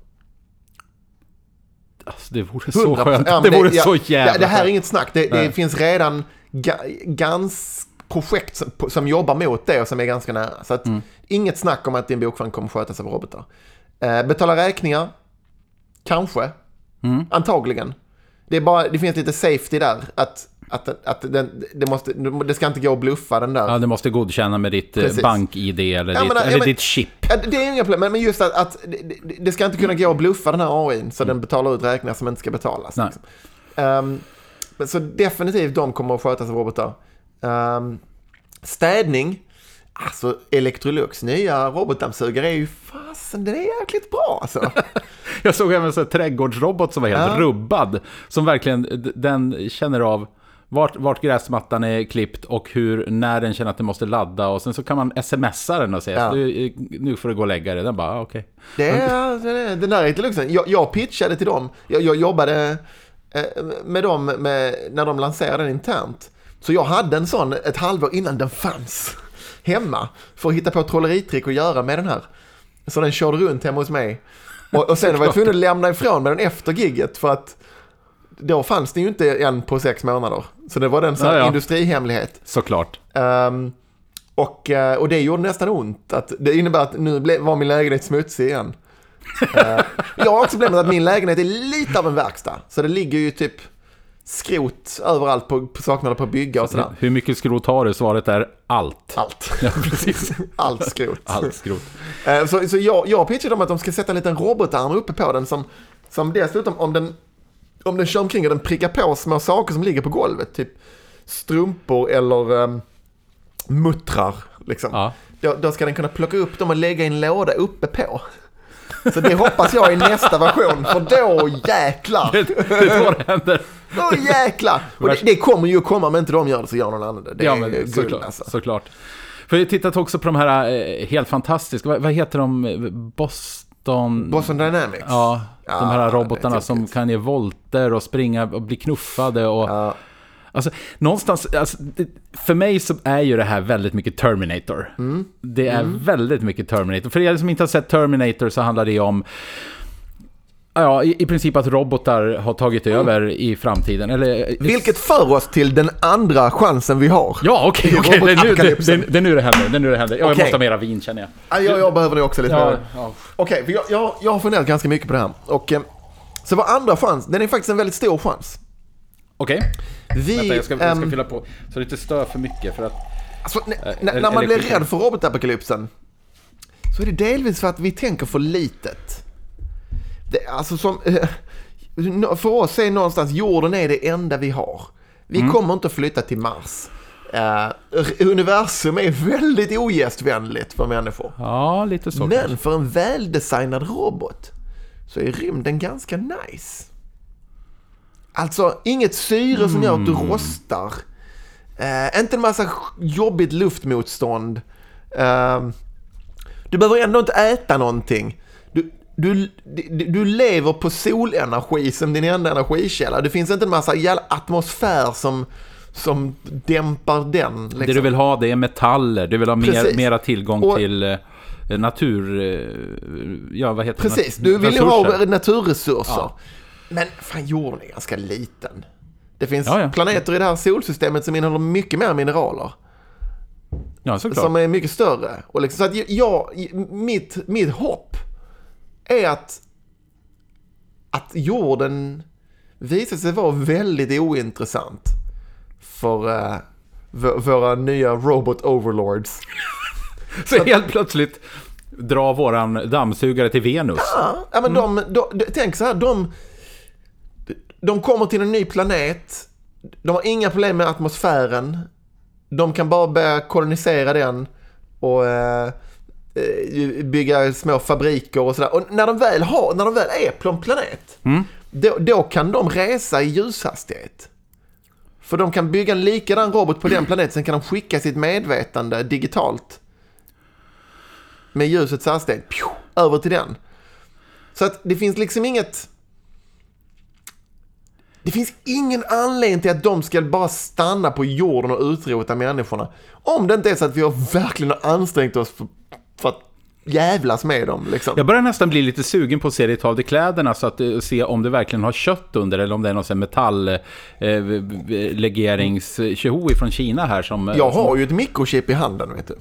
alltså, 2.05 2.34
det 2.34 2.41
vore 2.43 2.71
så 2.71 2.95
100%. 2.95 3.03
skönt. 3.03 3.28
Ja, 3.28 3.41
men 3.41 3.51
det 3.51 3.57
vore 3.57 3.69
ja, 3.74 3.84
så 3.84 3.95
jävla 3.95 4.34
det, 4.34 4.39
det 4.39 4.45
här 4.45 4.63
är 4.63 4.67
inget 4.67 4.86
snack. 4.86 5.09
Det, 5.13 5.28
det 5.28 5.51
finns 5.51 5.78
redan 5.78 6.24
ga, 6.51 6.76
gans 7.05 7.88
projekt 8.09 8.55
som, 8.55 8.71
som 8.89 9.07
jobbar 9.07 9.36
mot 9.36 9.65
det 9.65 9.82
och 9.82 9.88
som 9.88 9.99
är 9.99 10.05
ganska 10.05 10.34
nära. 10.34 10.63
Så 10.63 10.74
att 10.74 10.86
Mm. 10.86 11.01
inget 11.28 11.57
snack 11.57 11.88
om 11.88 11.95
att 11.95 12.07
din 12.07 12.19
bokföring 12.19 12.51
kommer 12.51 12.67
skötas 12.67 12.99
av 12.99 13.05
robotar. 13.05 13.45
Eh, 13.99 14.24
betala 14.24 14.55
räkningar? 14.55 15.07
Kanske. 16.03 16.49
Mm. 17.04 17.26
Antagligen. 17.30 17.93
Det, 18.47 18.58
är 18.58 18.62
bara, 18.62 18.88
det 18.89 18.99
finns 18.99 19.16
lite 19.16 19.34
safety 19.34 19.80
där. 19.80 19.97
Att, 20.16 20.47
att, 20.70 21.08
att 21.08 21.22
den, 21.22 21.64
det, 21.76 21.89
måste, 21.89 22.14
det 22.45 22.54
ska 22.54 22.68
inte 22.68 22.80
gå 22.80 22.93
att 22.93 22.99
bluffa 22.99 23.39
den 23.39 23.54
där. 23.54 23.68
Ja, 23.68 23.78
det 23.80 23.88
måste 23.88 24.10
godkänna 24.10 24.58
med 24.58 24.72
ditt 24.72 24.97
eh, 24.97 25.04
Precis. 25.04 25.22
bank-id 25.22 25.80
eller, 25.80 26.14
Ja, 26.14 26.20
ditt, 26.24 26.34
men, 26.34 26.43
eller 26.43 26.58
men- 26.58 26.68
ditt 26.68 26.80
chip. 26.80 27.10
Ja, 27.30 27.36
Det 27.47 27.58
är 27.58 27.74
inga 27.74 27.84
problem, 27.84 28.12
men 28.12 28.22
just 28.22 28.41
att, 28.41 28.54
att 28.54 28.78
det, 28.88 29.36
det- 29.39 29.51
ska 29.51 29.66
inte 29.66 29.78
kunna 29.78 29.93
gå 29.93 30.12
att 30.12 30.18
bluffa 30.18 30.51
den 30.51 30.60
här 30.60 30.89
AIn 30.89 31.12
så 31.12 31.24
den 31.24 31.41
betalar 31.41 31.76
ut 31.76 31.84
räkningar 31.84 32.14
som 32.14 32.28
inte 32.28 32.39
ska 32.39 32.51
betalas. 32.51 32.97
Liksom. 32.97 34.20
Men 34.78 34.88
så 34.88 34.99
definitivt 34.99 35.76
de 35.76 35.93
kommer 35.93 36.16
att 36.16 36.22
skötas 36.22 36.49
av 36.49 36.56
robotar. 36.56 36.93
Um, 37.41 37.99
städning, 38.62 39.39
alltså 39.94 40.38
Electrolux 40.52 41.24
nya 41.24 41.70
robotdammsugare 41.70 42.48
är 42.48 42.54
ju 42.54 42.68
fasen, 42.68 43.44
den 43.44 43.56
är 43.56 43.82
jäkligt 43.82 44.10
bra 44.12 44.39
alltså. 44.41 44.72
Jag 45.44 45.56
såg 45.56 45.74
även 45.74 45.86
en 45.86 45.94
sån 45.94 46.04
här 46.04 46.10
trädgårdsrobot 46.12 46.94
som 46.94 47.04
var 47.04 47.10
helt 47.10 47.32
Ja. 47.34 47.39
rubbad. 47.39 48.00
Som 48.28 48.46
verkligen, 48.46 49.12
den 49.16 49.70
känner 49.70 50.00
av 50.00 50.28
vart, 50.70 50.96
vart 50.96 51.22
gräsmattan 51.22 51.84
är 51.84 52.04
klippt 52.04 52.46
och 52.46 52.70
hur, 52.72 53.06
när 53.08 53.41
den 53.41 53.54
känner 53.54 53.72
att 53.72 53.78
den 53.78 53.86
måste 53.86 54.06
ladda. 54.06 54.48
Och 54.48 54.62
sen 54.62 54.74
så 54.74 54.84
kan 54.84 54.98
man 54.98 55.12
smsa 55.24 55.80
den 55.80 55.94
och 55.94 56.04
säga 56.04 56.20
Ja. 56.20 56.32
"Du, 56.32 56.66
eh, 56.66 56.72
nu 56.78 57.16
får 57.16 57.30
du 57.30 57.36
gå 57.36 57.41
och 57.41 57.48
lägga 57.48 57.76
dig. 57.76 57.84
Den 57.84 57.96
bara, 57.96 58.12
ah, 58.12 58.22
okej. 58.22 58.48
Det 58.78 58.89
är, 58.89 59.39
det 59.39 59.50
är, 59.50 59.76
den 59.76 59.89
där 59.89 60.04
Electroluxen, 60.04 60.54
jag, 60.54 60.68
jag 60.68 60.91
pitchade 60.91 61.36
till 61.36 61.46
dem, 61.48 61.70
jag, 61.88 62.02
jag 62.02 62.16
jobbade 62.16 62.78
eh, 63.32 63.41
med 63.86 64.04
dem 64.04 64.26
med, 64.26 64.76
när 64.91 65.06
de 65.06 65.20
lanserade 65.20 65.64
den 65.64 65.72
internt. 65.72 66.30
Så 66.60 66.74
jag 66.74 66.84
hade 66.84 67.18
en 67.18 67.28
sån 67.28 67.54
ett 67.54 67.78
halvår 67.78 68.16
innan 68.16 68.38
den 68.38 68.50
fanns 68.50 69.18
hemma 69.64 70.09
för 70.36 70.49
att 70.49 70.55
hitta 70.55 70.72
på 70.72 70.84
trolleritrick 70.84 71.47
att 71.47 71.53
göra 71.53 71.84
med 71.84 71.99
den 71.99 72.07
här. 72.07 72.22
Så 72.88 73.01
den 73.01 73.11
körde 73.11 73.38
runt 73.38 73.64
hemma 73.64 73.82
hos 73.82 73.89
mig. 73.89 74.22
Och, 74.72 74.89
och 74.89 74.97
sen 74.97 75.18
var 75.18 75.26
jag 75.26 75.34
tvungen 75.34 75.49
att 75.49 75.55
lämna 75.55 75.89
ifrån 75.89 76.24
mig 76.24 76.36
den 76.36 76.47
efter 76.47 76.74
gigget 76.74 77.18
för 77.18 77.30
att 77.30 77.57
då 78.38 78.64
fanns 78.64 78.93
det 78.93 79.01
ju 79.01 79.07
inte 79.07 79.36
en 79.36 79.61
på 79.61 79.80
sex 79.80 80.03
månader. 80.03 80.43
Så 80.70 80.80
det 80.80 80.88
var 80.88 81.01
den 81.01 81.16
här 81.16 81.34
Ja, 81.34 81.39
ja. 81.39 81.47
industrihemlighet. 81.47 82.41
Såklart. 82.43 82.99
Ehm, 83.14 83.74
och, 84.36 84.70
eh, 84.70 84.95
och 84.97 85.09
det 85.09 85.22
gjorde 85.22 85.41
nästan 85.43 85.70
ont. 85.70 86.14
Att 86.14 86.32
det 86.39 86.53
innebär 86.53 86.80
att 86.80 86.93
nu 86.99 87.20
var 87.39 87.55
min 87.55 87.68
lägenhet 87.68 88.03
smutsig 88.03 88.45
igen. 88.47 88.74
Eh, 89.55 89.80
jag 90.18 90.32
har 90.32 90.39
också 90.43 90.57
problemet 90.57 90.80
att 90.80 90.88
min 90.88 91.03
lägenhet 91.03 91.39
är 91.39 91.43
lite 91.43 91.99
av 91.99 92.07
en 92.07 92.16
verkstad. 92.16 92.61
Så 92.70 92.82
det 92.82 92.88
ligger 92.88 93.18
ju 93.20 93.32
typ 93.32 93.53
skrot 94.26 94.99
överallt 95.05 95.47
på, 95.47 95.67
på 95.67 95.91
håller 95.91 96.15
på 96.15 96.26
bygga 96.26 96.63
och 96.63 96.69
sådär. 96.69 96.95
Hur 96.99 97.09
mycket 97.09 97.38
skrot 97.38 97.65
har 97.65 97.86
du? 97.86 97.93
Svaret 97.93 98.28
är 98.28 98.49
allt. 98.67 99.13
Allt. 99.15 99.51
Ja, 99.61 99.69
precis. 99.84 100.32
Allt 100.55 100.89
skrot. 100.89 101.19
Allt 101.26 101.55
skrot. 101.55 101.82
Eh, 102.26 102.45
Så, 102.45 102.67
så 102.67 102.78
jag, 102.78 103.07
jag 103.07 103.28
pitchade 103.28 103.49
dem 103.49 103.61
att 103.61 103.67
de 103.67 103.80
ska 103.80 103.91
sätta 103.91 104.11
en 104.11 104.15
liten 104.15 104.38
robotarm 104.38 104.91
uppe 104.91 105.13
på 105.13 105.32
den 105.32 105.45
som, 105.45 105.63
som 106.09 106.34
dessutom 106.34 106.78
om 106.78 106.93
den, 106.93 107.15
om 107.84 107.97
den 107.97 108.05
kör 108.05 108.19
omkring 108.19 108.45
och 108.45 108.49
den 108.49 108.59
prickar 108.59 108.89
på 108.89 109.15
små 109.15 109.39
saker 109.39 109.74
som 109.74 109.84
ligger 109.84 110.01
på 110.01 110.09
golvet, 110.09 110.53
typ 110.53 110.69
strumpor 111.26 112.09
eller 112.09 112.51
um, 112.51 112.82
muttrar. 113.67 114.36
Liksom. 114.65 114.89
Ja. 114.93 115.13
Då, 115.41 115.55
då 115.61 115.71
ska 115.71 115.86
den 115.86 115.95
kunna 115.95 116.07
plocka 116.07 116.38
upp 116.38 116.59
dem 116.59 116.69
och 116.69 116.76
lägga 116.76 117.03
i 117.03 117.07
en 117.07 117.21
låda 117.21 117.53
uppe 117.53 117.88
på. 117.88 118.21
Så 119.14 119.22
det 119.22 119.36
hoppas 119.36 119.74
jag 119.74 119.93
i 119.93 119.95
nästa 119.95 120.38
version, 120.38 120.86
för 120.86 120.99
då 120.99 121.49
jäklar! 121.68 122.30
Det, 122.32 122.43
det 122.43 122.76
är 122.76 123.04
då 123.04 123.12
det 123.12 123.24
händer. 123.28 123.62
Då 123.95 124.12
jäklar! 124.18 124.82
Och 124.97 125.08
det, 125.08 125.20
det 125.24 125.36
kommer 125.36 125.68
ju 125.68 125.82
komma, 125.82 126.10
men 126.10 126.20
inte 126.20 126.32
de 126.32 126.47
gör 126.47 126.62
det 126.62 126.68
så 126.68 126.76
gör 126.76 126.91
någon 126.91 127.04
annan 127.04 127.24
det. 127.24 127.34
Det 127.34 127.43
ja, 127.43 127.56
är 127.56 127.60
men 127.60 127.72
guld 127.72 127.93
såklart, 127.93 128.24
alltså. 128.24 128.43
såklart. 128.49 128.84
För 129.47 129.58
jag 129.58 129.70
tittat 129.70 129.97
också 129.97 130.20
på 130.20 130.26
de 130.26 130.36
här 130.36 130.72
eh, 130.72 131.08
helt 131.08 131.30
fantastiska, 131.30 131.89
vad, 131.89 132.01
vad 132.01 132.12
heter 132.12 132.39
de? 132.39 133.12
Boston... 133.16 134.32
Boston 134.32 134.58
Dynamics? 134.58 135.06
Ja, 135.08 135.41
Ja, 135.66 135.80
de 135.80 135.89
här 135.89 135.99
är 135.99 136.12
robotarna 136.12 136.62
som 136.62 136.88
kan 136.88 137.10
ge 137.10 137.18
volter 137.18 137.93
och 137.93 138.04
springa 138.04 138.43
och 138.43 138.62
bli 138.62 138.76
knuffade 138.76 139.47
och... 139.47 139.70
Ja. 139.70 139.93
Alltså, 140.56 140.72
någonstans, 140.97 141.47
alltså, 141.56 141.78
för 142.34 142.54
mig 142.54 142.80
så 142.80 142.93
är 143.04 143.20
ju 143.22 143.38
det 143.38 143.43
här 143.43 143.62
väldigt 143.62 143.93
mycket 143.93 144.18
Terminator. 144.18 144.93
Mm. 144.97 145.26
Det 145.41 145.68
är 145.68 145.84
väldigt 145.84 146.41
mycket 146.41 146.70
Terminator. 146.70 147.10
För 147.10 147.20
er 147.20 147.38
som 147.38 147.49
inte 147.49 147.64
har 147.64 147.68
sett 147.68 147.88
Terminator 147.89 148.49
så 148.49 148.62
handlar 148.62 148.86
det 148.86 148.99
om 148.99 149.24
Ja, 150.76 151.04
i, 151.04 151.16
i 151.20 151.26
princip 151.26 151.56
att 151.56 151.68
robotar 151.68 152.38
har 152.38 152.54
tagit 152.54 152.88
över 152.88 153.30
i 153.30 153.56
framtiden. 153.56 154.10
Eller, 154.10 154.56
Vilket 154.60 154.97
för 154.97 155.32
oss 155.32 155.47
till 155.47 155.74
den 155.76 155.89
andra 155.99 156.51
chansen 156.51 156.99
vi 156.99 157.08
har. 157.08 157.38
Ja, 157.43 157.66
okej, 157.68 157.91
I 157.93 157.99
okej. 157.99 158.20
Det, 158.20 158.36
det, 158.36 158.86
det, 158.86 158.97
det 158.97 159.18
är 159.18 159.22
nu 159.22 159.36
det 159.36 159.41
händer. 159.41 159.70
Det 159.70 159.78
är 159.78 159.80
nu 159.80 159.91
det 159.91 159.97
händer. 159.97 160.18
Ja, 160.18 160.28
Jag 160.28 160.38
måste 160.38 160.51
ha 160.54 160.60
mera 160.60 160.78
vin 160.78 161.01
känner 161.01 161.22
jag. 161.22 161.30
Ja, 161.49 161.60
jag, 161.60 161.80
jag 161.80 161.93
behöver 161.93 162.16
det 162.16 162.22
också 162.22 162.41
lite 162.41 162.54
Ja, 162.56 162.66
mer. 162.66 162.80
ja. 162.95 163.12
Okej, 163.36 163.66
för 163.66 163.72
jag, 163.72 163.84
jag, 163.89 164.16
jag 164.22 164.32
har 164.32 164.39
funderat 164.39 164.68
ganska 164.68 164.89
mycket 164.89 165.08
på 165.08 165.14
det 165.14 165.20
här. 165.20 165.32
Och, 165.45 165.72
eh, 165.72 165.82
så 166.45 166.56
vår 166.56 166.66
andra 166.68 166.95
chans, 166.97 167.26
den 167.26 167.41
är 167.41 167.47
faktiskt 167.47 167.70
en 167.70 167.78
väldigt 167.78 167.95
stor 167.95 168.18
chans. 168.18 168.60
Okej. 169.38 169.62
Vi, 170.16 170.38
Vänta, 170.38 170.55
jag 170.55 170.66
ska, 170.66 170.74
jag 170.78 170.97
ska 170.97 171.09
fylla 171.09 171.24
på. 171.24 171.45
Så 171.74 171.80
det 171.80 171.84
inte 171.84 171.97
stör 171.97 172.26
för 172.26 172.39
mycket 172.39 172.76
för 172.76 172.86
att... 172.86 172.93
Alltså, 173.43 173.59
Eh, 173.68 173.74
n- 173.88 173.95
eller- 174.09 174.22
när 174.22 174.32
man 174.32 174.45
blir 174.45 174.57
rädd 174.57 174.88
för 174.88 174.97
robotapokalypsen 174.97 175.88
så 176.97 177.01
är 177.01 177.05
det 177.05 177.11
delvis 177.11 177.59
för 177.59 177.68
att 177.68 177.80
vi 177.80 177.91
tänker 177.91 178.26
för 178.26 178.39
litet. 178.39 179.24
Det, 180.32 180.47
alltså 180.47 180.78
som, 180.78 180.99
eh, 181.05 182.36
för 182.36 182.49
oss 182.49 182.80
är 182.80 182.91
någonstans 182.91 183.32
jorden 183.32 183.74
är 183.74 183.88
det 183.88 184.07
enda 184.07 184.38
vi 184.38 184.49
har. 184.49 184.82
Vi 185.28 185.39
Mm. 185.39 185.51
kommer 185.51 185.74
inte 185.74 185.88
att 185.88 185.93
flytta 185.93 186.22
till 186.22 186.38
Mars. 186.38 186.89
Eh, 187.34 187.68
universum 188.20 188.97
är 188.97 189.11
väldigt 189.11 189.78
ogästvänligt 189.78 190.74
för 190.74 190.88
människor. 190.88 191.34
Ja, 191.38 191.86
lite 191.86 192.11
så. 192.11 192.26
Men 192.28 192.57
för 192.57 192.76
en 192.76 192.89
väldesignad 192.89 193.84
robot 193.89 194.51
så 195.07 195.20
är 195.20 195.32
rymden 195.32 195.80
ganska 195.80 196.18
nice. 196.18 196.84
Alltså 198.34 198.77
inget 198.84 199.15
syre 199.15 199.69
som 199.69 199.84
gör 199.84 199.93
att 199.93 200.05
du 200.05 200.11
rostar. 200.11 200.93
Eh, 201.77 202.19
inte 202.19 202.36
en 202.36 202.41
massa 202.41 202.69
jobbigt 202.99 203.53
luftmotstånd. 203.53 204.61
Eh, 205.17 205.69
du 206.69 206.77
behöver 206.77 207.03
ändå 207.03 207.19
inte 207.19 207.31
äta 207.31 207.77
någonting. 207.77 208.41
Du, 208.71 208.91
du, 209.15 209.49
du, 210.07 210.25
lever 210.25 210.73
på 210.73 210.89
solenergi 210.89 211.91
som 211.91 212.13
din 212.13 212.23
enda 212.23 212.51
energikälla. 212.51 213.21
Det 213.21 213.29
finns 213.29 213.51
inte 213.51 213.65
en 213.65 213.69
massa 213.69 213.95
jävla 213.95 214.23
atmosfär 214.29 215.11
som, 215.11 215.45
som 215.91 216.36
dämpar 216.43 217.19
den. 217.19 217.69
Det 217.69 217.77
liksom. 217.77 217.95
du 217.95 218.01
vill 218.01 218.13
ha 218.15 218.36
det 218.36 218.51
är 218.51 218.55
metaller. 218.55 219.27
Du 219.27 219.38
vill 219.38 219.49
ha 219.49 219.55
mer, 219.55 219.95
mera 219.95 220.17
tillgång 220.17 220.63
Och- 220.63 220.77
till 220.77 221.03
eh, 221.03 221.17
natur... 221.77 222.41
eh, 222.41 223.57
Ja, 223.59 223.73
vad 223.73 223.86
heter 223.86 224.03
det? 224.03 224.09
Precis, 224.09 224.38
du 224.38 224.57
vill 224.57 224.73
ju 224.73 224.81
ha 224.81 225.05
resurser. 225.07 225.25
naturresurser. 225.25 226.13
Ja. 226.17 226.38
Men 226.89 227.07
fan, 227.21 227.45
jorden 227.45 227.81
är 227.81 227.88
ganska 227.88 228.15
liten. 228.15 228.86
Det 229.38 229.47
finns 229.47 229.67
Ja, 229.67 229.81
ja. 229.81 229.89
planeter 229.89 230.36
i 230.36 230.38
det 230.38 230.45
här 230.45 230.55
solsystemet 230.55 231.25
som 231.25 231.36
innehåller 231.36 231.59
mycket 231.59 231.99
mer 231.99 232.13
mineraler. 232.13 232.73
Ja, 234.03 234.19
såklart. 234.19 234.45
Som 234.45 234.55
är 234.55 234.67
mycket 234.67 234.91
större. 234.91 235.43
Och 235.47 235.61
liksom, 235.61 235.77
så 235.77 235.91
att 235.91 236.09
jag, 236.09 236.69
mitt, 236.89 237.47
mitt 237.47 237.69
hopp 237.71 238.17
är 239.05 239.29
att, 239.29 239.61
att 241.09 241.31
jorden 241.34 242.23
visar 242.79 243.17
sig 243.17 243.31
vara 243.31 243.51
väldigt 243.51 244.19
ointressant 244.19 245.09
för 245.79 246.29
uh, 246.29 246.57
våra 247.38 247.75
nya 247.75 248.11
robot 248.11 248.61
overlords. 248.61 249.39
Så 250.45 250.63
helt 250.63 250.88
plötsligt 250.88 251.39
drar 251.89 252.34
våran 252.34 252.89
dammsugare 252.89 253.49
till 253.49 253.61
Venus. 253.61 253.99
Ja, 254.15 254.47
ja 254.51 254.61
men 254.61 254.73
de, 254.73 254.95
de, 255.09 255.38
de, 255.38 255.45
tänk 255.53 255.75
så 255.75 255.86
här, 255.86 255.93
de, 255.93 256.31
de 257.88 258.01
kommer 258.01 258.25
till 258.25 258.41
en 258.41 258.51
ny 258.51 258.65
planet, 258.65 259.49
de 260.01 260.15
har 260.15 260.27
inga 260.27 260.49
problem 260.49 260.77
med 260.77 260.88
atmosfären, 260.88 261.77
de 262.49 262.73
kan 262.73 262.89
bara 262.89 263.07
börja 263.07 263.41
kolonisera 263.41 264.13
den 264.13 264.47
och 264.99 265.25
eh, 265.27 265.71
eh, 266.36 267.05
bygga 267.05 267.53
små 267.53 267.79
fabriker 267.79 268.41
och 268.41 268.55
sådär. 268.55 268.75
Och 268.75 268.91
när 268.91 269.07
de 269.07 269.17
väl, 269.17 269.43
har, 269.43 269.73
när 269.75 269.86
de 269.86 269.93
väl 269.93 270.07
är 270.27 270.31
på 270.31 270.49
en 270.49 270.61
planet, 270.61 271.19
Mm. 271.23 271.43
då, 271.71 271.97
då 271.99 272.23
kan 272.23 272.51
de 272.51 272.69
resa 272.69 273.21
i 273.21 273.25
ljushastighet. 273.25 274.29
För 275.21 275.38
de 275.38 275.51
kan 275.51 275.71
bygga 275.71 275.93
en 275.93 276.01
likadan 276.01 276.51
robot 276.51 276.81
på 276.81 276.88
den 276.88 277.05
planeten, 277.05 277.31
sen 277.31 277.43
kan 277.43 277.59
de 277.59 277.61
skicka 277.61 277.99
sitt 277.99 278.15
medvetande 278.15 279.03
digitalt 279.03 279.79
med 281.53 281.67
ljusets 281.67 282.05
hastighet, 282.05 282.45
över 282.95 283.17
till 283.17 283.31
den. 283.31 283.55
Så 284.53 284.65
att 284.65 284.79
det 284.84 284.95
finns 284.95 285.17
liksom 285.17 285.45
inget... 285.45 285.89
Det 288.24 288.32
finns 288.32 288.53
ingen 288.65 289.03
anledning 289.09 289.59
till 289.61 289.71
att 289.71 289.84
de 289.84 290.03
ska 290.03 290.21
bara 290.21 290.47
stanna 290.47 291.11
på 291.11 291.26
jorden 291.26 291.71
och 291.71 291.82
utrota 291.82 292.36
människorna. 292.36 292.88
Om 293.24 293.47
det 293.47 293.53
inte 293.53 293.69
är 293.69 293.76
så 293.76 293.86
att 293.86 293.95
vi 293.97 294.01
har 294.01 294.34
verkligen 294.34 294.74
har 294.82 294.91
ansträngt 294.93 295.36
oss 295.36 295.49
för, 295.49 295.67
för 296.21 296.30
att 296.30 296.39
jävlas 296.86 297.43
med 297.45 297.67
dem. 297.67 297.88
Liksom. 297.91 298.13
Jag 298.17 298.26
börjar 298.26 298.41
nästan 298.41 298.69
bli 298.69 298.82
lite 298.82 299.03
sugen 299.03 299.39
på 299.39 299.47
att 299.47 299.53
se 299.53 299.67
det 299.67 299.76
ta 299.76 299.88
av 299.88 299.95
dig 299.95 300.05
kläderna 300.05 300.53
så 300.53 300.67
att 300.67 300.82
eh, 300.82 300.99
se 300.99 301.24
om 301.24 301.43
det 301.43 301.49
verkligen 301.49 301.84
har 301.84 301.91
kött 301.91 302.36
under 302.36 302.59
eller 302.59 302.76
om 302.76 302.82
det 302.82 302.89
är 302.89 302.93
någon 302.93 303.03
sån 303.03 303.19
metalllegerings 303.19 305.99
eh, 305.99 306.15
tjoho 306.15 306.49
från 306.59 306.71
Kina 306.71 307.05
här 307.05 307.21
som... 307.21 307.49
eh, 307.49 307.57
Jag 307.57 307.74
som- 307.74 307.86
har 307.86 307.95
ju 307.95 308.03
ett 308.03 308.11
mikrochip 308.11 308.69
i 308.69 308.74
handen, 308.74 309.09
vet 309.15 309.28
du. 309.28 309.34
Eh, 309.34 309.39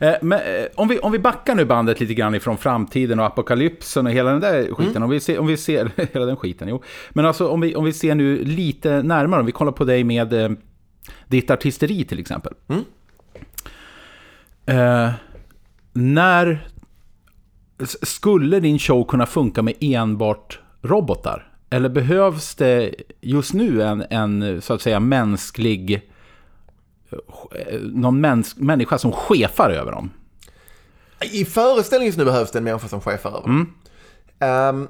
Men, 0.00 0.32
eh, 0.32 0.66
om, 0.74 0.88
vi, 0.88 0.98
om 0.98 1.12
vi 1.12 1.18
backar 1.18 1.54
nu 1.54 1.64
bandet 1.64 2.00
lite 2.00 2.14
grann 2.14 2.34
ifrån 2.34 2.56
framtiden 2.58 3.20
och 3.20 3.26
apokalypsen 3.26 4.06
och 4.06 4.12
hela 4.12 4.30
den 4.30 4.40
där 4.40 4.74
skiten. 4.74 5.02
Om, 5.02 5.10
vi 5.10 5.20
ser, 5.20 5.38
om 5.38 5.46
vi 5.46 5.56
ser, 5.56 5.90
hela 6.12 6.26
den 6.26 6.36
skiten, 6.36 6.68
jo. 6.68 6.82
Men 7.10 7.26
alltså 7.26 7.48
om 7.48 7.60
vi, 7.60 7.74
om 7.74 7.84
vi 7.84 7.92
ser 7.92 8.14
nu 8.14 8.44
lite 8.44 9.02
närmare, 9.02 9.40
om 9.40 9.46
vi 9.46 9.52
kollar 9.52 9.72
på 9.72 9.84
dig 9.84 10.04
med 10.04 10.32
eh, 10.32 10.50
ditt 11.26 11.50
artisteri 11.50 12.04
till 12.04 12.18
exempel. 12.18 12.52
Eh, 14.66 15.10
när 15.92 16.68
skulle 18.02 18.60
din 18.60 18.78
show 18.78 19.04
kunna 19.04 19.26
funka 19.26 19.62
med 19.62 19.74
enbart 19.80 20.60
robotar? 20.82 21.52
Eller 21.70 21.88
behövs 21.88 22.54
det 22.54 22.94
just 23.20 23.54
nu 23.54 23.82
en, 23.82 24.04
en 24.10 24.62
så 24.62 24.74
att 24.74 24.82
säga 24.82 25.00
mänsklig 25.00 25.94
eh, 25.94 26.00
någon 27.80 28.24
mäns- 28.24 28.54
människa 28.56 28.98
som 28.98 29.12
chefar 29.12 29.70
över 29.70 29.92
dem? 29.92 30.10
I 31.20 31.44
föreställningen 31.44 32.06
just 32.08 32.18
nu 32.18 32.24
behövs 32.24 32.50
det 32.50 32.58
en 32.58 32.64
människa 32.64 32.88
som 32.88 33.00
chefar 33.00 33.30
över. 33.30 33.44
Mm. 33.44 33.72
Ehm, 34.38 34.88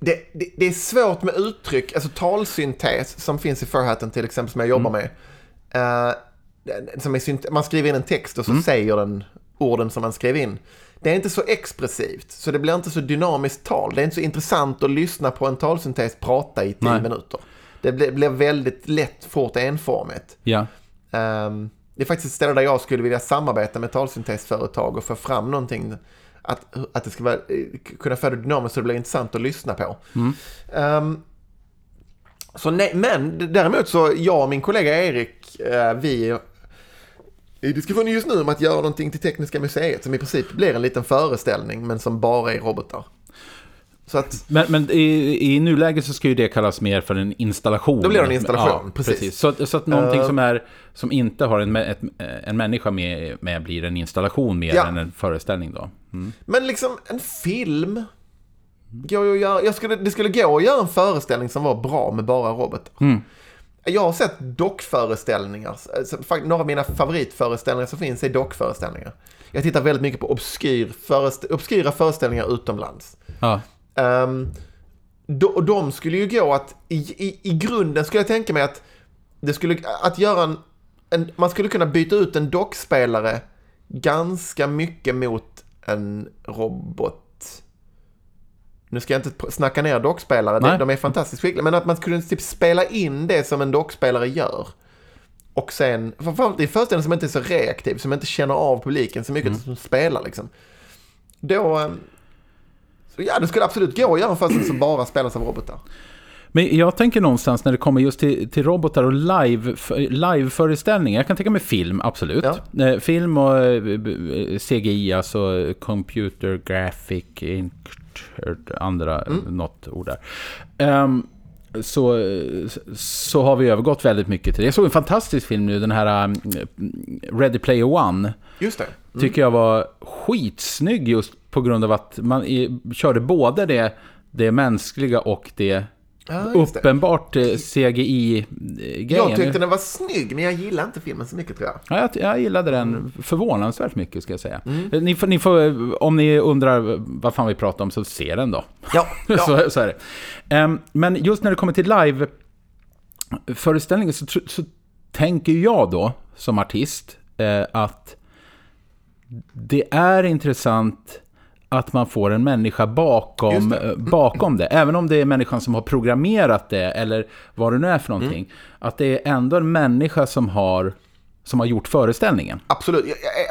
det, 0.00 0.30
det, 0.32 0.50
det 0.56 0.66
är 0.66 0.72
svårt 0.72 1.22
med 1.22 1.34
uttryck, 1.36 1.94
alltså 1.94 2.08
talsyntes 2.14 3.24
som 3.24 3.38
finns 3.38 3.62
i 3.62 3.66
Furhatten 3.66 4.10
till 4.10 4.24
exempel 4.24 4.52
som 4.52 4.60
jag 4.60 4.68
jobbar 4.68 4.90
med. 4.90 5.10
Eh, 5.70 6.14
som 6.98 7.14
är 7.14 7.50
man 7.50 7.64
skriver 7.64 7.88
in 7.88 7.94
en 7.94 8.02
text 8.02 8.38
och 8.38 8.46
så 8.46 8.62
säger 8.62 8.96
den 8.96 9.24
orden 9.58 9.90
som 9.90 10.00
man 10.02 10.12
skrev 10.12 10.36
in. 10.36 10.58
Det 11.00 11.10
är 11.10 11.14
inte 11.14 11.30
så 11.30 11.42
expressivt, 11.46 12.30
så 12.30 12.50
det 12.50 12.58
blir 12.58 12.74
inte 12.74 12.90
så 12.90 13.00
dynamiskt 13.00 13.64
tal. 13.64 13.94
Det 13.94 14.00
är 14.00 14.04
inte 14.04 14.14
så 14.14 14.20
intressant 14.20 14.82
att 14.82 14.90
lyssna 14.90 15.30
på 15.30 15.46
en 15.46 15.56
talsyntes 15.56 16.16
prata 16.20 16.64
i 16.64 16.72
tio 16.72 16.90
Nej. 16.90 17.02
minuter. 17.02 17.40
Det 17.80 17.92
blir, 17.92 18.12
blir 18.12 18.28
väldigt 18.28 18.88
lätt 18.88 19.24
fort 19.24 19.56
enformigt. 19.56 20.38
Ja. 20.42 20.66
Ehm, 21.10 21.70
det 21.94 22.02
är 22.02 22.06
faktiskt 22.06 22.26
ett 22.26 22.36
ställe 22.36 22.52
där 22.52 22.62
jag 22.62 22.80
skulle 22.80 23.02
vilja 23.02 23.20
samarbeta 23.20 23.78
med 23.78 23.92
talsyntesföretag 23.92 24.96
och 24.96 25.04
få 25.04 25.14
fram 25.14 25.50
någonting. 25.50 25.94
Att, 26.42 26.76
att 26.92 27.04
det 27.04 27.10
ska 27.10 27.24
vara, 27.24 27.34
eh, 27.34 27.96
kunna 27.98 28.16
få 28.16 28.30
det 28.30 28.36
dynamiskt 28.36 28.74
så 28.74 28.80
det 28.80 28.84
blir 28.84 28.94
intressant 28.94 29.34
att 29.34 29.40
lyssna 29.40 29.74
på. 29.74 29.96
Mm. 30.14 30.32
Ehm, 30.72 31.22
så 32.54 32.70
nej, 32.70 32.92
men 32.94 33.52
däremot 33.52 33.88
så 33.88 34.12
jag 34.16 34.42
och 34.42 34.48
min 34.48 34.60
kollega 34.60 35.04
Erik, 35.04 35.60
eh, 35.60 35.94
vi 35.94 36.38
i 37.60 37.72
diskussion 37.72 38.06
just 38.06 38.26
nu 38.26 38.40
om 38.40 38.48
att 38.48 38.60
göra 38.60 38.76
någonting 38.76 39.10
till 39.10 39.20
Tekniska 39.20 39.60
museet 39.60 40.04
som 40.04 40.14
i 40.14 40.18
princip 40.18 40.52
blir 40.52 40.74
en 40.74 40.82
liten 40.82 41.04
föreställning 41.04 41.86
men 41.86 41.98
som 41.98 42.20
bara 42.20 42.52
är 42.52 42.60
robotar. 42.60 43.04
Att, 44.18 44.44
Men, 44.48 44.64
men 44.68 44.90
i, 44.90 45.38
i 45.54 45.60
nuläget 45.60 46.04
så 46.04 46.12
ska 46.12 46.28
ju 46.28 46.34
det 46.34 46.48
kallas 46.48 46.80
mer 46.80 47.00
för 47.00 47.14
en 47.14 47.34
installation. 47.38 48.00
Då 48.02 48.08
blir 48.08 48.18
det 48.20 48.26
en 48.26 48.32
installation, 48.32 48.82
ja, 48.84 48.90
precis. 48.94 49.38
Så, 49.38 49.48
att- 49.48 49.68
så 49.68 49.76
att 49.76 49.86
någonting 49.86 50.20
Eh. 50.20 50.26
som, 50.26 50.38
är, 50.38 50.62
som 50.94 51.12
inte 51.12 51.44
har 51.44 51.60
en, 51.60 51.76
ett, 51.76 51.98
en 52.44 52.56
människa 52.56 52.90
med, 52.90 53.36
med 53.42 53.62
blir 53.62 53.84
en 53.84 53.96
installation 53.96 54.58
mer 54.58 54.74
Ja. 54.74 54.86
än 54.86 54.96
en 54.96 55.12
föreställning 55.12 55.72
då. 55.72 55.90
Mm. 56.12 56.32
Men 56.44 56.66
liksom 56.66 56.90
en 57.06 57.20
film. 57.20 58.02
Går 58.92 59.32
att 59.34 59.40
göra, 59.40 59.62
jag 59.62 59.74
skulle, 59.74 59.96
det 59.96 60.10
skulle 60.10 60.28
gå 60.28 60.56
att 60.56 60.64
göra 60.64 60.80
en 60.80 60.88
föreställning 60.88 61.48
som 61.48 61.64
var 61.64 61.74
bra 61.82 62.12
med 62.12 62.24
bara 62.24 62.52
robotar. 62.52 62.92
Mm. 63.00 63.20
Jag 63.84 64.00
har 64.00 64.12
sett 64.12 64.34
dockföreställningar. 64.38 65.76
Alltså, 65.96 66.16
Några 66.44 66.60
av 66.60 66.66
mina 66.66 66.84
favoritföreställningar 66.84 67.86
som 67.86 67.98
finns 67.98 68.24
är 68.24 68.28
dockföreställningar. 68.28 69.12
Jag 69.52 69.62
tittar 69.62 69.80
väldigt 69.80 70.02
mycket 70.02 70.20
på 70.20 70.30
obskyr 70.32 70.92
förestä- 71.08 71.52
obskyra 71.52 71.92
föreställningar 71.92 72.54
utomlands. 72.54 73.16
Ja. 73.40 73.60
Um, 74.00 74.52
de, 75.26 75.46
och 75.46 75.64
de 75.64 75.92
skulle 75.92 76.16
ju 76.16 76.28
gå 76.28 76.54
att, 76.54 76.74
i, 76.88 76.96
i, 76.96 77.40
i 77.42 77.52
grunden 77.52 78.04
skulle 78.04 78.20
jag 78.20 78.26
tänka 78.26 78.52
mig 78.52 78.62
att 78.62 78.82
det 79.40 79.52
skulle, 79.52 79.78
att 80.02 80.18
göra 80.18 80.42
en, 80.42 80.58
en, 81.10 81.30
man 81.36 81.50
skulle 81.50 81.68
kunna 81.68 81.86
byta 81.86 82.16
ut 82.16 82.36
en 82.36 82.50
dockspelare 82.50 83.40
ganska 83.88 84.66
mycket 84.66 85.14
mot 85.14 85.64
en 85.86 86.28
robot. 86.44 87.62
Nu 88.88 89.00
ska 89.00 89.14
jag 89.14 89.26
inte 89.26 89.50
snacka 89.50 89.82
ner 89.82 90.00
dockspelare, 90.00 90.60
de, 90.60 90.68
Nej. 90.68 90.78
de 90.78 90.90
är 90.90 90.96
fantastiskt 90.96 91.42
skickliga, 91.42 91.62
men 91.62 91.74
att 91.74 91.86
man 91.86 91.96
skulle 91.96 92.22
typ 92.22 92.40
spela 92.40 92.84
in 92.84 93.26
det 93.26 93.46
som 93.46 93.60
en 93.60 93.70
dockspelare 93.70 94.28
gör. 94.28 94.68
Och 95.54 95.72
sen, 95.72 96.12
framförallt 96.18 96.60
i 96.60 96.66
föreställningen 96.66 97.02
som 97.02 97.12
inte 97.12 97.26
är 97.26 97.28
så 97.28 97.40
reaktiv, 97.40 97.96
som 97.96 98.12
inte 98.12 98.26
känner 98.26 98.54
av 98.54 98.82
publiken 98.82 99.24
så 99.24 99.32
mycket 99.32 99.60
som 99.60 99.76
spelar 99.76 100.22
liksom. 100.22 100.48
Då, 101.40 101.76
ehm, 101.76 102.00
så 103.16 103.22
ja, 103.22 103.38
det 103.40 103.48
skulle 103.48 103.64
absolut 103.64 103.96
gå 103.96 104.14
att 104.14 104.20
göra 104.20 104.30
en 104.30 104.36
föreställning 104.36 104.66
som 104.66 104.78
bara 104.78 105.06
spelas 105.06 105.36
av 105.36 105.42
robotar. 105.42 105.78
Men 106.52 106.76
jag 106.76 106.96
tänker 106.96 107.20
någonstans 107.20 107.64
när 107.64 107.72
det 107.72 107.78
kommer 107.78 108.00
just 108.00 108.20
till, 108.20 108.50
till 108.50 108.62
robotar 108.62 109.04
och 109.04 109.12
live, 109.12 109.74
liveföreställningar. 110.08 111.18
Jag 111.18 111.26
kan 111.26 111.36
tänka 111.36 111.50
mig 111.50 111.60
film, 111.60 112.00
absolut. 112.04 112.44
Eh, 112.44 112.98
film 113.00 113.38
och 113.38 113.58
eh, 113.58 114.58
CGI, 114.58 115.12
alltså 115.12 115.74
Computer 115.78 116.60
Graphic 116.64 117.24
andra, 118.80 119.24
något 119.48 119.88
ord 119.88 120.06
där. 120.06 120.18
Ehm, 120.78 121.26
så, 121.80 122.24
så 122.94 123.42
har 123.42 123.56
vi 123.56 123.68
övergått 123.68 124.04
väldigt 124.04 124.28
mycket 124.28 124.54
till 124.54 124.62
det. 124.62 124.66
Jag 124.66 124.74
såg 124.74 124.84
en 124.84 124.90
fantastisk 124.90 125.46
film 125.46 125.66
nu, 125.66 125.80
den 125.80 125.90
här 125.90 126.24
um, 126.24 126.34
Ready 127.40 127.58
Player 127.58 127.84
One. 127.84 128.34
Just 128.58 128.78
det. 128.78 128.84
Mm. 128.84 129.20
Tycker 129.20 129.42
jag 129.42 129.50
var 129.50 129.86
skitsnygg 130.00 131.08
just 131.08 131.32
på 131.50 131.60
grund 131.60 131.84
av 131.84 131.92
att 131.92 132.18
man 132.22 132.44
i, 132.44 132.80
körde 132.94 133.20
både 133.20 133.66
det, 133.66 133.94
det 134.30 134.52
mänskliga 134.52 135.20
och 135.20 135.50
det 135.56 135.84
det. 136.26 136.52
uppenbart 136.54 137.36
eh, 137.36 137.42
CGI-grejen. 137.56 139.28
Jag 139.28 139.36
tyckte 139.36 139.58
den 139.58 139.70
var 139.70 139.78
snygg, 139.78 140.34
men 140.34 140.44
jag 140.44 140.52
gillar 140.52 140.84
inte 140.84 141.00
filmen 141.00 141.26
så 141.26 141.36
mycket 141.36 141.56
tror 141.56 141.68
jag. 141.68 141.80
Ja, 141.88 142.08
jag, 142.14 142.24
jag 142.24 142.40
gillade 142.40 142.70
den 142.70 143.12
förvånansvärt 143.22 143.94
mycket 143.94 144.22
ska 144.22 144.32
jag 144.32 144.40
säga. 144.40 144.60
Mm. 144.66 144.90
Eh, 144.92 145.02
Ni, 145.02 145.16
ni 145.26 145.38
får, 145.38 146.02
om 146.02 146.16
ni 146.16 146.38
undrar 146.38 146.96
vad 146.98 147.34
fan 147.34 147.46
vi 147.46 147.54
pratar 147.54 147.84
om 147.84 147.90
så 147.90 148.04
se 148.04 148.34
den 148.34 148.50
då. 148.50 148.64
Ja, 148.94 149.06
ja. 149.28 149.38
så, 149.38 149.70
så 149.70 149.80
är 149.80 149.86
det. 149.86 149.96
Ehm, 150.56 150.78
men 150.92 151.24
just 151.24 151.42
när 151.42 151.50
det 151.50 151.56
kommer 151.56 151.72
till 151.72 151.88
live-föreställningen 151.88 154.12
så, 154.12 154.26
så 154.46 154.62
tänker 155.12 155.52
jag 155.52 155.90
då 155.90 156.12
som 156.36 156.58
artist 156.58 157.18
eh, 157.36 157.62
att 157.72 158.16
det 159.52 159.84
är 159.90 160.22
intressant 160.22 161.20
att 161.72 161.92
man 161.92 162.06
får 162.06 162.30
en 162.30 162.44
människa 162.44 162.86
bakom, 162.86 163.68
det. 163.68 163.76
eh, 163.76 163.96
bakom 163.96 164.56
det. 164.56 164.66
Även 164.66 164.96
om 164.96 165.06
det 165.06 165.16
är 165.16 165.24
människan 165.24 165.60
som 165.60 165.74
har 165.74 165.82
programmerat 165.82 166.68
det 166.68 166.82
eller 166.84 167.26
vad 167.54 167.72
det 167.72 167.78
nu 167.78 167.88
är 167.88 167.98
för 167.98 168.08
någonting. 168.12 168.38
Mm. 168.44 168.48
Att 168.78 168.98
det 168.98 169.06
är 169.28 169.32
ändå 169.32 169.56
en 169.56 169.72
människa 169.72 170.26
som 170.26 170.48
har, 170.48 170.92
som 171.44 171.60
har 171.60 171.66
gjort 171.66 171.88
föreställningen. 171.88 172.60
Absolut. 172.66 173.04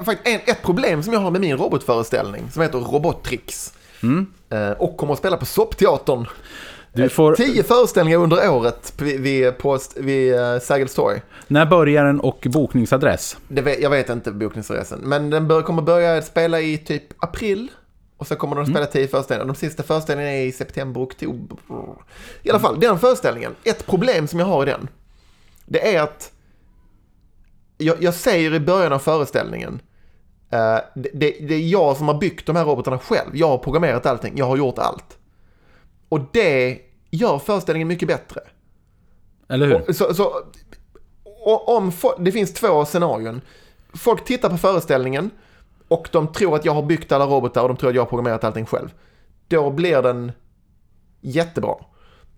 Faktiskt 0.05 0.49
ett 0.49 0.61
problem 0.63 1.03
som 1.03 1.13
jag 1.13 1.19
har 1.19 1.31
med 1.31 1.41
min 1.41 1.57
robotföreställning, 1.57 2.51
som 2.51 2.61
heter 2.61 2.79
Robottricks, 2.79 3.73
Mm. 4.03 4.25
eh, 4.49 4.71
och 4.71 4.97
kommer 4.97 5.13
att 5.13 5.19
spela 5.19 5.37
på 5.37 5.45
Soppteatern. 5.45 6.25
Du 6.93 7.03
Eh, 7.03 7.09
får- 7.09 7.35
Tio 7.35 7.63
föreställningar 7.63 8.17
under 8.19 8.49
året 8.49 8.93
vid, 9.01 9.57
på, 9.57 9.79
vid 9.95 10.33
eh, 10.35 10.59
Sergels 10.59 10.95
torg. 10.95 11.21
När 11.47 11.65
börjar 11.65 12.05
den 12.05 12.19
och 12.19 12.47
bokningsadress? 12.49 13.37
Vet, 13.47 13.81
jag 13.81 13.89
vet 13.89 14.09
inte 14.09 14.31
bokningsadressen, 14.31 14.99
men 15.03 15.29
den 15.29 15.47
bör, 15.47 15.61
kommer 15.61 15.81
börja 15.81 16.21
spela 16.21 16.59
i 16.59 16.77
typ 16.77 17.03
april. 17.23 17.67
Och 18.19 18.27
så 18.27 18.35
kommer 18.35 18.55
de 18.55 18.61
att 18.61 18.69
spela 18.69 18.85
tio 18.85 19.07
föreställningar. 19.07 19.53
De 19.53 19.55
sista 19.55 19.83
föreställningarna 19.83 20.35
är 20.35 20.45
i 20.45 20.51
september, 20.51 21.01
oktober. 21.01 21.57
I 22.43 22.49
alla 22.49 22.59
fall, 22.59 22.79
den 22.79 22.99
föreställningen. 22.99 23.55
Ett 23.63 23.85
problem 23.85 24.27
som 24.27 24.39
jag 24.39 24.47
har 24.47 24.63
i 24.63 24.69
den. 24.69 24.87
Det 25.65 25.95
är 25.95 26.01
att 26.01 26.31
jag, 27.77 28.03
jag 28.03 28.13
säger 28.13 28.53
i 28.53 28.59
början 28.59 28.93
av 28.93 28.99
föreställningen. 28.99 29.81
eh, 30.49 30.77
det, 30.95 31.09
det, 31.13 31.31
det 31.39 31.55
är 31.55 31.67
jag 31.69 31.97
som 31.97 32.07
har 32.07 32.17
byggt 32.19 32.45
de 32.45 32.55
här 32.55 32.65
robotarna 32.65 32.99
själv. 32.99 33.29
Jag 33.33 33.47
har 33.47 33.57
programmerat 33.57 34.05
allting. 34.05 34.33
Jag 34.37 34.45
har 34.45 34.57
gjort 34.57 34.77
allt. 34.77 35.17
Och 36.09 36.19
det 36.31 36.79
gör 37.09 37.39
föreställningen 37.39 37.87
mycket 37.87 38.07
bättre. 38.07 38.41
Eller 39.49 39.67
hur? 39.67 39.89
Och, 39.89 39.95
så, 39.95 40.13
så, 40.13 40.43
och 41.23 41.75
om, 41.77 41.91
det 42.19 42.31
finns 42.31 42.53
två 42.53 42.85
scenarion. 42.85 43.41
Folk 43.93 44.25
tittar 44.25 44.49
på 44.49 44.57
föreställningen 44.57 45.31
och 45.89 46.09
de 46.11 46.27
tror 46.27 46.55
att 46.55 46.65
jag 46.65 46.73
har 46.73 46.83
byggt 46.83 47.11
alla 47.11 47.25
robotar 47.25 47.61
och 47.61 47.67
de 47.67 47.77
tror 47.77 47.89
att 47.89 47.95
jag 47.95 48.01
har 48.01 48.09
programmerat 48.09 48.43
allting 48.43 48.65
själv. 48.65 48.93
Då 49.47 49.71
blir 49.71 50.01
den 50.01 50.31
jättebra. 51.21 51.75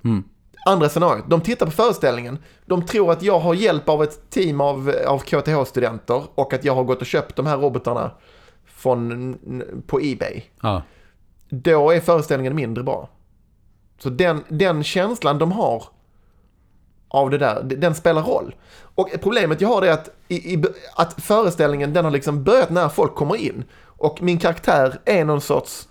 Mm. 0.04 0.24
andra 0.66 0.90
scenariot. 0.90 1.26
De 1.28 1.42
tittar 1.42 1.66
på 1.66 1.72
föreställningen. 1.72 2.38
De 2.66 2.86
tror 2.86 3.12
att 3.12 3.24
jag 3.24 3.40
har 3.40 3.54
hjälp 3.54 3.90
av 3.90 4.04
ett 4.04 4.30
team 4.30 4.62
av, 4.62 4.96
av 5.08 5.20
KTH-studenter 5.20 6.24
och 6.36 6.54
att 6.54 6.66
jag 6.66 6.76
har 6.76 6.84
gått 6.84 7.02
och 7.02 7.06
köpt 7.06 7.36
de 7.36 7.46
här 7.46 7.58
robotarna 7.58 8.12
från, 8.66 9.36
på 9.88 10.00
Ebay. 10.02 10.44
Ja. 10.62 10.82
Då 11.50 11.92
är 11.92 12.00
föreställningen 12.00 12.56
mindre 12.56 12.84
bra. 12.84 13.10
Så 14.00 14.10
den, 14.10 14.44
den 14.48 14.84
känslan 14.84 15.38
de 15.38 15.52
har 15.52 15.84
av 17.14 17.30
det 17.30 17.38
där, 17.38 17.64
den 17.64 17.96
spelar 17.96 18.22
roll. 18.22 18.56
Och 18.96 19.10
problemet 19.22 19.62
jag 19.62 19.70
har 19.70 19.82
är 19.82 19.92
att, 19.92 20.10
i, 20.28 20.54
i, 20.54 20.64
att 20.96 21.22
föreställningen 21.22 21.94
den 21.94 22.06
har 22.06 22.12
liksom 22.12 22.44
börjat 22.44 22.70
när 22.70 22.90
folk 22.90 23.16
kommer 23.16 23.36
in. 23.36 23.64
Och 23.86 24.22
min 24.22 24.40
karaktär 24.40 25.00
är 25.06 25.26
någon 25.26 25.42
sorts 25.42 25.88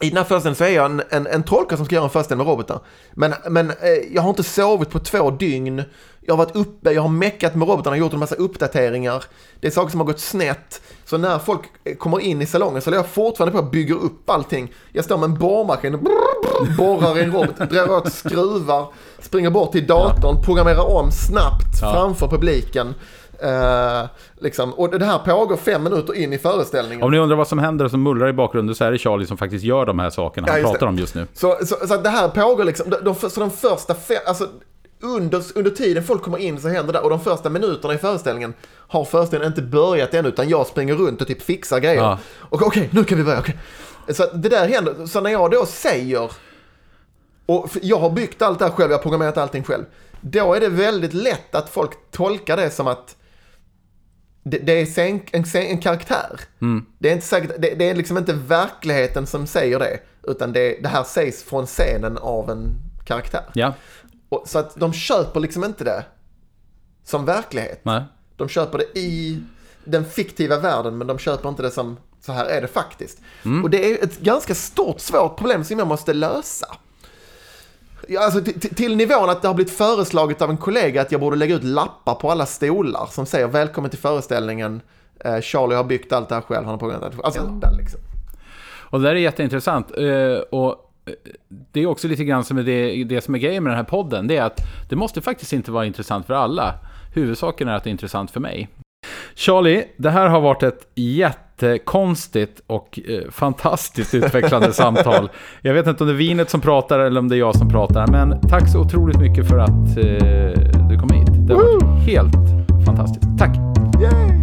i 0.00 0.08
den 0.08 0.16
här 0.16 0.24
föreställningen 0.24 0.56
så 0.56 0.64
är 0.64 0.70
jag 0.70 0.86
en, 0.86 1.02
en, 1.10 1.26
en 1.26 1.42
trollkarl 1.42 1.76
som 1.76 1.86
ska 1.86 1.94
göra 1.94 2.04
en 2.04 2.10
föreställning 2.10 2.46
med 2.46 2.52
robotar. 2.52 2.80
Men, 3.12 3.34
men 3.50 3.70
eh, 3.70 3.76
jag 4.12 4.22
har 4.22 4.30
inte 4.30 4.42
sovit 4.42 4.90
på 4.90 4.98
två 4.98 5.30
dygn. 5.30 5.82
Jag 6.20 6.34
har 6.34 6.44
varit 6.44 6.56
uppe, 6.56 6.92
jag 6.92 7.02
har 7.02 7.08
meckat 7.08 7.54
med 7.54 7.68
robotarna, 7.68 7.96
gjort 7.96 8.12
en 8.12 8.18
massa 8.18 8.34
uppdateringar. 8.34 9.24
Det 9.60 9.66
är 9.66 9.70
saker 9.70 9.90
som 9.90 10.00
har 10.00 10.06
gått 10.06 10.20
snett. 10.20 10.82
Så 11.04 11.18
när 11.18 11.38
folk 11.38 11.60
eh, 11.84 11.96
kommer 11.96 12.20
in 12.20 12.42
i 12.42 12.46
salongen 12.46 12.82
så 12.82 12.86
håller 12.86 12.98
jag 12.98 13.06
fortfarande 13.06 13.52
på 13.58 13.64
att 13.64 13.70
bygga 13.70 13.94
upp 13.94 14.30
allting. 14.30 14.72
Jag 14.92 15.04
står 15.04 15.16
med 15.16 15.24
en 15.24 15.38
borrmaskin 15.38 15.94
och 15.94 16.00
borrar 16.78 17.18
i 17.18 17.22
en 17.22 17.32
robot, 17.32 17.56
drar 17.70 17.90
åt 17.90 18.12
skruvar, 18.12 18.86
springer 19.24 19.50
bort 19.50 19.72
till 19.72 19.86
datorn, 19.86 20.42
programmerar 20.42 20.90
om 20.96 21.10
snabbt 21.12 21.78
Ja. 21.82 21.92
framför 21.92 22.28
publiken. 22.28 22.94
Eh, 23.42 24.08
liksom. 24.40 24.72
Och 24.74 24.98
det 24.98 25.04
här 25.04 25.18
pågår 25.18 25.56
fem 25.56 25.82
minuter 25.84 26.14
in 26.14 26.32
i 26.32 26.38
föreställningen. 26.38 27.02
Om 27.04 27.10
ni 27.10 27.18
undrar 27.18 27.36
vad 27.36 27.48
som 27.48 27.58
händer 27.58 27.84
och 27.84 27.90
som 27.90 28.02
mullrar 28.02 28.28
i 28.28 28.32
bakgrunden 28.32 28.74
så 28.74 28.84
är 28.84 28.92
det 28.92 28.98
Charlie 28.98 29.26
som 29.26 29.36
faktiskt 29.36 29.64
gör 29.64 29.86
de 29.86 29.98
här 29.98 30.10
sakerna 30.10 30.46
han 30.50 30.60
Ja, 30.60 30.64
pratar 30.66 30.80
det. 30.80 30.86
om 30.86 30.98
just 30.98 31.14
nu. 31.14 31.26
Så, 31.34 31.56
så, 31.66 31.86
så 31.86 31.96
det 31.96 32.08
här 32.08 32.28
pågår 32.28 32.64
liksom, 32.64 32.90
de, 32.90 32.96
de, 33.04 33.30
så 33.30 33.40
de 33.40 33.50
första 33.50 33.94
fem, 33.94 34.18
alltså 34.26 34.48
under, 35.02 35.42
under 35.54 35.70
tiden 35.70 36.04
folk 36.04 36.22
kommer 36.22 36.38
in 36.38 36.60
så 36.60 36.68
händer 36.68 36.92
det 36.92 36.98
och 36.98 37.10
de 37.10 37.20
första 37.20 37.48
minuterna 37.50 37.94
i 37.94 37.98
föreställningen 37.98 38.54
har 38.88 39.04
föreställningen 39.04 39.52
inte 39.52 39.62
börjat 39.62 40.14
än 40.14 40.26
utan 40.26 40.48
jag 40.48 40.66
springer 40.66 40.94
runt 40.94 41.20
och 41.20 41.26
typ 41.26 41.42
fixar 41.42 41.78
grejer. 41.78 42.02
Ja. 42.02 42.18
Och 42.40 42.62
okej, 42.62 42.88
nu 42.92 43.04
kan 43.04 43.18
vi 43.18 43.24
börja. 43.24 43.38
okej. 43.38 43.58
Så 44.08 44.26
det 44.34 44.48
där 44.48 44.68
händer, 44.68 45.06
så 45.06 45.20
när 45.20 45.30
jag 45.30 45.50
då 45.50 45.66
säger, 45.66 46.30
och 47.46 47.70
jag 47.82 47.98
har 47.98 48.10
byggt 48.10 48.42
allt 48.42 48.58
det 48.58 48.64
här 48.64 48.72
själv, 48.72 48.90
jag 48.90 48.98
har 48.98 49.02
programmerat 49.02 49.36
allting 49.38 49.62
själv. 49.64 49.84
Då 50.20 50.54
är 50.54 50.60
det 50.60 50.68
väldigt 50.68 51.14
lätt 51.14 51.54
att 51.54 51.68
folk 51.70 51.90
tolkar 52.10 52.56
det 52.56 52.70
som 52.70 52.86
att 52.86 53.16
det, 54.44 54.58
det 54.58 54.72
är 54.72 54.80
en, 55.32 55.44
sen- 55.44 55.62
en 55.66 55.80
karaktär. 55.80 56.40
Mm. 56.60 56.86
Det 56.98 57.08
är 57.08 57.12
inte 57.12 57.26
säkert, 57.26 57.52
det, 57.58 57.74
det 57.74 57.90
är 57.90 57.94
liksom 57.94 58.18
inte 58.18 58.32
verkligheten 58.32 59.26
som 59.26 59.46
säger 59.46 59.78
det, 59.78 59.98
utan 60.22 60.52
det, 60.52 60.78
det 60.82 60.88
här 60.88 61.04
sägs 61.04 61.42
från 61.42 61.66
scenen 61.66 62.18
av 62.18 62.50
en 62.50 62.74
karaktär. 63.04 63.44
Ja, 63.52 63.74
Och, 64.28 64.42
så 64.46 64.58
att 64.58 64.74
de 64.76 64.92
köper 64.92 65.40
liksom 65.40 65.64
inte 65.64 65.84
det 65.84 66.04
som 67.04 67.24
verklighet. 67.24 67.80
nej. 67.82 68.02
De 68.36 68.48
köper 68.48 68.78
det 68.78 68.98
i 68.98 69.42
den 69.84 70.04
fiktiva 70.04 70.58
världen, 70.58 70.98
men 70.98 71.06
de 71.06 71.18
köper 71.18 71.48
inte 71.48 71.62
det 71.62 71.70
som 71.70 71.96
så 72.20 72.32
här 72.32 72.44
är 72.46 72.60
det 72.60 72.68
faktiskt. 72.68 73.18
Mm. 73.44 73.64
Och 73.64 73.70
det 73.70 73.90
är 73.90 74.04
ett 74.04 74.18
ganska 74.20 74.54
stort, 74.54 75.00
svårt 75.00 75.36
problem 75.38 75.64
som 75.64 75.78
jag 75.78 75.88
måste 75.88 76.12
lösa. 76.12 76.66
Ja, 78.08 78.24
alltså 78.24 78.52
till, 78.76 78.96
nivån 78.96 79.30
att 79.30 79.42
det 79.42 79.48
har 79.48 79.54
blivit 79.54 79.72
föreslaget 79.72 80.42
av 80.42 80.50
en 80.50 80.56
kollega 80.56 81.02
att 81.02 81.12
jag 81.12 81.20
borde 81.20 81.36
lägga 81.36 81.54
ut 81.54 81.64
lappar 81.64 82.14
på 82.14 82.30
alla 82.30 82.46
stolar 82.46 83.06
som 83.10 83.26
säger 83.26 83.46
välkommen 83.46 83.90
till 83.90 83.98
föreställningen. 83.98 84.80
Eh, 85.24 85.40
Charlie 85.40 85.74
har 85.74 85.84
byggt 85.84 86.12
allt 86.12 86.28
det 86.28 86.34
här 86.34 86.42
själv, 86.42 86.64
han 86.64 86.70
har 86.70 86.78
programmerat 86.78 87.12
det. 87.16 87.24
Alltså, 87.24 87.42
den 87.42 87.76
liksom. 87.76 88.00
Och 88.94 89.00
det 89.00 89.08
där 89.08 89.14
är 89.14 89.20
jätteintressant. 89.20 89.90
Eh, 89.98 90.38
Och 90.50 90.68
eh, 91.06 91.12
det 91.72 91.80
är 91.80 91.86
också 91.86 92.08
lite 92.08 92.24
grann 92.24 92.44
som 92.44 92.64
det, 92.64 93.04
det 93.04 93.20
som 93.20 93.34
är 93.34 93.38
grejen 93.38 93.62
med 93.62 93.70
den 93.70 93.76
här 93.76 93.84
podden. 93.84 94.26
Det 94.26 94.36
är 94.36 94.42
att 94.42 94.60
det 94.88 94.96
måste 94.96 95.20
faktiskt 95.20 95.52
inte 95.52 95.70
vara 95.70 95.86
intressant 95.86 96.26
för 96.26 96.34
alla. 96.34 96.74
Huvudsaken 97.14 97.68
är 97.68 97.72
att 97.72 97.84
det 97.84 97.88
är 97.88 97.92
intressant 97.92 98.30
för 98.30 98.40
mig. 98.40 98.68
Charlie, 99.34 99.84
det 99.96 100.10
här 100.10 100.28
har 100.28 100.40
varit 100.40 100.62
ett 100.62 100.86
jättekonstigt 101.62 102.62
och 102.66 103.00
eh, 103.08 103.30
fantastiskt 103.30 104.14
utvecklande 104.14 104.72
samtal. 104.72 105.30
Jag 105.62 105.74
vet 105.74 105.86
inte 105.86 106.04
om 106.04 106.08
det 106.08 106.14
är 106.14 106.16
vinet 106.16 106.50
som 106.50 106.60
pratar 106.60 106.98
eller 106.98 107.20
om 107.20 107.28
det 107.28 107.36
är 107.36 107.38
jag 107.38 107.56
som 107.56 107.68
pratar, 107.68 108.06
men 108.06 108.40
tack 108.48 108.72
så 108.72 108.80
otroligt 108.80 109.18
mycket 109.18 109.48
för 109.48 109.58
att 109.58 109.96
eh, 109.96 110.88
du 110.88 110.98
kom 110.98 111.10
hit. 111.10 111.48
Det 111.48 111.54
har 111.54 111.62
varit 111.62 112.06
helt 112.06 112.34
fantastiskt. 112.86 113.38
Tack! 113.38 113.56
Yay! 114.02 114.33